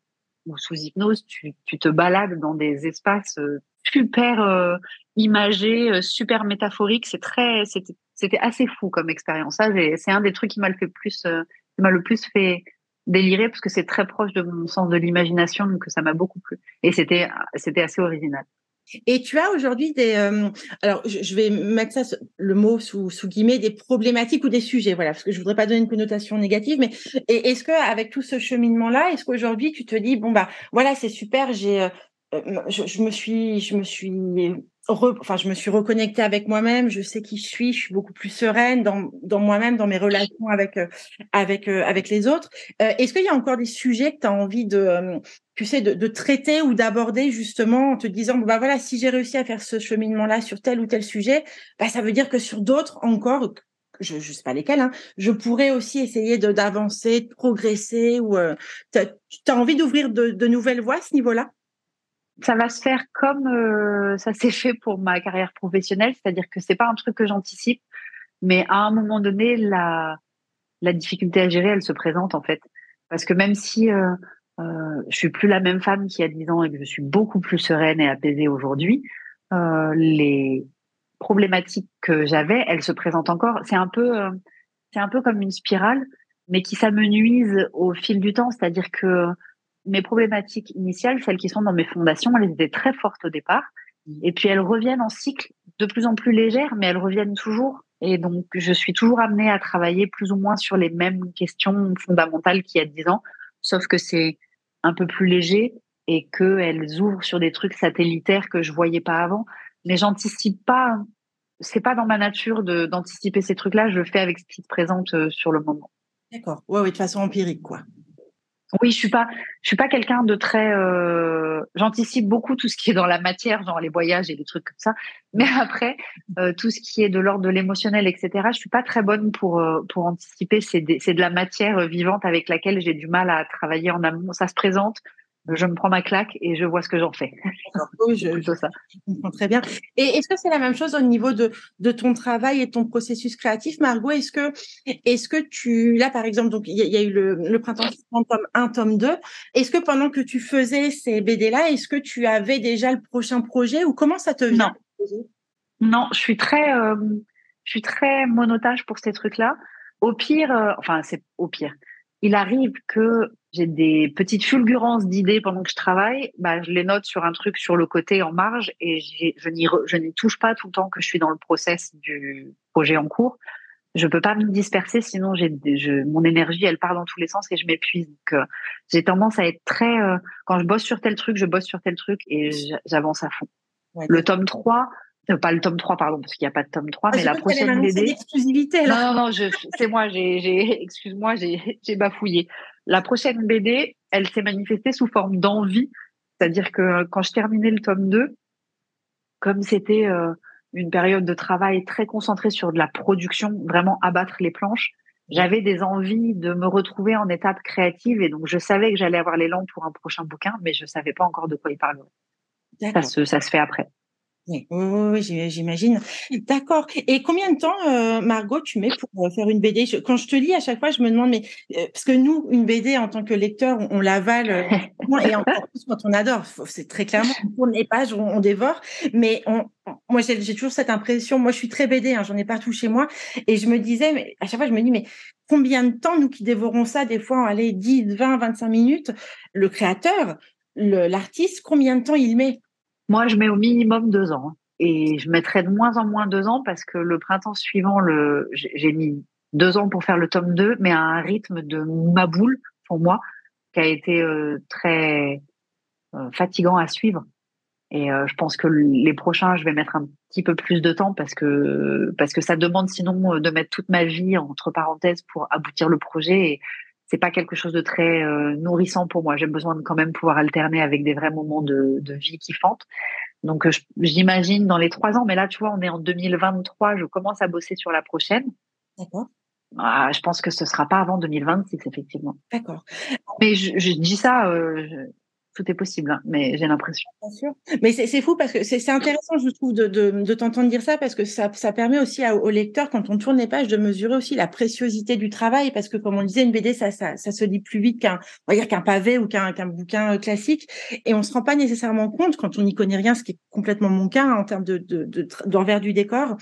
ou 0.47 0.59
sous 0.59 0.75
hypnose, 0.75 1.25
tu, 1.27 1.55
tu, 1.64 1.79
te 1.79 1.88
balades 1.88 2.38
dans 2.38 2.55
des 2.55 2.87
espaces 2.87 3.38
euh, 3.38 3.61
super 3.83 4.40
euh, 4.42 4.77
imagés, 5.17 5.90
euh, 5.90 6.02
super 6.02 6.44
métaphoriques. 6.44 7.06
C'est 7.06 7.21
très, 7.21 7.65
c'était 7.65 8.38
assez 8.38 8.67
fou 8.67 8.90
comme 8.90 9.11
expérience. 9.11 9.56
Ça, 9.56 9.69
c'est 9.96 10.11
un 10.11 10.21
des 10.21 10.33
trucs 10.33 10.50
qui 10.50 10.61
m'a 10.61 10.69
le 10.69 10.77
fait 10.77 10.88
plus, 10.88 11.23
qui 11.23 11.83
m'a 11.83 11.90
le 11.90 12.02
plus 12.02 12.25
fait 12.27 12.65
délirer 13.07 13.48
parce 13.48 13.61
que 13.61 13.71
c'est 13.71 13.85
très 13.85 14.07
proche 14.07 14.33
de 14.33 14.42
mon 14.42 14.67
sens 14.67 14.88
de 14.88 14.96
l'imagination, 14.96 15.67
donc 15.67 15.85
ça 15.88 16.02
m'a 16.02 16.15
beaucoup 16.15 16.40
plu. 16.40 16.59
Et 16.83 16.92
c'était, 16.92 17.29
c'était 17.57 17.83
assez 17.83 18.00
original. 18.00 18.44
Et 19.07 19.23
tu 19.23 19.38
as 19.38 19.50
aujourd'hui 19.50 19.94
des, 19.94 20.15
euh, 20.15 20.50
alors 20.83 21.00
je, 21.07 21.35
vais 21.35 21.48
mettre 21.48 21.92
ça 21.92 22.17
le 22.37 22.55
mot 22.55 22.79
sous, 22.79 23.09
sous 23.09 23.29
guillemets, 23.29 23.59
des 23.59 23.71
problématiques 23.71 24.44
ou 24.44 24.50
des 24.50 24.61
sujets, 24.61 24.94
voilà, 24.94 25.13
parce 25.13 25.25
que 25.25 25.33
je 25.33 25.38
voudrais 25.38 25.55
pas 25.55 25.67
donner 25.67 25.81
une 25.81 25.88
connotation 25.88 26.37
négative, 26.37 26.79
mais 26.79 26.90
est-ce 27.29 27.65
que 27.65 27.73
avec 27.73 28.11
tout 28.11 28.21
ce 28.23 28.38
cheminement-là, 28.38 29.11
est-ce 29.13 29.25
qu'aujourd'hui 29.25 29.73
tu 29.73 29.87
te 29.87 29.96
dis 29.96 30.17
bon 30.17 30.33
bah 30.33 30.48
voilà 30.73 30.94
c'est 30.94 31.09
super, 31.09 31.52
j'ai, 31.55 31.88
euh, 32.35 32.61
je, 32.69 32.87
je, 32.87 33.02
me 33.02 33.11
suis, 33.11 33.61
je 33.61 33.77
me 33.77 33.85
suis 33.85 34.13
enfin, 34.88 35.37
je 35.37 35.48
me 35.48 35.54
suis 35.54 35.70
reconnectée 35.70 36.22
avec 36.22 36.46
moi-même, 36.48 36.90
je 36.90 37.00
sais 37.00 37.22
qui 37.22 37.38
je 37.38 37.46
suis, 37.46 37.72
je 37.72 37.80
suis 37.80 37.94
beaucoup 37.94 38.12
plus 38.12 38.28
sereine 38.28 38.82
dans, 38.82 39.10
dans 39.22 39.38
moi-même, 39.38 39.76
dans 39.76 39.87
mes 39.87 39.98
relations 39.98 40.48
avec, 40.48 40.76
euh, 40.76 40.87
avec, 41.32 41.68
euh, 41.68 41.82
avec 41.85 42.08
les 42.08 42.26
autres. 42.26 42.50
Euh, 42.82 42.92
est-ce 42.98 43.14
qu'il 43.14 43.24
y 43.24 43.28
a 43.28 43.35
encore 43.35 43.56
des 43.56 43.64
sujets 43.64 44.14
que 44.14 44.20
tu 44.20 44.26
as 44.26 44.32
envie 44.32 44.66
de, 44.66 45.20
tu 45.54 45.64
sais, 45.64 45.80
de, 45.80 45.94
de 45.94 46.06
traiter 46.06 46.60
ou 46.60 46.74
d'aborder 46.74 47.30
justement 47.30 47.92
en 47.92 47.96
te 47.96 48.06
disant, 48.06 48.37
bah 48.38 48.58
voilà, 48.58 48.78
si 48.78 48.98
j'ai 48.98 49.08
réussi 49.08 49.37
à 49.38 49.44
faire 49.44 49.62
ce 49.62 49.78
cheminement-là 49.78 50.40
sur 50.40 50.60
tel 50.60 50.80
ou 50.80 50.87
tel 50.87 51.02
sujet, 51.02 51.44
bah, 51.78 51.88
ça 51.88 52.02
veut 52.02 52.12
dire 52.12 52.28
que 52.28 52.38
sur 52.38 52.60
d'autres 52.60 52.98
encore, 53.02 53.54
je 54.00 54.16
ne 54.16 54.20
sais 54.20 54.42
pas 54.42 54.52
lesquels, 54.52 54.80
hein, 54.80 54.90
je 55.16 55.30
pourrais 55.30 55.70
aussi 55.70 56.00
essayer 56.00 56.37
d'avancer, 56.37 57.22
de 57.22 57.28
progresser 57.28 58.20
ou 58.20 58.37
tu 58.92 58.98
as, 58.98 59.56
envie 59.56 59.76
d'ouvrir 59.76 60.10
de, 60.10 60.30
de 60.30 60.46
nouvelles 60.46 60.80
voies 60.80 60.96
à 60.96 61.00
ce 61.00 61.14
niveau-là? 61.14 61.50
Ça 62.42 62.54
va 62.56 62.68
se 62.68 62.82
faire 62.82 63.02
comme 63.12 63.46
euh, 63.46 64.18
ça 64.18 64.32
s'est 64.32 64.50
fait 64.50 64.74
pour 64.74 64.98
ma 64.98 65.20
carrière 65.20 65.52
professionnelle, 65.52 66.14
c'est-à-dire 66.14 66.48
que 66.50 66.60
c'est 66.60 66.74
pas 66.74 66.88
un 66.88 66.94
truc 66.94 67.16
que 67.16 67.26
j'anticipe, 67.26 67.82
mais 68.42 68.66
à 68.68 68.78
un 68.78 68.90
moment 68.90 69.20
donné, 69.20 69.56
la, 69.56 70.16
la 70.82 70.92
difficulté 70.92 71.40
à 71.40 71.48
gérer, 71.48 71.68
elle 71.68 71.82
se 71.82 71.92
présente 71.92 72.35
en 72.35 72.42
fait. 72.42 72.60
Parce 73.08 73.24
que 73.24 73.35
même 73.35 73.54
si 73.54 73.90
euh, 73.90 74.14
euh, 74.60 75.02
je 75.08 75.16
suis 75.16 75.30
plus 75.30 75.48
la 75.48 75.60
même 75.60 75.80
femme 75.80 76.06
qu'il 76.06 76.22
y 76.22 76.24
a 76.24 76.28
10 76.28 76.50
ans 76.50 76.62
et 76.62 76.70
que 76.70 76.78
je 76.78 76.85
suis 76.85 77.02
beaucoup 77.02 77.40
plus 77.40 77.58
sereine 77.58 78.00
et 78.00 78.08
apaisée 78.08 78.48
aujourd'hui, 78.48 79.02
euh, 79.52 79.92
les 79.94 80.66
problématiques 81.18 81.90
que 82.00 82.26
j'avais, 82.26 82.64
elles 82.68 82.82
se 82.82 82.92
présentent 82.92 83.30
encore. 83.30 83.60
C'est 83.64 83.76
un 83.76 83.88
peu, 83.88 84.20
euh, 84.20 84.30
c'est 84.92 85.00
un 85.00 85.08
peu 85.08 85.22
comme 85.22 85.42
une 85.42 85.50
spirale, 85.50 86.04
mais 86.48 86.62
qui 86.62 86.76
s'amenuise 86.76 87.68
au 87.72 87.94
fil 87.94 88.20
du 88.20 88.32
temps. 88.32 88.50
C'est-à-dire 88.50 88.90
que 88.90 89.28
mes 89.87 90.02
problématiques 90.02 90.70
initiales, 90.74 91.22
celles 91.22 91.37
qui 91.37 91.48
sont 91.48 91.62
dans 91.62 91.72
mes 91.72 91.85
fondations, 91.85 92.32
elles 92.37 92.52
étaient 92.52 92.68
très 92.68 92.92
fortes 92.92 93.24
au 93.24 93.30
départ. 93.30 93.64
Et 94.22 94.32
puis 94.32 94.48
elles 94.48 94.60
reviennent 94.60 95.00
en 95.00 95.08
cycle 95.08 95.52
de 95.78 95.87
plus 95.87 96.06
en 96.06 96.14
plus 96.14 96.32
légères, 96.32 96.74
mais 96.76 96.87
elles 96.87 96.98
reviennent 96.98 97.35
toujours. 97.35 97.80
Et 98.00 98.18
donc, 98.18 98.46
je 98.54 98.72
suis 98.72 98.92
toujours 98.92 99.20
amenée 99.20 99.50
à 99.50 99.58
travailler 99.58 100.06
plus 100.06 100.30
ou 100.30 100.37
moins 100.37 100.56
sur 100.56 100.76
les 100.76 100.90
mêmes 100.90 101.32
questions 101.32 101.94
fondamentales 101.98 102.62
qu'il 102.62 102.80
y 102.80 102.85
a 102.85 102.87
dix 102.87 103.08
ans, 103.08 103.22
sauf 103.62 103.87
que 103.87 103.96
c'est 103.96 104.38
un 104.82 104.92
peu 104.92 105.06
plus 105.06 105.26
léger 105.26 105.74
et 106.06 106.28
qu'elles 106.37 107.00
ouvrent 107.00 107.24
sur 107.24 107.40
des 107.40 107.50
trucs 107.50 107.72
satellitaires 107.72 108.50
que 108.50 108.62
je 108.62 108.72
voyais 108.72 109.00
pas 109.00 109.22
avant. 109.22 109.46
Mais 109.87 109.96
j'anticipe 109.96 110.62
pas, 110.66 110.98
c'est 111.60 111.80
pas 111.80 111.94
dans 111.94 112.04
ma 112.04 112.18
nature 112.18 112.62
d'anticiper 112.62 113.40
ces 113.40 113.54
trucs-là, 113.54 113.88
je 113.88 113.98
le 113.98 114.04
fais 114.04 114.20
avec 114.20 114.38
ce 114.38 114.44
qui 114.44 114.60
se 114.62 114.68
présente 114.68 115.14
euh, 115.14 115.30
sur 115.30 115.50
le 115.50 115.60
moment. 115.60 115.90
D'accord. 116.30 116.62
Ouais, 116.68 116.80
oui, 116.80 116.92
de 116.92 116.96
façon 116.96 117.20
empirique, 117.20 117.62
quoi. 117.62 117.80
Oui, 118.81 118.90
je 118.90 118.96
suis 118.96 119.10
pas, 119.10 119.27
je 119.62 119.68
suis 119.68 119.77
pas 119.77 119.88
quelqu'un 119.88 120.22
de 120.25 120.35
très. 120.35 120.72
Euh, 120.72 121.60
J'anticipe 121.75 122.29
beaucoup 122.29 122.56
tout 122.56 122.68
ce 122.68 122.77
qui 122.77 122.90
est 122.90 122.94
dans 122.94 123.06
la 123.06 123.20
matière, 123.20 123.62
genre 123.64 123.81
les 123.81 123.88
voyages 123.88 124.31
et 124.31 124.37
des 124.37 124.44
trucs 124.44 124.64
comme 124.64 124.75
ça. 124.79 124.94
Mais 125.33 125.46
après, 125.60 125.96
euh, 126.38 126.52
tout 126.52 126.70
ce 126.70 126.81
qui 126.81 127.02
est 127.02 127.08
de 127.08 127.18
l'ordre 127.18 127.42
de 127.42 127.48
l'émotionnel, 127.48 128.06
etc. 128.06 128.31
Je 128.52 128.58
suis 128.58 128.70
pas 128.70 128.83
très 128.83 129.02
bonne 129.02 129.33
pour 129.33 129.60
euh, 129.60 129.81
pour 129.88 130.06
anticiper. 130.06 130.60
C'est 130.60 130.81
de 130.81 131.20
la 131.20 131.31
matière 131.31 131.87
vivante 131.88 132.25
avec 132.25 132.48
laquelle 132.48 132.81
j'ai 132.81 132.94
du 132.94 133.06
mal 133.06 133.31
à 133.31 133.44
travailler 133.44 133.90
en 133.90 134.02
amont. 134.02 134.33
Ça 134.33 134.48
se 134.48 134.54
présente 134.54 134.98
je 135.53 135.67
me 135.67 135.75
prends 135.75 135.88
ma 135.88 136.03
claque 136.03 136.37
et 136.40 136.57
je 136.57 136.65
vois 136.65 136.83
ce 136.83 136.88
que 136.88 136.99
j'en 136.99 137.13
fais. 137.13 137.33
Oui, 138.07 138.17
je, 138.17 138.40
je, 138.40 138.55
ça. 138.55 138.69
je 138.88 138.99
comprends 139.07 139.31
très 139.31 139.49
bien. 139.49 139.61
Et 139.97 140.03
est-ce 140.03 140.29
que 140.29 140.37
c'est 140.37 140.49
la 140.49 140.59
même 140.59 140.75
chose 140.75 140.95
au 140.95 141.01
niveau 141.01 141.33
de, 141.33 141.51
de 141.79 141.92
ton 141.92 142.15
travail 142.15 142.61
et 142.61 142.71
ton 142.71 142.87
processus 142.87 143.37
créatif, 143.37 143.79
Margot? 143.81 144.11
Est-ce 144.11 144.33
que, 144.33 144.53
est-ce 144.87 145.29
que 145.29 145.37
tu, 145.37 145.97
là 145.97 146.11
par 146.11 146.25
exemple, 146.25 146.49
donc 146.49 146.65
il 146.67 146.77
y, 146.77 146.97
a 146.97 147.03
eu 147.03 147.13
le, 147.13 147.35
le 147.35 147.61
printemps 147.61 147.88
tome 148.11 148.47
1, 148.55 148.69
tome 148.69 148.99
2. 148.99 149.17
Est-ce 149.55 149.71
que 149.71 149.79
pendant 149.79 150.11
que 150.11 150.21
tu 150.21 150.40
faisais 150.40 150.90
ces 150.90 151.21
BD-là, 151.21 151.71
est-ce 151.71 151.88
que 151.88 151.97
tu 151.97 152.27
avais 152.27 152.59
déjà 152.59 152.92
le 152.92 153.01
prochain 153.03 153.40
projet 153.40 153.85
ou 153.85 153.92
comment 153.92 154.19
ça 154.19 154.35
te 154.35 154.45
vient? 154.45 154.75
Non, 155.01 155.27
non 155.81 156.09
je 156.13 156.19
suis 156.19 156.37
très, 156.37 156.75
euh, 156.75 156.97
je 157.65 157.71
suis 157.71 157.83
très 157.83 158.27
monotage 158.27 158.87
pour 158.87 158.99
ces 158.99 159.13
trucs-là. 159.13 159.57
Au 160.01 160.13
pire, 160.13 160.51
euh, 160.51 160.73
enfin 160.79 161.03
c'est 161.03 161.23
au 161.38 161.49
pire 161.49 161.75
il 162.25 162.35
arrive 162.35 162.73
que 162.88 163.35
j'ai 163.55 163.67
des 163.67 164.13
petites 164.15 164.44
fulgurances 164.44 165.07
d'idées 165.07 165.40
pendant 165.40 165.63
que 165.63 165.71
je 165.71 165.77
travaille, 165.77 166.33
bah, 166.38 166.61
je 166.63 166.73
les 166.73 166.83
note 166.83 167.05
sur 167.05 167.25
un 167.25 167.33
truc 167.33 167.57
sur 167.57 167.77
le 167.77 167.87
côté 167.87 168.21
en 168.23 168.33
marge 168.33 168.73
et 168.81 169.00
je 169.00 169.48
n'y 169.48 169.69
je 169.87 169.96
n'y 169.96 170.13
touche 170.13 170.38
pas 170.38 170.55
tout 170.55 170.67
le 170.67 170.73
temps 170.73 170.88
que 170.88 171.00
je 171.00 171.07
suis 171.07 171.21
dans 171.21 171.31
le 171.31 171.37
process 171.37 171.94
du 171.94 172.52
projet 172.73 172.96
en 172.96 173.07
cours. 173.07 173.38
Je 173.94 174.09
peux 174.09 174.21
pas 174.21 174.35
me 174.35 174.50
disperser, 174.50 175.00
sinon 175.00 175.35
j'ai 175.37 175.52
mon 176.05 176.25
énergie, 176.25 176.65
elle 176.65 176.79
part 176.79 176.94
dans 176.94 177.05
tous 177.05 177.21
les 177.21 177.29
sens 177.29 177.46
et 177.52 177.57
je 177.57 177.65
m'épuise. 177.65 178.09
Donc 178.09 178.33
euh, 178.33 178.44
j'ai 178.92 179.05
tendance 179.05 179.38
à 179.38 179.46
être 179.46 179.61
très 179.65 180.00
euh, 180.00 180.19
quand 180.46 180.59
je 180.59 180.65
bosse 180.65 180.83
sur 180.83 181.00
tel 181.00 181.15
truc, 181.15 181.37
je 181.37 181.46
bosse 181.46 181.65
sur 181.65 181.81
tel 181.81 181.94
truc 181.94 182.21
et 182.27 182.50
j'avance 182.87 183.23
à 183.23 183.31
fond. 183.31 183.46
le 184.09 184.25
tome 184.25 184.46
3, 184.46 184.88
euh, 185.31 185.37
pas 185.37 185.52
le 185.52 185.60
tome 185.60 185.77
3, 185.77 185.96
pardon, 185.96 186.20
parce 186.20 186.35
qu'il 186.35 186.46
n'y 186.46 186.50
a 186.50 186.52
pas 186.52 186.62
de 186.62 186.70
tome 186.70 186.90
3, 186.90 187.10
ah, 187.12 187.16
mais 187.16 187.25
la 187.25 187.35
prochaine 187.35 187.81
BD. 187.81 188.10
Exclusivité, 188.10 188.87
Non, 188.87 189.12
non, 189.12 189.14
non, 189.14 189.48
c'est 189.77 189.87
moi, 189.87 190.08
j'ai, 190.08 190.83
excuse-moi, 190.83 191.35
j'ai 191.37 191.96
bafouillé. 191.96 192.48
La 192.87 193.02
prochaine 193.02 193.46
BD, 193.46 193.96
elle 194.10 194.29
s'est 194.29 194.42
manifestée 194.42 194.92
sous 194.92 195.06
forme 195.06 195.38
d'envie. 195.38 195.90
C'est-à-dire 196.38 196.72
que 196.72 197.04
quand 197.04 197.22
je 197.22 197.33
terminais 197.33 197.70
le 197.70 197.81
tome 197.81 198.10
2, 198.10 198.37
comme 199.40 199.62
c'était 199.62 200.06
euh, 200.06 200.35
une 200.72 200.90
période 200.90 201.25
de 201.25 201.35
travail 201.35 201.85
très 201.85 202.06
concentrée 202.06 202.50
sur 202.50 202.72
de 202.72 202.79
la 202.79 202.88
production, 202.88 203.50
vraiment 203.66 203.98
abattre 204.02 204.37
les 204.40 204.50
planches, 204.50 204.92
j'avais 205.31 205.62
des 205.62 205.83
envies 205.83 206.35
de 206.35 206.52
me 206.52 206.66
retrouver 206.66 207.16
en 207.16 207.29
étape 207.29 207.62
créative 207.62 208.20
et 208.20 208.29
donc 208.29 208.46
je 208.46 208.58
savais 208.58 208.90
que 208.90 208.98
j'allais 208.98 209.18
avoir 209.18 209.37
l'élan 209.37 209.64
pour 209.72 209.85
un 209.85 209.92
prochain 209.92 210.25
bouquin, 210.25 210.52
mais 210.62 210.75
je 210.75 210.85
savais 210.85 211.14
pas 211.14 211.25
encore 211.25 211.48
de 211.48 211.56
quoi 211.56 211.70
il 211.70 211.79
parlerait. 211.79 212.08
Ça 212.81 213.02
ça 213.02 213.40
se 213.40 213.50
fait 213.50 213.58
après. 213.58 213.88
Oui, 214.47 214.67
oui, 214.71 215.23
j'imagine. 215.23 216.01
D'accord. 216.31 216.87
Et 216.95 217.23
combien 217.23 217.51
de 217.53 217.59
temps, 217.59 217.75
euh, 217.88 218.21
Margot, 218.21 218.61
tu 218.61 218.79
mets 218.79 218.90
pour 218.99 219.27
euh, 219.27 219.31
faire 219.31 219.49
une 219.49 219.61
BD 219.61 219.87
Quand 220.05 220.19
je 220.19 220.29
te 220.29 220.37
lis, 220.37 220.53
à 220.53 220.61
chaque 220.61 220.81
fois, 220.81 220.90
je 220.90 221.03
me 221.03 221.11
demande, 221.11 221.31
mais 221.31 221.42
euh, 221.77 221.87
parce 221.92 222.05
que 222.05 222.13
nous, 222.13 222.47
une 222.51 222.67
BD 222.67 222.99
en 222.99 223.09
tant 223.09 223.25
que 223.25 223.33
lecteur, 223.33 223.79
on, 223.90 224.01
l'avale 224.01 224.51
et 224.51 225.35
encore 225.35 225.67
plus 225.73 225.85
quand 225.88 225.97
on 226.05 226.13
adore. 226.13 226.45
C'est 226.67 226.88
très 226.88 227.07
clairement, 227.07 227.33
on 227.45 227.49
tourne 227.57 227.73
les 227.73 227.85
pages, 227.85 228.13
on, 228.13 228.38
dévore. 228.40 228.83
Mais 229.15 229.42
on, 229.47 229.65
moi, 230.11 230.21
j'ai 230.21 230.55
toujours 230.55 230.73
cette 230.73 230.90
impression. 230.90 231.38
Moi, 231.38 231.51
je 231.51 231.57
suis 231.57 231.71
très 231.71 231.87
BD, 231.87 232.15
hein, 232.15 232.23
j'en 232.23 232.37
ai 232.37 232.45
partout 232.45 232.73
chez 232.73 232.88
moi, 232.88 233.09
et 233.47 233.57
je 233.57 233.67
me 233.67 233.79
disais, 233.79 234.13
mais 234.13 234.37
à 234.40 234.47
chaque 234.47 234.59
fois, 234.61 234.69
je 234.69 234.75
me 234.75 234.83
dis, 234.83 234.90
mais 234.90 235.05
combien 235.49 235.85
de 235.85 235.97
temps 235.97 236.21
nous 236.21 236.29
qui 236.29 236.45
dévorons 236.45 236.85
ça, 236.85 237.07
des 237.07 237.19
fois, 237.19 237.49
allez, 237.49 237.73
10, 237.73 238.15
20, 238.15 238.37
25 238.37 238.69
minutes, 238.69 239.11
le 239.55 239.71
créateur, 239.71 240.37
l'artiste, 240.77 241.63
combien 241.63 241.97
de 241.97 242.05
temps 242.05 242.15
il 242.15 242.37
met? 242.37 242.61
Moi, 243.09 243.27
je 243.29 243.37
mets 243.37 243.48
au 243.48 243.57
minimum 243.57 244.11
deux 244.11 244.33
ans. 244.33 244.50
Hein. 244.50 244.57
Et 244.81 245.19
je 245.19 245.31
mettrai 245.31 245.63
de 245.63 245.69
moins 245.69 245.96
en 245.96 246.05
moins 246.05 246.27
deux 246.27 246.48
ans 246.48 246.63
parce 246.65 246.85
que 246.85 246.98
le 246.98 247.19
printemps 247.19 247.55
suivant, 247.55 248.00
le, 248.00 248.50
j'ai 248.52 248.92
mis 248.92 249.25
deux 249.52 249.77
ans 249.77 249.88
pour 249.88 250.02
faire 250.02 250.17
le 250.17 250.29
tome 250.29 250.55
2, 250.55 250.77
mais 250.81 250.90
à 250.90 251.00
un 251.00 251.21
rythme 251.21 251.63
de 251.63 251.79
ma 252.13 252.27
boule 252.27 252.59
pour 252.88 252.98
moi, 252.98 253.21
qui 253.73 253.81
a 253.81 253.87
été 253.87 254.21
euh, 254.21 254.59
très 254.69 255.42
euh, 256.15 256.31
fatigant 256.33 256.77
à 256.77 256.88
suivre. 256.88 257.25
Et 257.90 258.11
euh, 258.11 258.27
je 258.27 258.35
pense 258.35 258.57
que 258.57 258.67
les 258.67 259.15
prochains, 259.15 259.57
je 259.57 259.65
vais 259.65 259.73
mettre 259.73 259.94
un 259.94 260.09
petit 260.31 260.42
peu 260.42 260.57
plus 260.57 260.81
de 260.81 260.92
temps 260.92 261.15
parce 261.15 261.35
que 261.35 262.13
parce 262.19 262.33
que 262.33 262.40
ça 262.40 262.57
demande 262.57 262.88
sinon 262.88 263.38
de 263.38 263.50
mettre 263.50 263.71
toute 263.71 263.88
ma 263.88 264.05
vie 264.05 264.37
entre 264.37 264.73
parenthèses 264.73 265.23
pour 265.33 265.46
aboutir 265.50 265.88
le 265.88 265.98
projet. 265.98 266.50
Et 266.50 266.61
c'est 267.07 267.19
pas 267.19 267.31
quelque 267.31 267.57
chose 267.57 267.73
de 267.73 267.81
très 267.81 268.23
euh, 268.23 268.57
nourrissant 268.57 269.07
pour 269.07 269.23
moi. 269.23 269.37
J'ai 269.37 269.46
besoin 269.46 269.75
de 269.75 269.83
quand 269.83 269.94
même 269.94 270.13
pouvoir 270.13 270.38
alterner 270.38 270.81
avec 270.81 271.05
des 271.05 271.15
vrais 271.15 271.31
moments 271.31 271.63
de, 271.63 271.98
de 272.00 272.15
vie 272.15 272.38
kiffantes. 272.38 272.83
Donc, 273.42 273.67
euh, 273.67 273.71
j'imagine 274.00 274.67
dans 274.67 274.79
les 274.79 274.88
trois 274.88 275.17
ans, 275.19 275.25
mais 275.27 275.35
là, 275.35 275.48
tu 275.48 275.59
vois, 275.59 275.75
on 275.77 275.81
est 275.83 275.88
en 275.88 275.98
2023, 275.98 276.96
je 276.96 277.05
commence 277.05 277.42
à 277.42 277.48
bosser 277.48 277.77
sur 277.77 277.92
la 277.92 278.02
prochaine. 278.02 278.46
D'accord. 278.98 279.27
Ah, 279.77 280.11
je 280.13 280.21
pense 280.21 280.40
que 280.40 280.50
ce 280.50 280.65
sera 280.65 280.87
pas 280.87 280.98
avant 280.98 281.19
2026, 281.19 281.81
effectivement. 281.87 282.37
D'accord. 282.52 282.85
Mais 283.40 283.55
je, 283.55 283.79
je 283.79 283.92
dis 283.92 284.17
ça, 284.17 284.48
euh, 284.48 284.87
tout 285.55 285.65
est 285.71 285.75
possible, 285.75 286.11
hein, 286.11 286.21
mais 286.25 286.57
j'ai 286.59 286.67
l'impression. 286.67 287.09
Bien 287.23 287.31
sûr. 287.31 287.52
Mais 287.83 287.92
c'est 287.92 288.21
fou 288.21 288.37
parce 288.37 288.52
que 288.52 288.63
c'est 288.63 288.88
intéressant, 288.88 289.38
je 289.38 289.50
trouve, 289.50 289.73
de, 289.73 289.87
de, 289.87 290.11
de 290.11 290.35
t'entendre 290.35 290.69
dire 290.69 290.83
ça 290.83 290.98
parce 290.98 291.15
que 291.15 291.25
ça, 291.25 291.50
ça 291.52 291.73
permet 291.73 291.98
aussi 291.98 292.23
au 292.29 292.50
lecteur, 292.50 292.90
quand 292.90 293.11
on 293.11 293.19
tourne 293.19 293.37
les 293.37 293.46
pages, 293.46 293.69
de 293.69 293.77
mesurer 293.77 294.17
aussi 294.17 294.35
la 294.35 294.46
préciosité 294.46 295.17
du 295.17 295.31
travail 295.31 295.71
parce 295.71 295.88
que, 295.88 295.96
comme 295.96 296.17
on 296.17 296.25
disait, 296.25 296.42
une 296.42 296.52
BD, 296.52 296.75
ça, 296.75 296.90
ça, 296.90 297.17
ça 297.17 297.33
se 297.33 297.44
lit 297.44 297.61
plus 297.61 297.81
vite 297.81 298.00
qu'un, 298.00 298.19
on 298.46 298.52
va 298.52 298.59
dire 298.59 298.69
qu'un 298.69 298.81
pavé 298.81 299.19
ou 299.19 299.27
qu'un 299.27 299.52
qu'un 299.52 299.67
bouquin 299.67 300.15
euh, 300.15 300.19
classique, 300.19 300.69
et 301.05 301.15
on 301.15 301.23
se 301.23 301.33
rend 301.33 301.42
pas 301.42 301.57
nécessairement 301.57 302.11
compte 302.11 302.37
quand 302.37 302.59
on 302.59 302.63
n'y 302.63 302.75
connaît 302.75 302.96
rien, 302.96 303.15
ce 303.15 303.23
qui 303.23 303.33
est 303.33 303.38
complètement 303.50 303.90
mon 303.90 304.09
cas 304.09 304.25
hein, 304.25 304.37
en 304.38 304.44
termes 304.44 304.65
de 304.65 304.79
d'envers 305.46 305.81
de, 305.81 305.85
du 305.85 305.92
décor, 305.92 306.37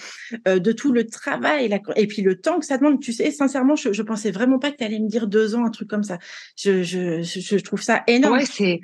euh, 0.48 0.58
de 0.58 0.72
tout 0.72 0.92
le 0.92 1.06
travail 1.06 1.68
la, 1.68 1.80
et 1.96 2.06
puis 2.06 2.22
le 2.22 2.40
temps 2.40 2.58
que 2.58 2.66
ça 2.66 2.78
demande. 2.78 3.00
Tu 3.00 3.12
sais, 3.12 3.30
sincèrement, 3.30 3.76
je, 3.76 3.92
je 3.92 4.02
pensais 4.02 4.30
vraiment 4.30 4.58
pas 4.58 4.70
que 4.70 4.76
tu 4.76 4.84
allais 4.84 5.00
me 5.00 5.08
dire 5.08 5.26
deux 5.26 5.54
ans, 5.54 5.64
un 5.64 5.70
truc 5.70 5.88
comme 5.88 6.04
ça. 6.04 6.18
Je, 6.56 6.82
je, 6.82 7.22
je, 7.22 7.56
trouve 7.58 7.82
ça 7.82 8.02
énorme. 8.06 8.38
Ouais, 8.38 8.44
c'est 8.46 8.80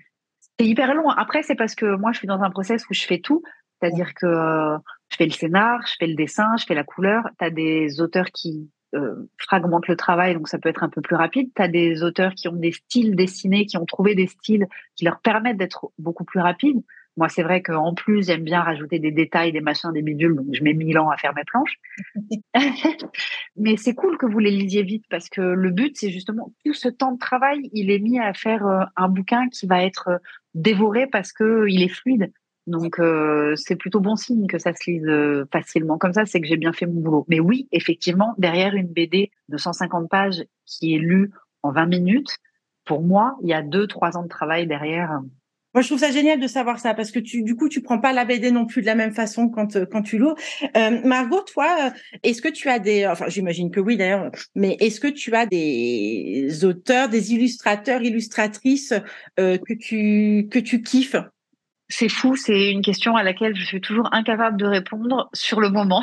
c'est 0.58 0.66
hyper 0.66 0.94
long. 0.94 1.08
Après, 1.10 1.42
c'est 1.42 1.54
parce 1.54 1.74
que 1.74 1.96
moi, 1.96 2.12
je 2.12 2.18
suis 2.18 2.28
dans 2.28 2.42
un 2.42 2.50
process 2.50 2.84
où 2.90 2.94
je 2.94 3.02
fais 3.02 3.18
tout. 3.18 3.42
C'est-à-dire 3.80 4.12
que 4.14 4.76
je 5.08 5.16
fais 5.16 5.24
le 5.24 5.30
scénar, 5.30 5.80
je 5.86 5.94
fais 5.98 6.06
le 6.06 6.14
dessin, 6.14 6.56
je 6.58 6.64
fais 6.64 6.74
la 6.74 6.84
couleur. 6.84 7.28
Tu 7.40 7.50
des 7.52 8.00
auteurs 8.00 8.26
qui 8.26 8.70
euh, 8.94 9.30
fragmentent 9.38 9.86
le 9.86 9.96
travail, 9.96 10.34
donc 10.34 10.48
ça 10.48 10.58
peut 10.58 10.68
être 10.68 10.82
un 10.82 10.88
peu 10.88 11.00
plus 11.00 11.14
rapide. 11.14 11.50
Tu 11.54 11.68
des 11.68 12.02
auteurs 12.02 12.34
qui 12.34 12.48
ont 12.48 12.56
des 12.56 12.72
styles 12.72 13.14
dessinés, 13.14 13.66
qui 13.66 13.76
ont 13.76 13.86
trouvé 13.86 14.14
des 14.14 14.26
styles 14.26 14.66
qui 14.96 15.04
leur 15.04 15.20
permettent 15.20 15.58
d'être 15.58 15.92
beaucoup 15.98 16.24
plus 16.24 16.40
rapides. 16.40 16.82
Moi, 17.18 17.28
c'est 17.28 17.42
vrai 17.42 17.62
qu'en 17.62 17.94
plus, 17.94 18.24
j'aime 18.24 18.44
bien 18.44 18.60
rajouter 18.60 19.00
des 19.00 19.10
détails, 19.10 19.50
des 19.50 19.60
machins, 19.60 19.92
des 19.92 20.02
bidules, 20.02 20.36
donc 20.36 20.46
je 20.52 20.62
mets 20.62 20.72
mille 20.72 20.96
ans 21.00 21.10
à 21.10 21.16
faire 21.16 21.34
mes 21.34 21.42
planches. 21.42 21.76
Mais 23.56 23.76
c'est 23.76 23.94
cool 23.94 24.16
que 24.18 24.24
vous 24.24 24.38
les 24.38 24.52
lisiez 24.52 24.84
vite 24.84 25.04
parce 25.10 25.28
que 25.28 25.40
le 25.40 25.70
but, 25.72 25.96
c'est 25.96 26.10
justement 26.10 26.54
tout 26.64 26.74
ce 26.74 26.88
temps 26.88 27.10
de 27.10 27.18
travail, 27.18 27.70
il 27.72 27.90
est 27.90 27.98
mis 27.98 28.20
à 28.20 28.32
faire 28.34 28.64
euh, 28.64 28.84
un 28.94 29.08
bouquin 29.08 29.48
qui 29.48 29.66
va 29.66 29.82
être 29.82 30.08
euh, 30.08 30.18
dévoré 30.54 31.08
parce 31.08 31.32
que 31.32 31.66
il 31.68 31.82
est 31.82 31.88
fluide. 31.88 32.32
Donc 32.68 33.00
euh, 33.00 33.56
c'est 33.56 33.74
plutôt 33.74 33.98
bon 33.98 34.14
signe 34.14 34.46
que 34.46 34.60
ça 34.60 34.72
se 34.72 34.88
lise 34.88 35.46
facilement 35.50 35.98
comme 35.98 36.12
ça, 36.12 36.24
c'est 36.24 36.40
que 36.40 36.46
j'ai 36.46 36.56
bien 36.56 36.72
fait 36.72 36.86
mon 36.86 37.00
boulot. 37.00 37.26
Mais 37.28 37.40
oui, 37.40 37.66
effectivement, 37.72 38.36
derrière 38.38 38.76
une 38.76 38.86
BD 38.86 39.32
de 39.48 39.56
150 39.56 40.08
pages 40.08 40.44
qui 40.66 40.94
est 40.94 40.98
lue 40.98 41.32
en 41.64 41.72
20 41.72 41.86
minutes, 41.86 42.38
pour 42.84 43.02
moi, 43.02 43.36
il 43.42 43.48
y 43.48 43.54
a 43.54 43.62
deux, 43.62 43.88
trois 43.88 44.16
ans 44.16 44.22
de 44.22 44.28
travail 44.28 44.68
derrière. 44.68 45.20
Moi, 45.78 45.84
je 45.84 45.90
trouve 45.90 46.00
ça 46.00 46.10
génial 46.10 46.40
de 46.40 46.48
savoir 46.48 46.80
ça 46.80 46.92
parce 46.92 47.12
que 47.12 47.20
tu, 47.20 47.44
du 47.44 47.54
coup, 47.54 47.68
tu 47.68 47.82
prends 47.82 48.00
pas 48.00 48.12
la 48.12 48.24
BD 48.24 48.50
non 48.50 48.66
plus 48.66 48.80
de 48.80 48.86
la 48.86 48.96
même 48.96 49.12
façon 49.12 49.48
quand 49.48 49.76
euh, 49.76 49.86
quand 49.86 50.02
tu 50.02 50.18
loues. 50.18 50.34
Euh, 50.76 51.00
Margot, 51.04 51.42
toi, 51.42 51.68
euh, 51.80 52.18
est-ce 52.24 52.42
que 52.42 52.48
tu 52.48 52.68
as 52.68 52.80
des, 52.80 53.06
enfin, 53.06 53.26
j'imagine 53.28 53.70
que 53.70 53.78
oui 53.78 53.96
d'ailleurs, 53.96 54.32
mais 54.56 54.76
est-ce 54.80 54.98
que 54.98 55.06
tu 55.06 55.36
as 55.36 55.46
des 55.46 56.64
auteurs, 56.64 57.08
des 57.08 57.32
illustrateurs, 57.32 58.02
illustratrices 58.02 58.92
que 59.36 59.74
tu 59.74 60.48
que 60.50 60.58
tu 60.58 60.82
kiffes? 60.82 61.14
C'est 61.88 62.08
fou, 62.08 62.34
c'est 62.34 62.72
une 62.72 62.82
question 62.82 63.14
à 63.14 63.22
laquelle 63.22 63.54
je 63.54 63.64
suis 63.64 63.80
toujours 63.80 64.12
incapable 64.12 64.56
de 64.56 64.66
répondre 64.66 65.30
sur 65.32 65.60
le 65.60 65.68
moment. 65.68 66.02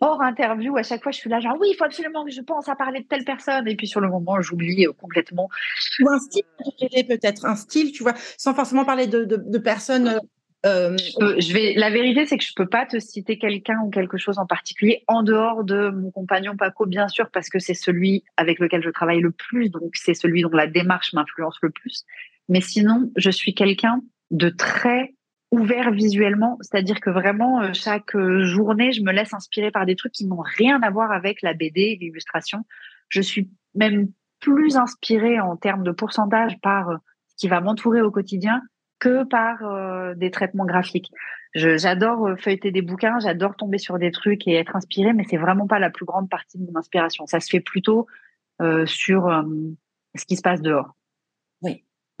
Hors 0.00 0.20
interview, 0.22 0.76
à 0.76 0.82
chaque 0.82 1.02
fois, 1.02 1.12
je 1.12 1.18
suis 1.18 1.30
là, 1.30 1.40
genre, 1.40 1.56
oui, 1.60 1.68
il 1.72 1.76
faut 1.76 1.84
absolument 1.84 2.24
que 2.24 2.30
je 2.30 2.40
pense 2.40 2.68
à 2.68 2.76
parler 2.76 3.00
de 3.00 3.06
telle 3.06 3.24
personne. 3.24 3.66
Et 3.68 3.76
puis, 3.76 3.86
sur 3.86 4.00
le 4.00 4.08
moment, 4.08 4.40
j'oublie 4.40 4.86
complètement. 4.98 5.48
Ou 6.00 6.10
un 6.10 6.18
style, 6.18 6.44
peut-être, 7.08 7.44
un 7.44 7.56
style, 7.56 7.92
tu 7.92 8.02
vois, 8.02 8.14
sans 8.38 8.54
forcément 8.54 8.84
parler 8.84 9.06
de, 9.06 9.24
de, 9.24 9.58
personnes. 9.58 10.20
Euh, 10.64 10.96
euh, 11.20 11.36
je, 11.38 11.52
vais. 11.52 11.74
La 11.74 11.90
vérité, 11.90 12.26
c'est 12.26 12.38
que 12.38 12.44
je 12.44 12.52
peux 12.54 12.66
pas 12.66 12.86
te 12.86 12.98
citer 12.98 13.38
quelqu'un 13.38 13.80
ou 13.84 13.90
quelque 13.90 14.18
chose 14.18 14.38
en 14.38 14.46
particulier 14.46 15.04
en 15.06 15.22
dehors 15.22 15.64
de 15.64 15.90
mon 15.90 16.10
compagnon 16.10 16.56
Paco, 16.56 16.86
bien 16.86 17.08
sûr, 17.08 17.30
parce 17.30 17.48
que 17.48 17.58
c'est 17.58 17.74
celui 17.74 18.24
avec 18.36 18.58
lequel 18.58 18.82
je 18.82 18.90
travaille 18.90 19.20
le 19.20 19.30
plus, 19.30 19.70
donc 19.70 19.94
c'est 19.94 20.14
celui 20.14 20.42
dont 20.42 20.50
la 20.50 20.66
démarche 20.66 21.12
m'influence 21.12 21.56
le 21.62 21.70
plus. 21.70 22.04
Mais 22.48 22.60
sinon, 22.60 23.10
je 23.16 23.30
suis 23.30 23.54
quelqu'un 23.54 24.00
de 24.30 24.48
très 24.48 25.14
ouvert 25.50 25.90
visuellement, 25.90 26.58
c'est-à-dire 26.60 27.00
que 27.00 27.10
vraiment 27.10 27.62
euh, 27.62 27.72
chaque 27.72 28.14
euh, 28.16 28.44
journée, 28.44 28.92
je 28.92 29.02
me 29.02 29.12
laisse 29.12 29.32
inspirer 29.32 29.70
par 29.70 29.86
des 29.86 29.96
trucs 29.96 30.12
qui 30.12 30.26
n'ont 30.26 30.42
rien 30.42 30.82
à 30.82 30.90
voir 30.90 31.12
avec 31.12 31.42
la 31.42 31.54
BD, 31.54 31.96
l'illustration. 32.00 32.64
Je 33.08 33.20
suis 33.20 33.50
même 33.74 34.08
plus 34.40 34.76
inspirée 34.76 35.40
en 35.40 35.56
termes 35.56 35.84
de 35.84 35.92
pourcentage 35.92 36.58
par 36.60 36.90
euh, 36.90 36.96
ce 37.28 37.36
qui 37.36 37.48
va 37.48 37.60
m'entourer 37.60 38.00
au 38.00 38.10
quotidien 38.10 38.62
que 38.98 39.24
par 39.24 39.58
des 40.16 40.30
traitements 40.30 40.64
graphiques. 40.64 41.10
J'adore 41.54 42.30
feuilleter 42.38 42.70
des 42.70 42.80
bouquins, 42.80 43.18
j'adore 43.18 43.54
tomber 43.54 43.76
sur 43.76 43.98
des 43.98 44.10
trucs 44.10 44.48
et 44.48 44.54
être 44.54 44.74
inspirée, 44.74 45.12
mais 45.12 45.24
c'est 45.28 45.36
vraiment 45.36 45.66
pas 45.66 45.78
la 45.78 45.90
plus 45.90 46.06
grande 46.06 46.30
partie 46.30 46.56
de 46.56 46.64
mon 46.64 46.74
inspiration. 46.78 47.26
Ça 47.26 47.38
se 47.38 47.50
fait 47.50 47.60
plutôt 47.60 48.06
sur 48.86 49.44
ce 50.14 50.24
qui 50.24 50.34
se 50.34 50.40
passe 50.40 50.62
dehors. 50.62 50.96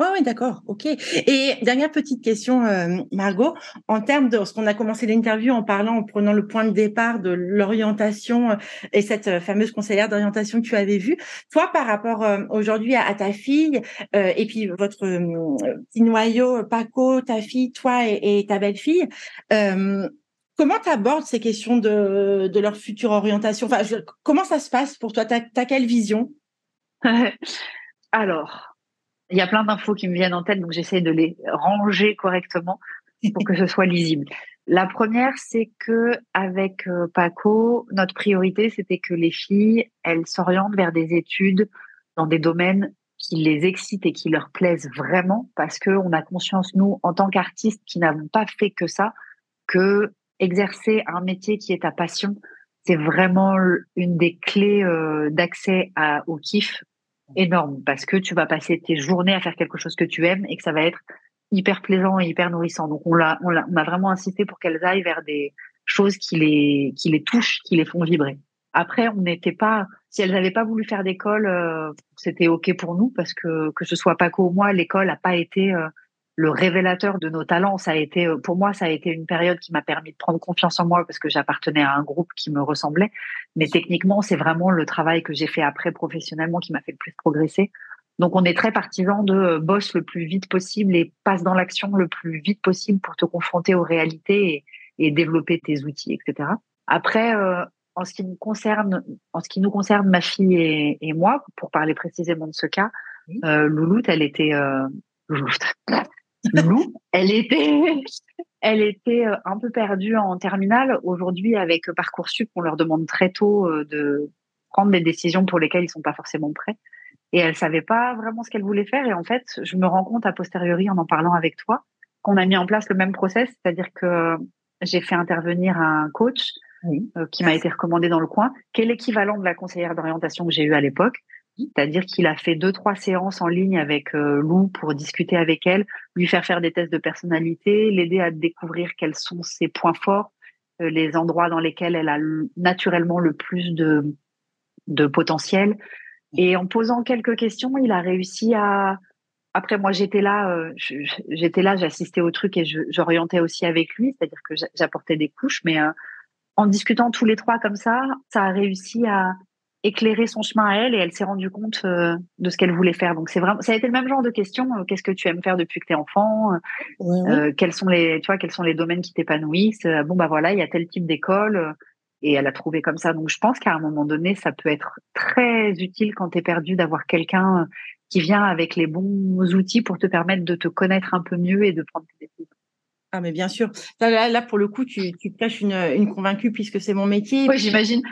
Oui. 0.00 0.06
Oui, 0.16 0.22
d'accord, 0.22 0.62
ok. 0.66 0.86
Et 0.86 1.56
dernière 1.62 1.90
petite 1.90 2.24
question, 2.24 2.64
euh, 2.64 3.02
Margot, 3.12 3.54
en 3.86 4.00
termes 4.00 4.30
de 4.30 4.42
ce 4.46 4.54
qu'on 4.54 4.66
a 4.66 4.72
commencé 4.72 5.06
l'interview 5.06 5.52
en 5.52 5.62
parlant, 5.62 5.96
en 5.96 6.04
prenant 6.04 6.32
le 6.32 6.46
point 6.46 6.64
de 6.64 6.70
départ 6.70 7.20
de 7.20 7.28
l'orientation 7.30 8.52
euh, 8.52 8.56
et 8.94 9.02
cette 9.02 9.28
euh, 9.28 9.40
fameuse 9.40 9.72
conseillère 9.72 10.08
d'orientation 10.08 10.62
que 10.62 10.66
tu 10.66 10.74
avais 10.74 10.96
vue, 10.96 11.18
toi, 11.52 11.70
par 11.70 11.86
rapport 11.86 12.24
aujourd'hui 12.48 12.94
à, 12.94 13.12
ta 13.14 13.32
fille 13.32 13.80
et 14.14 14.46
puis 14.46 14.68
votre 14.68 15.06
petit 15.06 16.02
noyau, 16.02 16.64
Paco, 16.64 17.20
ta 17.20 17.40
fille, 17.42 17.72
toi 17.72 18.06
et, 18.06 18.46
ta 18.48 18.58
belle-fille, 18.58 19.08
comment 19.50 20.78
tu 20.82 20.88
abordes 20.88 21.24
ces 21.24 21.40
questions 21.40 21.76
de, 21.76 22.48
de 22.52 22.60
leur 22.60 22.76
future 22.76 23.10
orientation? 23.10 23.66
Enfin, 23.66 23.82
comment 24.22 24.44
ça 24.44 24.58
se 24.58 24.70
passe 24.70 24.96
pour 24.96 25.12
toi? 25.12 25.24
Tu 25.24 25.34
as 25.34 25.64
quelle 25.64 25.86
vision? 25.86 26.32
Alors, 28.12 28.75
il 29.30 29.38
y 29.38 29.40
a 29.40 29.46
plein 29.46 29.64
d'infos 29.64 29.94
qui 29.94 30.08
me 30.08 30.14
viennent 30.14 30.34
en 30.34 30.42
tête, 30.42 30.60
donc 30.60 30.72
j'essaie 30.72 31.00
de 31.00 31.10
les 31.10 31.36
ranger 31.52 32.14
correctement 32.16 32.78
pour 33.34 33.44
que 33.44 33.56
ce 33.56 33.66
soit 33.66 33.86
lisible. 33.86 34.26
La 34.66 34.86
première, 34.86 35.32
c'est 35.36 35.70
que 35.78 36.12
avec 36.34 36.88
euh, 36.88 37.06
Paco, 37.14 37.86
notre 37.92 38.14
priorité, 38.14 38.68
c'était 38.68 38.98
que 38.98 39.14
les 39.14 39.30
filles, 39.30 39.90
elles 40.02 40.26
s'orientent 40.26 40.74
vers 40.74 40.92
des 40.92 41.14
études 41.14 41.68
dans 42.16 42.26
des 42.26 42.38
domaines 42.38 42.92
qui 43.18 43.36
les 43.36 43.64
excitent 43.64 44.06
et 44.06 44.12
qui 44.12 44.28
leur 44.28 44.50
plaisent 44.50 44.90
vraiment, 44.96 45.50
parce 45.54 45.78
que 45.78 45.90
on 45.90 46.12
a 46.12 46.22
conscience, 46.22 46.74
nous, 46.74 46.98
en 47.02 47.14
tant 47.14 47.28
qu'artistes 47.28 47.82
qui 47.86 47.98
n'avons 47.98 48.28
pas 48.28 48.44
fait 48.58 48.70
que 48.70 48.86
ça, 48.86 49.14
que 49.66 50.12
exercer 50.38 51.02
un 51.06 51.20
métier 51.20 51.58
qui 51.58 51.72
est 51.72 51.82
ta 51.82 51.92
passion, 51.92 52.36
c'est 52.84 52.96
vraiment 52.96 53.54
une 53.96 54.16
des 54.16 54.36
clés 54.36 54.82
euh, 54.84 55.28
d'accès 55.30 55.92
au 56.26 56.36
kiff 56.36 56.82
énorme 57.34 57.82
parce 57.84 58.06
que 58.06 58.16
tu 58.16 58.34
vas 58.34 58.46
passer 58.46 58.80
tes 58.80 58.96
journées 58.96 59.34
à 59.34 59.40
faire 59.40 59.56
quelque 59.56 59.78
chose 59.78 59.96
que 59.96 60.04
tu 60.04 60.26
aimes 60.26 60.46
et 60.48 60.56
que 60.56 60.62
ça 60.62 60.72
va 60.72 60.82
être 60.82 61.00
hyper 61.50 61.82
plaisant 61.82 62.20
et 62.20 62.26
hyper 62.26 62.50
nourrissant. 62.50 62.88
Donc 62.88 63.02
on 63.04 63.14
l'a, 63.14 63.38
on, 63.42 63.52
on 63.52 63.76
a 63.76 63.84
vraiment 63.84 64.10
insisté 64.10 64.44
pour 64.44 64.58
qu'elles 64.58 64.84
aillent 64.84 65.02
vers 65.02 65.22
des 65.22 65.54
choses 65.84 66.16
qui 66.16 66.36
les, 66.36 66.92
qui 66.96 67.10
les 67.10 67.22
touchent, 67.22 67.60
qui 67.64 67.76
les 67.76 67.84
font 67.84 68.04
vibrer. 68.04 68.38
Après, 68.72 69.08
on 69.08 69.22
n'était 69.22 69.52
pas, 69.52 69.86
si 70.10 70.20
elles 70.20 70.32
n'avaient 70.32 70.50
pas 70.50 70.64
voulu 70.64 70.84
faire 70.84 71.02
d'école, 71.02 71.46
euh, 71.46 71.92
c'était 72.16 72.48
ok 72.48 72.76
pour 72.76 72.94
nous 72.94 73.10
parce 73.16 73.32
que 73.32 73.70
que 73.70 73.86
ce 73.86 73.96
soit 73.96 74.16
Paco 74.16 74.48
ou 74.48 74.50
moi, 74.50 74.72
l'école 74.72 75.06
n'a 75.06 75.16
pas 75.16 75.34
été 75.34 75.72
euh, 75.72 75.88
le 76.36 76.50
révélateur 76.50 77.18
de 77.18 77.28
nos 77.28 77.44
talents. 77.44 77.78
Ça 77.78 77.92
a 77.92 77.94
été, 77.94 78.26
euh, 78.26 78.36
pour 78.36 78.56
moi, 78.56 78.72
ça 78.72 78.84
a 78.84 78.88
été 78.88 79.10
une 79.10 79.26
période 79.26 79.58
qui 79.58 79.72
m'a 79.72 79.82
permis 79.82 80.12
de 80.12 80.16
prendre 80.16 80.38
confiance 80.38 80.78
en 80.78 80.86
moi 80.86 81.04
parce 81.06 81.18
que 81.18 81.28
j'appartenais 81.28 81.82
à 81.82 81.94
un 81.94 82.02
groupe 82.02 82.30
qui 82.36 82.50
me 82.52 82.62
ressemblait. 82.62 83.10
Mais 83.56 83.66
techniquement, 83.66 84.22
c'est 84.22 84.36
vraiment 84.36 84.70
le 84.70 84.86
travail 84.86 85.22
que 85.22 85.32
j'ai 85.32 85.46
fait 85.46 85.62
après 85.62 85.92
professionnellement 85.92 86.60
qui 86.60 86.72
m'a 86.72 86.80
fait 86.82 86.92
le 86.92 86.98
plus 86.98 87.12
progresser. 87.12 87.72
Donc, 88.18 88.34
on 88.34 88.44
est 88.44 88.56
très 88.56 88.72
partisan 88.72 89.22
de 89.22 89.34
euh, 89.34 89.58
bosse 89.58 89.94
le 89.94 90.02
plus 90.02 90.24
vite 90.26 90.48
possible 90.48 90.94
et 90.94 91.12
passe 91.24 91.42
dans 91.42 91.54
l'action 91.54 91.94
le 91.94 92.08
plus 92.08 92.40
vite 92.40 92.62
possible 92.62 93.00
pour 93.00 93.16
te 93.16 93.24
confronter 93.24 93.74
aux 93.74 93.82
réalités 93.82 94.64
et, 94.98 95.10
développer 95.10 95.60
tes 95.60 95.84
outils, 95.84 96.14
etc. 96.14 96.48
Après, 96.86 97.34
euh, 97.34 97.64
en 97.94 98.04
ce 98.04 98.14
qui 98.14 98.24
me 98.24 98.34
concerne, 98.36 99.04
en 99.32 99.40
ce 99.40 99.48
qui 99.48 99.60
nous 99.60 99.70
concerne, 99.70 100.08
ma 100.08 100.20
fille 100.20 100.96
et, 101.00 101.12
moi, 101.12 101.44
pour 101.56 101.70
parler 101.70 101.94
précisément 101.94 102.46
de 102.46 102.54
ce 102.54 102.66
cas, 102.66 102.90
euh, 103.44 103.66
Louloute, 103.66 104.08
elle 104.08 104.22
était 104.22 104.54
euh, 104.54 104.86
Lou, 106.52 106.94
elle 107.12 107.30
était, 107.30 107.80
elle 108.60 108.82
était 108.82 109.26
euh, 109.26 109.36
un 109.44 109.58
peu 109.58 109.70
perdue 109.70 110.16
en 110.16 110.36
terminale. 110.38 110.98
Aujourd'hui, 111.02 111.56
avec 111.56 111.90
Parcoursup, 111.92 112.50
on 112.54 112.60
leur 112.60 112.76
demande 112.76 113.06
très 113.06 113.30
tôt 113.30 113.66
euh, 113.66 113.84
de 113.84 114.30
prendre 114.70 114.90
des 114.90 115.00
décisions 115.00 115.46
pour 115.46 115.58
lesquelles 115.58 115.84
ils 115.84 115.90
sont 115.90 116.02
pas 116.02 116.14
forcément 116.14 116.52
prêts. 116.52 116.76
Et 117.32 117.38
elle 117.38 117.56
savait 117.56 117.82
pas 117.82 118.14
vraiment 118.14 118.42
ce 118.42 118.50
qu'elle 118.50 118.62
voulait 118.62 118.84
faire. 118.84 119.06
Et 119.06 119.12
en 119.12 119.24
fait, 119.24 119.44
je 119.62 119.76
me 119.76 119.86
rends 119.86 120.04
compte 120.04 120.26
a 120.26 120.32
posteriori 120.32 120.88
en 120.90 120.96
en 120.98 121.06
parlant 121.06 121.32
avec 121.32 121.56
toi 121.56 121.84
qu'on 122.22 122.36
a 122.36 122.46
mis 122.46 122.56
en 122.56 122.66
place 122.66 122.88
le 122.88 122.96
même 122.96 123.12
process, 123.12 123.48
c'est-à-dire 123.48 123.86
que 123.94 124.36
j'ai 124.82 125.00
fait 125.00 125.14
intervenir 125.14 125.78
un 125.78 126.10
coach 126.12 126.54
euh, 126.84 127.26
qui 127.30 127.44
m'a 127.44 127.54
été 127.54 127.68
recommandé 127.68 128.08
dans 128.08 128.18
le 128.18 128.26
coin, 128.26 128.52
qui 128.72 128.82
est 128.82 128.84
l'équivalent 128.84 129.38
de 129.38 129.44
la 129.44 129.54
conseillère 129.54 129.94
d'orientation 129.94 130.44
que 130.44 130.52
j'ai 130.52 130.64
eue 130.64 130.74
à 130.74 130.80
l'époque. 130.80 131.16
C'est-à-dire 131.58 132.04
qu'il 132.04 132.26
a 132.26 132.36
fait 132.36 132.54
deux, 132.54 132.72
trois 132.72 132.94
séances 132.94 133.40
en 133.40 133.48
ligne 133.48 133.78
avec 133.78 134.14
euh, 134.14 134.40
Lou 134.42 134.68
pour 134.68 134.94
discuter 134.94 135.36
avec 135.36 135.66
elle, 135.66 135.86
lui 136.14 136.26
faire 136.26 136.44
faire 136.44 136.60
des 136.60 136.70
tests 136.70 136.92
de 136.92 136.98
personnalité, 136.98 137.90
l'aider 137.90 138.20
à 138.20 138.30
découvrir 138.30 138.90
quels 138.96 139.14
sont 139.14 139.42
ses 139.42 139.68
points 139.68 139.94
forts, 139.94 140.32
euh, 140.82 140.90
les 140.90 141.16
endroits 141.16 141.48
dans 141.48 141.58
lesquels 141.58 141.96
elle 141.96 142.10
a 142.10 142.18
naturellement 142.56 143.18
le 143.18 143.32
plus 143.32 143.74
de, 143.74 144.14
de 144.86 145.06
potentiel. 145.06 145.78
Et 146.36 146.56
en 146.56 146.66
posant 146.66 147.02
quelques 147.02 147.36
questions, 147.36 147.78
il 147.78 147.90
a 147.90 148.00
réussi 148.00 148.54
à. 148.54 148.98
Après, 149.54 149.78
moi, 149.78 149.92
j'étais 149.92 150.20
là, 150.20 150.50
euh, 150.50 150.74
j'étais 151.28 151.62
là, 151.62 151.76
j'assistais 151.76 152.20
au 152.20 152.30
truc 152.30 152.58
et 152.58 152.64
j'orientais 152.90 153.40
aussi 153.40 153.64
avec 153.64 153.94
lui, 153.94 154.14
c'est-à-dire 154.18 154.40
que 154.44 154.54
j'apportais 154.74 155.16
des 155.16 155.30
couches, 155.30 155.62
mais 155.64 155.78
en 156.56 156.66
discutant 156.66 157.10
tous 157.10 157.24
les 157.24 157.36
trois 157.36 157.58
comme 157.58 157.76
ça, 157.76 158.02
ça 158.28 158.42
a 158.42 158.50
réussi 158.50 159.06
à, 159.06 159.32
éclairer 159.86 160.26
son 160.26 160.42
chemin 160.42 160.66
à 160.66 160.74
elle 160.74 160.94
et 160.94 160.98
elle 160.98 161.12
s'est 161.12 161.24
rendue 161.24 161.50
compte 161.50 161.82
euh, 161.84 162.16
de 162.38 162.50
ce 162.50 162.56
qu'elle 162.56 162.72
voulait 162.72 162.92
faire. 162.92 163.14
Donc 163.14 163.30
c'est 163.30 163.40
vraiment, 163.40 163.60
ça 163.60 163.72
a 163.72 163.76
été 163.76 163.86
le 163.86 163.92
même 163.92 164.08
genre 164.08 164.22
de 164.22 164.30
question. 164.30 164.68
Euh, 164.76 164.84
qu'est-ce 164.84 165.02
que 165.02 165.12
tu 165.12 165.28
aimes 165.28 165.42
faire 165.42 165.56
depuis 165.56 165.80
que 165.80 165.86
tu 165.86 165.92
es 165.92 165.96
enfant 165.96 166.50
euh, 167.00 167.52
Quels 167.56 167.72
sont 167.72 167.88
les, 167.88 168.20
tu 168.20 168.26
vois, 168.26 168.38
quels 168.38 168.50
sont 168.50 168.62
les 168.62 168.74
domaines 168.74 169.00
qui 169.00 169.12
t'épanouissent 169.12 169.86
Bon 170.06 170.16
bah 170.16 170.26
voilà, 170.26 170.52
il 170.52 170.58
y 170.58 170.62
a 170.62 170.68
tel 170.68 170.88
type 170.88 171.06
d'école 171.06 171.74
et 172.22 172.32
elle 172.32 172.46
a 172.46 172.52
trouvé 172.52 172.82
comme 172.82 172.98
ça. 172.98 173.12
Donc 173.12 173.28
je 173.30 173.38
pense 173.38 173.58
qu'à 173.58 173.74
un 173.74 173.78
moment 173.78 174.04
donné, 174.04 174.34
ça 174.34 174.52
peut 174.52 174.68
être 174.68 174.98
très 175.14 175.70
utile 175.72 176.14
quand 176.14 176.30
tu 176.30 176.38
es 176.38 176.42
perdu 176.42 176.74
d'avoir 176.74 177.06
quelqu'un 177.06 177.68
qui 178.08 178.20
vient 178.20 178.42
avec 178.42 178.76
les 178.76 178.86
bons 178.86 179.54
outils 179.54 179.82
pour 179.82 179.98
te 179.98 180.06
permettre 180.06 180.44
de 180.44 180.54
te 180.54 180.68
connaître 180.68 181.14
un 181.14 181.22
peu 181.22 181.36
mieux 181.36 181.64
et 181.64 181.72
de 181.72 181.82
prendre 181.82 182.06
tes 182.18 182.26
décisions. 182.26 182.46
Ah 183.12 183.20
mais 183.20 183.32
bien 183.32 183.48
sûr. 183.48 183.70
Là, 184.00 184.28
là 184.28 184.42
pour 184.42 184.58
le 184.58 184.68
coup, 184.68 184.84
tu, 184.84 185.12
tu 185.12 185.32
caches 185.32 185.60
une, 185.60 185.72
une 185.72 186.12
convaincue 186.12 186.50
puisque 186.50 186.80
c'est 186.80 186.94
mon 186.94 187.06
métier. 187.06 187.48
Oui, 187.48 187.58
j'imagine 187.58 188.02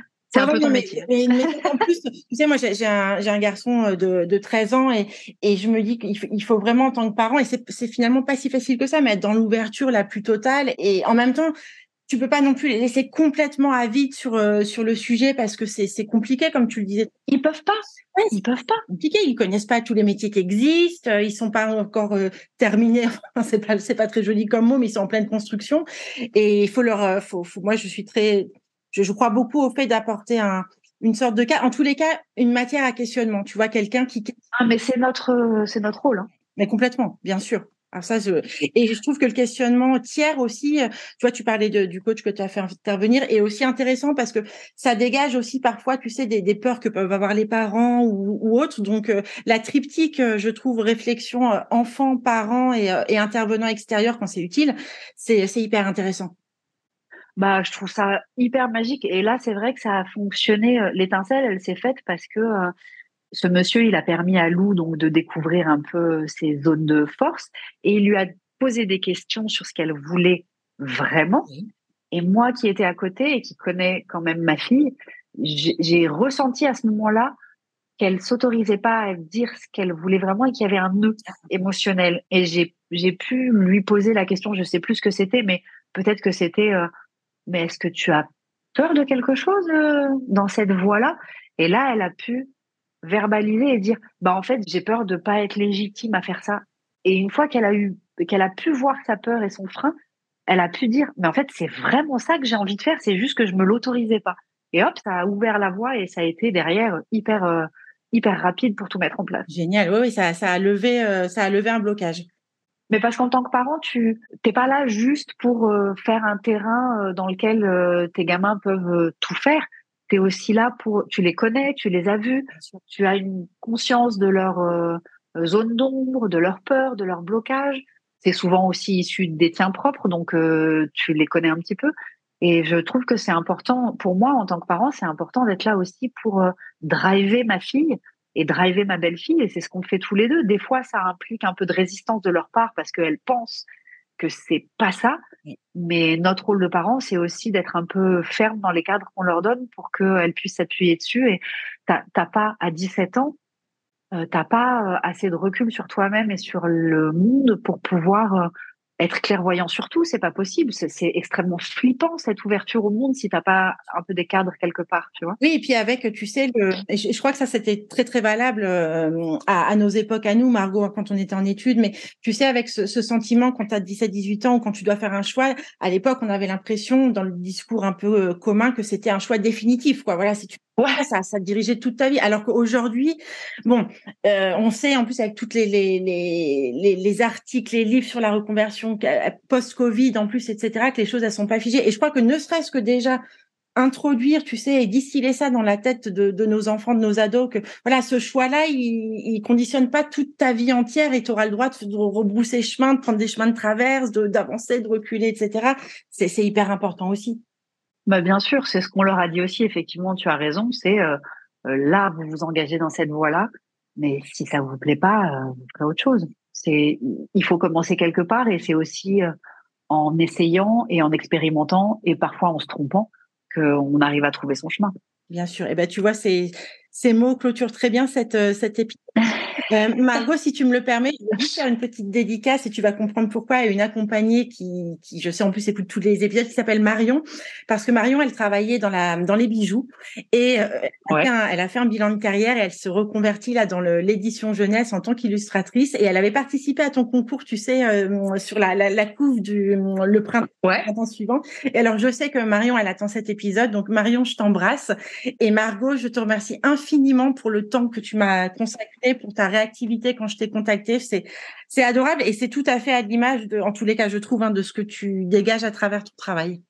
Métier. 0.71 1.05
Mais, 1.09 1.27
en 1.65 1.77
plus, 1.77 2.01
tu 2.03 2.37
sais, 2.37 2.47
moi, 2.47 2.57
j'ai 2.57 2.87
un, 2.87 3.27
un, 3.27 3.39
garçon 3.39 3.85
euh, 3.85 3.97
de, 3.97 4.25
de 4.25 4.39
13 4.39 4.75
ans 4.75 4.91
et, 4.91 5.07
et 5.43 5.57
je 5.57 5.69
me 5.69 5.83
dis 5.83 5.99
qu'il 5.99 6.19
faut, 6.19 6.27
il 6.31 6.41
faut 6.41 6.59
vraiment, 6.59 6.87
en 6.87 6.91
tant 6.91 7.11
que 7.11 7.15
parent, 7.15 7.39
et 7.39 7.45
c'est 7.45 7.89
finalement 7.89 8.23
pas 8.23 8.37
si 8.37 8.51
facile 8.51 8.79
que 8.79 8.87
ça, 8.87 9.01
mais 9.01 9.13
être 9.13 9.21
dans 9.21 9.35
l'ouverture 9.35 9.91
la 9.91 10.05
plus 10.05 10.23
totale. 10.23 10.75
Et 10.79 11.05
en 11.07 11.15
même 11.15 11.35
temps, 11.35 11.53
tu 12.07 12.19
peux 12.19 12.29
pas 12.29 12.41
non 12.41 12.55
plus 12.55 12.69
les 12.69 12.79
laisser 12.79 13.09
complètement 13.09 13.73
à 13.73 13.87
vide 13.87 14.15
sur 14.15 14.35
euh, 14.35 14.63
sur 14.63 14.85
le 14.85 14.95
sujet 14.95 15.33
parce 15.33 15.57
que 15.57 15.65
c'est 15.65 16.07
compliqué 16.07 16.51
comme 16.51 16.69
tu 16.69 16.81
le 16.81 16.87
disais. 16.87 17.11
Ils 17.29 17.41
peuvent 17.41 17.65
pas. 17.65 17.73
ils 18.31 18.43
peuvent 18.43 18.65
pas. 18.67 18.75
Compliqué. 18.89 19.19
Ils 19.27 19.35
connaissent 19.35 19.67
pas 19.67 19.81
tous 19.81 19.95
les 19.95 20.03
métiers 20.03 20.31
qui 20.31 20.39
existent. 20.39 21.11
Euh, 21.11 21.23
ils 21.23 21.33
sont 21.33 21.51
pas 21.51 21.75
encore 21.75 22.13
euh, 22.13 22.29
terminés. 22.59 23.07
c'est 23.43 23.65
pas 23.67 23.79
c'est 23.79 23.95
pas 23.95 24.07
très 24.07 24.23
joli 24.23 24.47
comme 24.47 24.67
mot, 24.67 24.79
mais 24.79 24.89
ils 24.89 24.93
sont 24.93 25.01
en 25.01 25.07
pleine 25.07 25.29
construction. 25.29 25.85
Et 26.35 26.65
il 26.65 26.69
faut 26.69 26.83
leur 26.83 27.23
faut, 27.23 27.43
faut, 27.43 27.63
moi 27.63 27.77
je 27.77 27.89
suis 27.89 28.05
très 28.05 28.49
je, 28.95 29.03
je 29.03 29.13
crois 29.13 29.31
beaucoup 29.31 29.61
au 29.61 29.71
fait 29.75 29.87
d'apporter 29.87 30.39
un 30.39 30.65
une 31.01 31.15
sorte 31.15 31.35
de 31.35 31.45
cas 31.45 31.63
en 31.63 31.71
tous 31.71 31.83
les 31.83 31.97
cas 31.97 32.21
une 32.37 32.53
matière 32.53 32.85
à 32.85 32.93
questionnement. 32.93 33.45
Tu 33.45 33.59
vois 33.59 33.69
quelqu'un 33.69 34.07
qui. 34.07 34.25
Ah 34.59 34.65
mais 34.65 34.79
c'est 34.79 34.99
notre 34.99 35.65
c'est 35.67 35.81
notre 35.81 36.01
rôle. 36.01 36.21
Hein. 36.21 36.29
Mais 36.57 36.67
complètement, 36.67 37.19
bien 37.25 37.39
sûr. 37.39 37.65
Alors 37.93 38.03
ça, 38.03 38.19
je... 38.19 38.41
Et 38.75 38.93
je 38.93 39.03
trouve 39.03 39.19
que 39.19 39.25
le 39.25 39.33
questionnement 39.33 40.01
tiers 40.01 40.41
aussi, 40.41 40.83
euh, 40.83 40.89
tu 40.89 41.23
vois, 41.23 41.31
tu 41.31 41.45
parlais 41.45 41.71
de, 41.71 41.85
du 41.85 42.01
coach 42.03 42.23
que 42.23 42.31
tu 42.31 42.43
as 42.43 42.49
fait 42.49 42.59
intervenir, 42.59 43.23
est 43.29 43.41
aussi 43.41 43.63
intéressant 43.63 44.15
parce 44.15 44.33
que 44.33 44.41
ça 44.75 44.97
dégage 44.97 45.37
aussi 45.37 45.61
parfois, 45.61 45.97
tu 45.97 46.11
sais, 46.11 46.27
des, 46.27 46.43
des 46.43 46.57
peurs 46.57 46.81
que 46.81 46.89
peuvent 46.89 47.13
avoir 47.13 47.35
les 47.35 47.47
parents 47.47 48.03
ou, 48.03 48.39
ou 48.43 48.61
autres. 48.61 48.83
Donc, 48.83 49.11
euh, 49.11 49.23
la 49.47 49.61
triptyque, 49.61 50.19
euh, 50.19 50.39
je 50.39 50.51
trouve, 50.51 50.81
réflexion 50.81 51.53
enfant, 51.71 52.17
parents 52.17 52.75
et, 52.75 52.93
et 53.09 53.17
intervenant 53.17 53.69
extérieur 53.69 54.19
quand 54.19 54.27
c'est 54.27 54.43
utile, 54.43 54.75
c'est 55.15 55.47
hyper 55.55 55.87
intéressant. 55.87 56.35
Bah, 57.37 57.63
je 57.63 57.73
trouve 57.73 57.91
ça 57.91 58.23
hyper 58.37 58.69
magique. 58.69 59.05
Et 59.05 59.23
là, 59.23 59.39
c'est 59.41 59.55
vrai 59.55 59.75
que 59.75 59.81
ça 59.81 59.99
a 59.99 60.05
fonctionné. 60.05 60.79
L'étincelle, 60.95 61.45
elle 61.45 61.61
s'est 61.61 61.75
faite 61.75 61.97
parce 62.07 62.27
que 62.29 62.41
ce 63.33 63.49
monsieur, 63.49 63.85
il 63.85 63.95
a 63.97 64.03
permis 64.03 64.39
à 64.39 64.49
Lou 64.49 64.75
donc 64.75 64.97
de 64.97 65.09
découvrir 65.09 65.69
un 65.69 65.81
peu 65.81 66.27
ses 66.29 66.61
zones 66.63 66.87
de 66.87 67.05
force 67.07 67.51
et 67.83 67.95
il 67.95 68.07
lui 68.07 68.17
a 68.17 68.27
posé 68.59 68.87
des 68.87 69.01
questions 69.01 69.49
sur 69.49 69.67
ce 69.67 69.75
qu'elle 69.75 69.93
voulait 69.93 70.47
vraiment. 70.79 71.45
Et 72.13 72.21
moi 72.21 72.53
qui 72.53 72.69
étais 72.69 72.85
à 72.85 72.95
côté 72.95 73.37
et 73.37 73.43
qui 73.43 73.57
connais 73.57 74.05
quand 74.09 74.21
même 74.21 74.41
ma 74.41 74.57
fille, 74.57 74.97
j'ai 75.43 76.07
ressenti 76.07 76.67
à 76.67 76.75
ce 76.75 76.87
moment-là 76.87 77.35
qu'elle 77.99 78.21
s'autorisait 78.21 78.79
pas 78.79 79.01
à 79.03 79.15
dire 79.15 79.51
ce 79.57 79.67
qu'elle 79.73 79.93
voulait 79.93 80.19
vraiment 80.19 80.45
et 80.45 80.53
qu'il 80.53 80.65
y 80.65 80.69
avait 80.69 80.79
un 80.79 80.93
nœud 80.93 81.17
émotionnel. 81.51 82.23
Et 82.31 82.45
j'ai 82.45 83.13
pu 83.13 83.51
lui 83.53 83.83
poser 83.83 84.15
la 84.15 84.27
question, 84.27 84.55
je 84.55 84.63
sais 84.63 84.81
plus 84.81 84.97
ce 84.97 85.03
que 85.03 85.11
c'était, 85.11 85.43
mais 85.43 85.63
peut-être 85.93 86.21
que 86.21 86.33
c'était, 86.33 86.73
euh, 86.73 86.87
mais 87.47 87.65
est-ce 87.65 87.79
que 87.79 87.89
tu 87.89 88.11
as 88.13 88.27
peur 88.75 88.95
de 88.95 89.05
quelque 89.05 89.35
chose 89.35 89.69
euh, 89.71 90.09
dans 90.29 90.49
cette 90.49 90.73
voie-là? 90.73 91.17
Et 91.59 91.69
là, 91.69 91.93
elle 91.93 92.03
a 92.03 92.11
pu 92.11 92.49
verbaliser 93.05 93.69
et 93.75 93.79
dire 93.79 93.99
bah 94.21 94.35
en 94.35 94.43
fait 94.43 94.61
j'ai 94.67 94.81
peur 94.81 95.05
de 95.05 95.17
pas 95.17 95.43
être 95.43 95.57
légitime 95.57 96.15
à 96.15 96.23
faire 96.23 96.43
ça. 96.43 96.63
Et 97.05 97.15
une 97.17 97.31
fois 97.31 97.49
qu'elle 97.49 97.65
a 97.65 97.75
eu 97.75 97.97
qu'elle 98.29 98.43
a 98.43 98.51
pu 98.51 98.73
voir 98.73 98.97
sa 99.07 99.17
peur 99.17 99.43
et 99.43 99.51
son 99.51 99.67
frein 99.67 99.95
elle 100.47 100.61
a 100.61 100.69
pu 100.69 100.89
dire 100.89 101.09
mais 101.17 101.29
en 101.29 101.33
fait 101.33 101.49
c'est 101.53 101.67
vraiment 101.67 102.19
ça 102.19 102.39
que 102.39 102.47
j'ai 102.47 102.57
envie 102.57 102.77
de 102.77 102.83
faire 102.83 102.97
c'est 103.01 103.17
juste 103.17 103.37
que 103.37 103.47
je 103.47 103.55
me 103.55 103.65
l'autorisais 103.65 104.21
pas. 104.21 104.37
Et 104.73 104.83
hop 104.83 104.95
ça 105.05 105.21
a 105.21 105.27
ouvert 105.27 105.59
la 105.59 105.71
voie 105.71 105.97
et 105.97 106.07
ça 106.07 106.23
a 106.23 106.25
été 106.25 106.51
derrière 106.51 107.01
hyper 107.13 107.45
euh, 107.45 107.67
hyper 108.13 108.41
rapide 108.41 108.77
pour 108.77 108.89
tout 108.89 108.99
mettre 108.99 109.21
en 109.21 109.25
place. 109.25 109.45
Génial. 109.49 109.93
Oui, 109.93 109.99
oui 110.03 110.11
ça, 110.11 110.29
a 110.29 110.59
levé 110.59 111.05
euh, 111.05 111.29
ça 111.29 111.45
a 111.45 111.51
levé 111.51 111.71
un 111.71 111.81
blocage 111.81 112.23
mais 112.95 113.01
parce 113.01 113.17
qu'en 113.17 113.29
tant 113.29 113.43
que 113.43 113.51
parent, 113.51 113.79
tu 113.81 114.21
t'es 114.43 114.53
pas 114.53 114.67
là 114.67 114.87
juste 114.87 115.33
pour 115.39 115.71
euh, 115.71 115.95
faire 115.97 116.25
un 116.25 116.37
terrain 116.37 117.13
dans 117.13 117.27
lequel 117.27 118.11
tes 118.15 118.25
gamins 118.25 118.59
peuvent 118.63 119.13
tout 119.21 119.35
faire 119.35 119.67
tu 120.09 120.17
es 120.17 120.19
aussi 120.19 120.53
là 120.53 120.75
pour, 120.81 121.05
tu 121.09 121.23
les 121.23 121.35
connais, 121.35 121.75
tu 121.75 121.89
les 121.89 122.09
as 122.09 122.17
vus, 122.17 122.47
tu 122.87 123.07
as 123.07 123.17
une 123.17 123.47
conscience 123.61 124.19
de 124.19 124.27
leur 124.27 124.59
euh, 124.59 124.99
zone 125.45 125.77
d'ombre, 125.77 126.29
de 126.29 126.39
leur 126.39 126.61
peur, 126.61 126.97
de 126.97 127.05
leur 127.05 127.23
blocage. 127.23 127.83
C'est 128.21 128.33
souvent 128.33 128.67
aussi 128.67 128.99
issu 128.99 129.29
des 129.29 129.51
tiens 129.51 129.71
propres, 129.71 130.09
donc 130.09 130.35
euh, 130.35 130.91
tu 130.95 131.13
les 131.13 131.27
connais 131.27 131.51
un 131.51 131.59
petit 131.59 131.75
peu. 131.75 131.93
Et 132.41 132.65
je 132.65 132.77
trouve 132.77 133.05
que 133.05 133.17
c'est 133.17 133.33
important, 133.33 133.95
pour 133.99 134.17
moi 134.17 134.33
en 134.33 134.47
tant 134.47 134.61
que 134.61 134.67
parent, 134.67 134.91
c'est 134.91 135.07
important 135.07 135.45
d'être 135.47 135.65
là 135.65 135.77
aussi 135.77 136.13
pour 136.23 136.43
euh, 136.43 136.51
driver 136.83 137.45
ma 137.45 137.61
fille 137.61 137.99
et 138.35 138.45
driver 138.45 138.85
ma 138.85 138.97
belle-fille. 138.97 139.41
Et 139.41 139.49
c'est 139.49 139.61
ce 139.61 139.69
qu'on 139.69 139.83
fait 139.83 139.99
tous 139.99 140.15
les 140.15 140.29
deux. 140.29 140.45
Des 140.45 140.59
fois, 140.59 140.83
ça 140.83 141.03
implique 141.05 141.45
un 141.45 141.55
peu 141.55 141.67
de 141.67 141.73
résistance 141.73 142.23
de 142.23 142.31
leur 142.31 142.49
part 142.51 142.73
parce 142.75 142.91
qu'elles 142.91 143.19
pensent 143.19 143.67
que 144.19 144.29
c'est 144.29 144.69
pas 144.79 144.93
ça. 144.93 145.19
Mais 145.75 146.17
notre 146.17 146.47
rôle 146.47 146.63
de 146.63 146.69
parent, 146.69 147.01
c'est 147.01 147.17
aussi 147.17 147.51
d'être 147.51 147.77
un 147.77 147.85
peu 147.85 148.23
ferme 148.23 148.61
dans 148.61 148.71
les 148.71 148.83
cadres 148.83 149.11
qu'on 149.15 149.23
leur 149.23 149.43
donne 149.43 149.69
pour 149.75 149.91
qu'elles 149.91 150.33
puissent 150.33 150.57
s'appuyer 150.57 150.97
dessus. 150.97 151.29
Et 151.29 151.41
t'as 151.87 152.27
pas, 152.27 152.57
à 152.61 152.71
17 152.71 153.19
ans, 153.19 153.37
euh, 154.13 154.27
t'as 154.27 154.45
pas 154.45 154.95
euh, 154.95 154.99
assez 155.03 155.29
de 155.31 155.35
recul 155.35 155.73
sur 155.73 155.89
toi-même 155.89 156.31
et 156.31 156.37
sur 156.37 156.67
le 156.67 157.11
monde 157.13 157.57
pour 157.65 157.81
pouvoir 157.81 158.35
euh, 158.35 158.49
être 159.01 159.21
clairvoyant 159.21 159.67
sur 159.67 159.89
tout, 159.89 160.05
c'est 160.05 160.19
pas 160.19 160.31
possible. 160.31 160.73
C'est 160.73 161.13
extrêmement 161.15 161.59
flippant 161.59 162.17
cette 162.19 162.45
ouverture 162.45 162.85
au 162.85 162.91
monde 162.91 163.15
si 163.15 163.29
t'as 163.29 163.41
pas 163.41 163.75
un 163.97 164.03
peu 164.03 164.15
des 164.15 164.27
cadres 164.27 164.53
quelque 164.61 164.83
part, 164.83 165.11
tu 165.15 165.25
vois. 165.25 165.35
Oui, 165.43 165.53
et 165.55 165.61
puis 165.61 165.75
avec, 165.75 166.13
tu 166.13 166.27
sais, 166.27 166.51
je, 166.89 167.19
crois 167.19 167.33
que 167.33 167.39
ça 167.39 167.47
c'était 167.47 167.87
très 167.89 168.05
très 168.05 168.21
valable 168.21 168.63
euh, 168.65 169.37
à, 169.47 169.75
nos 169.77 169.89
époques, 169.89 170.27
à 170.27 170.35
nous, 170.35 170.49
Margot, 170.49 170.89
quand 170.91 171.11
on 171.11 171.17
était 171.17 171.35
en 171.35 171.45
études. 171.45 171.79
Mais 171.79 171.93
tu 172.21 172.33
sais, 172.33 172.45
avec 172.45 172.69
ce, 172.69 172.87
sentiment 172.87 173.53
quand 173.53 173.67
tu 173.67 173.75
as 173.75 173.81
17-18 173.81 174.47
ans 174.47 174.55
ou 174.57 174.61
quand 174.61 174.73
tu 174.73 174.85
dois 174.85 174.97
faire 174.97 175.13
un 175.13 175.23
choix, 175.23 175.55
à 175.81 175.91
l'époque, 175.91 176.19
on 176.23 176.31
avait 176.31 176.47
l'impression 176.47 177.09
dans 177.09 177.23
le 177.23 177.33
discours 177.33 177.85
un 177.85 177.93
peu 177.93 178.31
euh, 178.31 178.35
commun 178.35 178.73
que 178.73 178.83
c'était 178.83 179.11
un 179.11 179.19
choix 179.19 179.39
définitif, 179.39 180.05
quoi. 180.05 180.15
Voilà, 180.15 180.35
si 180.35 180.47
Ouais, 180.77 181.05
ça, 181.09 181.23
ça 181.23 181.39
dirigeait 181.39 181.77
toute 181.79 181.97
ta 181.97 182.11
vie. 182.11 182.19
Alors 182.19 182.45
qu'aujourd'hui, 182.45 183.17
bon, 183.65 183.87
euh, 184.27 184.55
on 184.59 184.71
sait 184.71 184.97
en 184.97 185.05
plus 185.05 185.21
avec 185.21 185.37
toutes 185.37 185.55
les 185.55 185.67
les, 185.67 186.01
les 186.01 186.97
les 186.97 187.23
articles, 187.23 187.77
les 187.77 187.85
livres 187.85 188.07
sur 188.07 188.21
la 188.21 188.33
reconversion 188.33 188.99
post-Covid 189.49 190.19
en 190.19 190.27
plus, 190.27 190.51
etc., 190.51 190.91
que 190.93 191.01
les 191.01 191.07
choses 191.07 191.23
elles 191.23 191.33
sont 191.33 191.47
pas 191.47 191.61
figées. 191.61 191.87
Et 191.87 191.93
je 191.93 191.97
crois 191.97 192.11
que 192.11 192.19
ne 192.19 192.39
serait-ce 192.39 192.73
que 192.73 192.79
déjà 192.79 193.21
introduire, 193.77 194.45
tu 194.45 194.57
sais, 194.57 194.83
et 194.83 194.87
distiller 194.87 195.33
ça 195.33 195.51
dans 195.51 195.63
la 195.63 195.77
tête 195.77 196.09
de, 196.09 196.31
de 196.31 196.47
nos 196.47 196.69
enfants, 196.69 196.95
de 196.95 197.01
nos 197.01 197.19
ados, 197.19 197.49
que 197.51 197.59
voilà, 197.85 198.03
ce 198.03 198.19
choix-là, 198.19 198.67
il, 198.69 199.35
il 199.35 199.43
conditionne 199.43 199.91
pas 199.91 200.05
toute 200.05 200.37
ta 200.37 200.53
vie 200.53 200.73
entière 200.73 201.13
et 201.13 201.23
tu 201.23 201.31
auras 201.33 201.47
le 201.47 201.51
droit 201.53 201.69
de, 201.71 201.87
de, 201.87 201.97
rebrousser 201.97 202.63
chemin, 202.63 202.95
de 202.95 203.01
prendre 203.01 203.19
des 203.19 203.29
chemins 203.29 203.49
de 203.49 203.55
traverse, 203.55 204.11
d'avancer, 204.13 204.81
de, 204.81 204.89
reculer, 204.89 205.29
etc. 205.29 205.75
C'est 206.11 206.45
hyper 206.45 206.71
important 206.71 207.09
aussi. 207.09 207.43
Bah 208.07 208.21
bien 208.21 208.39
sûr, 208.39 208.67
c'est 208.67 208.81
ce 208.81 208.89
qu'on 208.89 209.03
leur 209.03 209.19
a 209.19 209.29
dit 209.29 209.41
aussi. 209.41 209.65
Effectivement, 209.65 210.15
tu 210.15 210.29
as 210.29 210.37
raison. 210.37 210.71
C'est 210.73 211.01
euh, 211.01 211.17
euh, 211.67 211.77
là, 211.77 212.11
vous 212.11 212.29
vous 212.29 212.45
engagez 212.45 212.79
dans 212.79 212.91
cette 212.91 213.09
voie-là, 213.09 213.49
mais 213.97 214.21
si 214.25 214.45
ça 214.45 214.61
vous 214.61 214.77
plaît 214.77 214.97
pas, 214.97 215.27
euh, 215.27 215.45
vous 215.49 215.67
ferez 215.73 215.85
autre 215.85 216.03
chose. 216.03 216.27
C'est, 216.53 216.99
il 217.35 217.45
faut 217.45 217.59
commencer 217.59 217.97
quelque 217.97 218.21
part, 218.21 218.49
et 218.49 218.59
c'est 218.59 218.75
aussi 218.75 219.21
en 219.89 220.19
essayant 220.19 220.87
et 220.89 221.03
en 221.03 221.11
expérimentant, 221.11 222.01
et 222.05 222.15
parfois 222.15 222.51
en 222.51 222.59
se 222.59 222.67
trompant, 222.67 223.11
qu'on 223.55 224.01
arrive 224.01 224.25
à 224.25 224.31
trouver 224.31 224.55
son 224.55 224.69
chemin. 224.69 224.93
Bien 225.31 225.47
sûr. 225.47 225.67
Et 225.67 225.73
eh 225.73 225.75
ben 225.75 225.87
tu 225.89 226.01
vois, 226.01 226.15
ces 226.15 226.53
ces 226.91 227.13
mots 227.13 227.35
clôturent 227.35 227.73
très 227.73 227.91
bien 227.91 228.07
cette 228.07 228.55
cette 228.55 228.79
épisode. 228.79 229.01
Euh, 229.73 229.95
Margot, 229.97 230.37
si 230.37 230.53
tu 230.53 230.65
me 230.65 230.73
le 230.73 230.85
permets, 230.85 231.13
je 231.19 231.45
vais 231.45 231.49
faire 231.49 231.67
une 231.67 231.79
petite 231.79 232.11
dédicace 232.11 232.67
et 232.67 232.71
tu 232.71 232.83
vas 232.83 232.93
comprendre 232.93 233.29
pourquoi 233.29 233.57
à 233.57 233.67
une 233.67 233.81
accompagnée 233.81 234.49
qui, 234.49 234.97
qui, 235.03 235.21
je 235.21 235.31
sais 235.31 235.45
en 235.45 235.51
plus 235.51 235.69
écoute 235.69 235.87
tous 235.87 236.01
les 236.01 236.25
épisodes, 236.25 236.47
qui 236.47 236.53
s'appelle 236.53 236.81
Marion, 236.81 237.23
parce 237.67 237.85
que 237.85 237.93
Marion, 237.93 238.21
elle 238.21 238.33
travaillait 238.33 238.79
dans 238.79 238.91
la 238.91 239.17
dans 239.17 239.37
les 239.37 239.47
bijoux 239.47 239.89
et 240.33 240.61
euh, 240.61 240.67
elle, 241.11 241.61
a 241.61 241.69
fait 241.69 241.79
un 241.79 241.87
bilan 241.87 242.11
de 242.11 242.17
carrière 242.17 242.57
et 242.57 242.61
elle 242.61 242.73
se 242.73 242.89
reconvertit 242.89 243.55
là 243.55 243.67
dans 243.67 243.81
l'édition 243.81 244.53
jeunesse 244.53 244.93
en 244.93 245.01
tant 245.01 245.15
qu'illustratrice 245.15 245.95
et 245.95 246.05
elle 246.05 246.17
avait 246.17 246.31
participé 246.31 246.83
à 246.83 246.91
ton 246.91 247.05
concours, 247.05 247.45
tu 247.45 247.57
sais, 247.57 247.85
euh, 247.85 248.37
sur 248.39 248.59
la, 248.59 248.75
la, 248.75 248.91
la, 248.91 249.07
couve 249.07 249.41
du 249.41 249.77
le 249.77 250.23
printemps, 250.23 250.49
ouais. 250.65 250.83
suivant. 251.11 251.41
Et 251.65 251.79
alors 251.79 251.99
je 251.99 252.11
sais 252.11 252.31
que 252.31 252.39
Marion, 252.39 252.77
elle 252.77 252.89
attend 252.89 253.09
cet 253.09 253.31
épisode, 253.31 253.71
donc 253.71 253.89
Marion, 253.89 254.25
je 254.25 254.37
t'embrasse 254.37 254.93
et 255.41 255.51
Margot, 255.51 255.97
je 255.97 256.09
te 256.09 256.21
remercie 256.21 256.59
infiniment 256.63 257.33
pour 257.33 257.51
le 257.51 257.69
temps 257.69 257.89
que 257.89 258.01
tu 258.01 258.17
m'as 258.17 258.49
consacré 258.49 259.15
pour 259.15 259.33
ta 259.35 259.44
réactivité 259.49 260.15
quand 260.15 260.27
je 260.27 260.37
t'ai 260.37 260.51
contacté. 260.51 260.99
C'est 260.99 261.25
c'est 261.69 261.83
adorable 261.83 262.23
et 262.23 262.33
c'est 262.33 262.49
tout 262.49 262.65
à 262.67 262.79
fait 262.79 262.93
à 262.93 263.03
l'image 263.03 263.49
en 263.63 263.73
tous 263.73 263.85
les 263.85 263.97
cas, 263.97 264.09
je 264.09 264.19
trouve, 264.19 264.43
hein, 264.43 264.51
de 264.51 264.63
ce 264.63 264.73
que 264.73 264.83
tu 264.83 265.25
dégages 265.25 265.65
à 265.65 265.71
travers 265.71 266.05
ton 266.05 266.15
travail. 266.17 266.63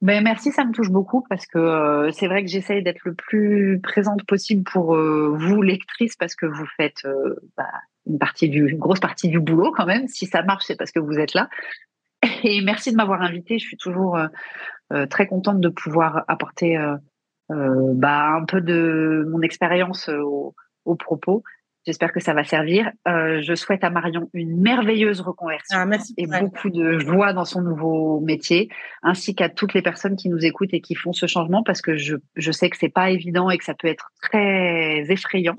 Ben 0.00 0.22
merci, 0.22 0.52
ça 0.52 0.64
me 0.64 0.72
touche 0.72 0.90
beaucoup 0.90 1.24
parce 1.28 1.46
que 1.46 1.58
euh, 1.58 2.12
c'est 2.12 2.28
vrai 2.28 2.44
que 2.44 2.50
j'essaye 2.50 2.84
d'être 2.84 3.00
le 3.04 3.14
plus 3.14 3.80
présente 3.82 4.24
possible 4.24 4.62
pour 4.62 4.94
euh, 4.94 5.34
vous 5.36 5.60
lectrices 5.60 6.14
parce 6.14 6.36
que 6.36 6.46
vous 6.46 6.66
faites 6.76 7.04
euh, 7.04 7.34
bah, 7.56 7.66
une 8.06 8.18
partie 8.18 8.48
du 8.48 8.68
une 8.68 8.78
grosse 8.78 9.00
partie 9.00 9.28
du 9.28 9.40
boulot 9.40 9.72
quand 9.76 9.86
même. 9.86 10.06
Si 10.06 10.26
ça 10.26 10.44
marche, 10.44 10.66
c'est 10.66 10.76
parce 10.76 10.92
que 10.92 11.00
vous 11.00 11.18
êtes 11.18 11.34
là. 11.34 11.48
Et 12.44 12.60
merci 12.62 12.92
de 12.92 12.96
m'avoir 12.96 13.22
invitée. 13.22 13.58
Je 13.58 13.66
suis 13.66 13.76
toujours 13.76 14.18
très 15.10 15.26
contente 15.26 15.60
de 15.60 15.68
pouvoir 15.68 16.24
apporter 16.26 16.76
bah, 17.48 18.28
un 18.28 18.44
peu 18.44 18.60
de 18.60 19.24
mon 19.30 19.42
expérience 19.42 20.08
aux, 20.08 20.54
aux 20.84 20.96
propos 20.96 21.44
J'espère 21.86 22.12
que 22.12 22.20
ça 22.20 22.34
va 22.34 22.44
servir. 22.44 22.90
Euh, 23.06 23.40
je 23.40 23.54
souhaite 23.54 23.82
à 23.82 23.90
Marion 23.90 24.28
une 24.34 24.60
merveilleuse 24.60 25.20
reconversion 25.20 25.78
ah, 25.78 25.96
et 26.16 26.26
beaucoup 26.26 26.70
de 26.70 26.98
joie 26.98 27.32
dans 27.32 27.44
son 27.44 27.62
nouveau 27.62 28.20
métier, 28.20 28.68
ainsi 29.02 29.34
qu'à 29.34 29.48
toutes 29.48 29.74
les 29.74 29.82
personnes 29.82 30.16
qui 30.16 30.28
nous 30.28 30.44
écoutent 30.44 30.74
et 30.74 30.80
qui 30.80 30.94
font 30.94 31.12
ce 31.12 31.26
changement, 31.26 31.62
parce 31.62 31.80
que 31.80 31.96
je, 31.96 32.16
je 32.36 32.52
sais 32.52 32.68
que 32.68 32.76
c'est 32.76 32.88
pas 32.88 33.10
évident 33.10 33.48
et 33.48 33.56
que 33.58 33.64
ça 33.64 33.74
peut 33.74 33.88
être 33.88 34.10
très 34.20 35.10
effrayant. 35.10 35.56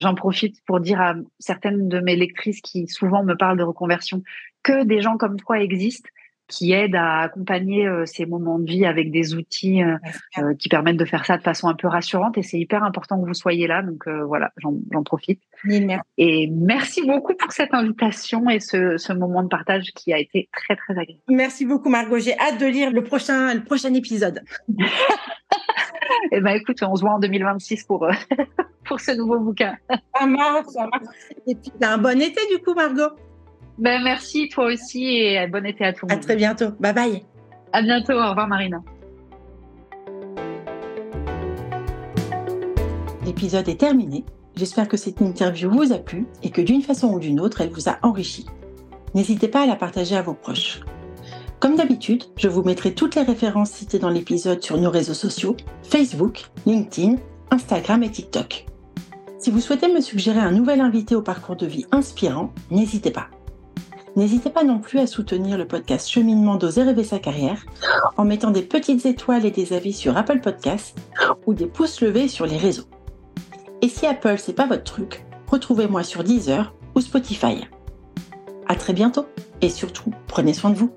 J'en 0.00 0.14
profite 0.14 0.56
pour 0.66 0.80
dire 0.80 1.00
à 1.00 1.14
certaines 1.38 1.88
de 1.88 2.00
mes 2.00 2.16
lectrices 2.16 2.60
qui 2.60 2.86
souvent 2.88 3.24
me 3.24 3.34
parlent 3.34 3.56
de 3.56 3.62
reconversion 3.62 4.22
que 4.62 4.84
des 4.84 5.00
gens 5.00 5.16
comme 5.16 5.36
toi 5.36 5.60
existent 5.60 6.10
qui 6.48 6.72
aident 6.72 6.96
à 6.96 7.20
accompagner 7.20 7.86
euh, 7.86 8.04
ces 8.06 8.26
moments 8.26 8.58
de 8.58 8.70
vie 8.70 8.84
avec 8.84 9.10
des 9.10 9.34
outils 9.34 9.82
euh, 9.82 9.96
euh, 10.38 10.54
qui 10.54 10.68
permettent 10.68 10.96
de 10.96 11.04
faire 11.04 11.24
ça 11.24 11.36
de 11.36 11.42
façon 11.42 11.68
un 11.68 11.74
peu 11.74 11.88
rassurante. 11.88 12.36
Et 12.36 12.42
c'est 12.42 12.58
hyper 12.58 12.82
important 12.84 13.20
que 13.20 13.26
vous 13.26 13.34
soyez 13.34 13.66
là. 13.66 13.82
Donc 13.82 14.06
voilà, 14.26 14.52
j'en 14.58 15.02
profite. 15.02 15.40
Et 16.18 16.48
merci 16.52 17.06
beaucoup 17.06 17.34
pour 17.34 17.52
cette 17.52 17.72
invitation 17.72 18.48
et 18.50 18.60
ce, 18.60 18.96
ce, 18.98 19.12
moment 19.12 19.42
de 19.42 19.48
partage 19.48 19.92
qui 19.94 20.12
a 20.12 20.18
été 20.18 20.48
très, 20.52 20.76
très 20.76 20.92
agréable. 20.92 21.22
Merci 21.28 21.64
beaucoup, 21.64 21.88
Margot. 21.88 22.18
J'ai 22.18 22.38
hâte 22.38 22.60
de 22.60 22.66
lire 22.66 22.90
le 22.90 23.02
prochain, 23.02 23.54
le 23.54 23.64
prochain 23.64 23.92
épisode. 23.94 24.42
eh 26.32 26.40
ben, 26.40 26.50
écoute, 26.50 26.82
on 26.82 26.94
se 26.96 27.00
voit 27.00 27.12
en 27.12 27.18
2026 27.18 27.84
pour, 27.84 28.06
pour 28.84 29.00
ce 29.00 29.12
nouveau 29.12 29.38
bouquin. 29.38 29.76
Ça 29.88 30.26
marche, 30.26 30.66
ça 30.66 30.86
marche. 30.86 31.06
Et 31.46 31.54
puis, 31.54 31.72
un 31.80 31.98
bon 31.98 32.20
été, 32.20 32.40
du 32.54 32.62
coup, 32.62 32.74
Margot. 32.74 33.14
Ben, 33.78 34.02
merci, 34.02 34.48
toi 34.48 34.66
aussi, 34.66 35.04
et 35.04 35.46
bon 35.48 35.64
été 35.66 35.84
à 35.84 35.92
tout 35.92 36.06
le 36.06 36.14
monde. 36.14 36.22
À 36.22 36.24
très 36.24 36.36
bientôt. 36.36 36.70
Bye 36.78 36.94
bye. 36.94 37.22
À 37.72 37.82
bientôt. 37.82 38.12
Au 38.12 38.30
revoir, 38.30 38.46
Marina. 38.46 38.82
L'épisode 43.26 43.68
est 43.68 43.80
terminé. 43.80 44.24
J'espère 44.54 44.86
que 44.86 44.96
cette 44.96 45.20
interview 45.20 45.70
vous 45.70 45.92
a 45.92 45.98
plu 45.98 46.26
et 46.42 46.50
que 46.50 46.60
d'une 46.60 46.82
façon 46.82 47.12
ou 47.12 47.18
d'une 47.18 47.40
autre, 47.40 47.60
elle 47.60 47.70
vous 47.70 47.88
a 47.88 47.98
enrichi. 48.02 48.46
N'hésitez 49.14 49.48
pas 49.48 49.62
à 49.62 49.66
la 49.66 49.76
partager 49.76 50.16
à 50.16 50.22
vos 50.22 50.34
proches. 50.34 50.80
Comme 51.58 51.76
d'habitude, 51.76 52.24
je 52.36 52.48
vous 52.48 52.62
mettrai 52.62 52.94
toutes 52.94 53.16
les 53.16 53.22
références 53.22 53.70
citées 53.70 53.98
dans 53.98 54.10
l'épisode 54.10 54.62
sur 54.62 54.76
nos 54.76 54.90
réseaux 54.90 55.14
sociaux, 55.14 55.56
Facebook, 55.82 56.44
LinkedIn, 56.66 57.16
Instagram 57.50 58.02
et 58.02 58.10
TikTok. 58.10 58.66
Si 59.38 59.50
vous 59.50 59.60
souhaitez 59.60 59.92
me 59.92 60.00
suggérer 60.00 60.40
un 60.40 60.52
nouvel 60.52 60.80
invité 60.80 61.14
au 61.14 61.22
parcours 61.22 61.56
de 61.56 61.66
vie 61.66 61.86
inspirant, 61.90 62.52
n'hésitez 62.70 63.10
pas. 63.10 63.28
N'hésitez 64.16 64.50
pas 64.50 64.62
non 64.62 64.78
plus 64.78 65.00
à 65.00 65.08
soutenir 65.08 65.58
le 65.58 65.66
podcast 65.66 66.08
Cheminement 66.08 66.54
d'oser 66.54 66.84
rêver 66.84 67.02
sa 67.02 67.18
carrière 67.18 67.64
en 68.16 68.24
mettant 68.24 68.52
des 68.52 68.62
petites 68.62 69.06
étoiles 69.06 69.44
et 69.44 69.50
des 69.50 69.72
avis 69.72 69.92
sur 69.92 70.16
Apple 70.16 70.40
Podcasts 70.40 70.96
ou 71.46 71.54
des 71.54 71.66
pouces 71.66 72.00
levés 72.00 72.28
sur 72.28 72.46
les 72.46 72.56
réseaux. 72.56 72.86
Et 73.82 73.88
si 73.88 74.06
Apple 74.06 74.36
c'est 74.38 74.52
pas 74.52 74.66
votre 74.66 74.84
truc, 74.84 75.24
retrouvez-moi 75.50 76.04
sur 76.04 76.22
Deezer 76.22 76.74
ou 76.94 77.00
Spotify. 77.00 77.66
À 78.68 78.76
très 78.76 78.92
bientôt 78.92 79.26
et 79.60 79.68
surtout, 79.68 80.12
prenez 80.28 80.54
soin 80.54 80.70
de 80.70 80.76
vous. 80.76 80.92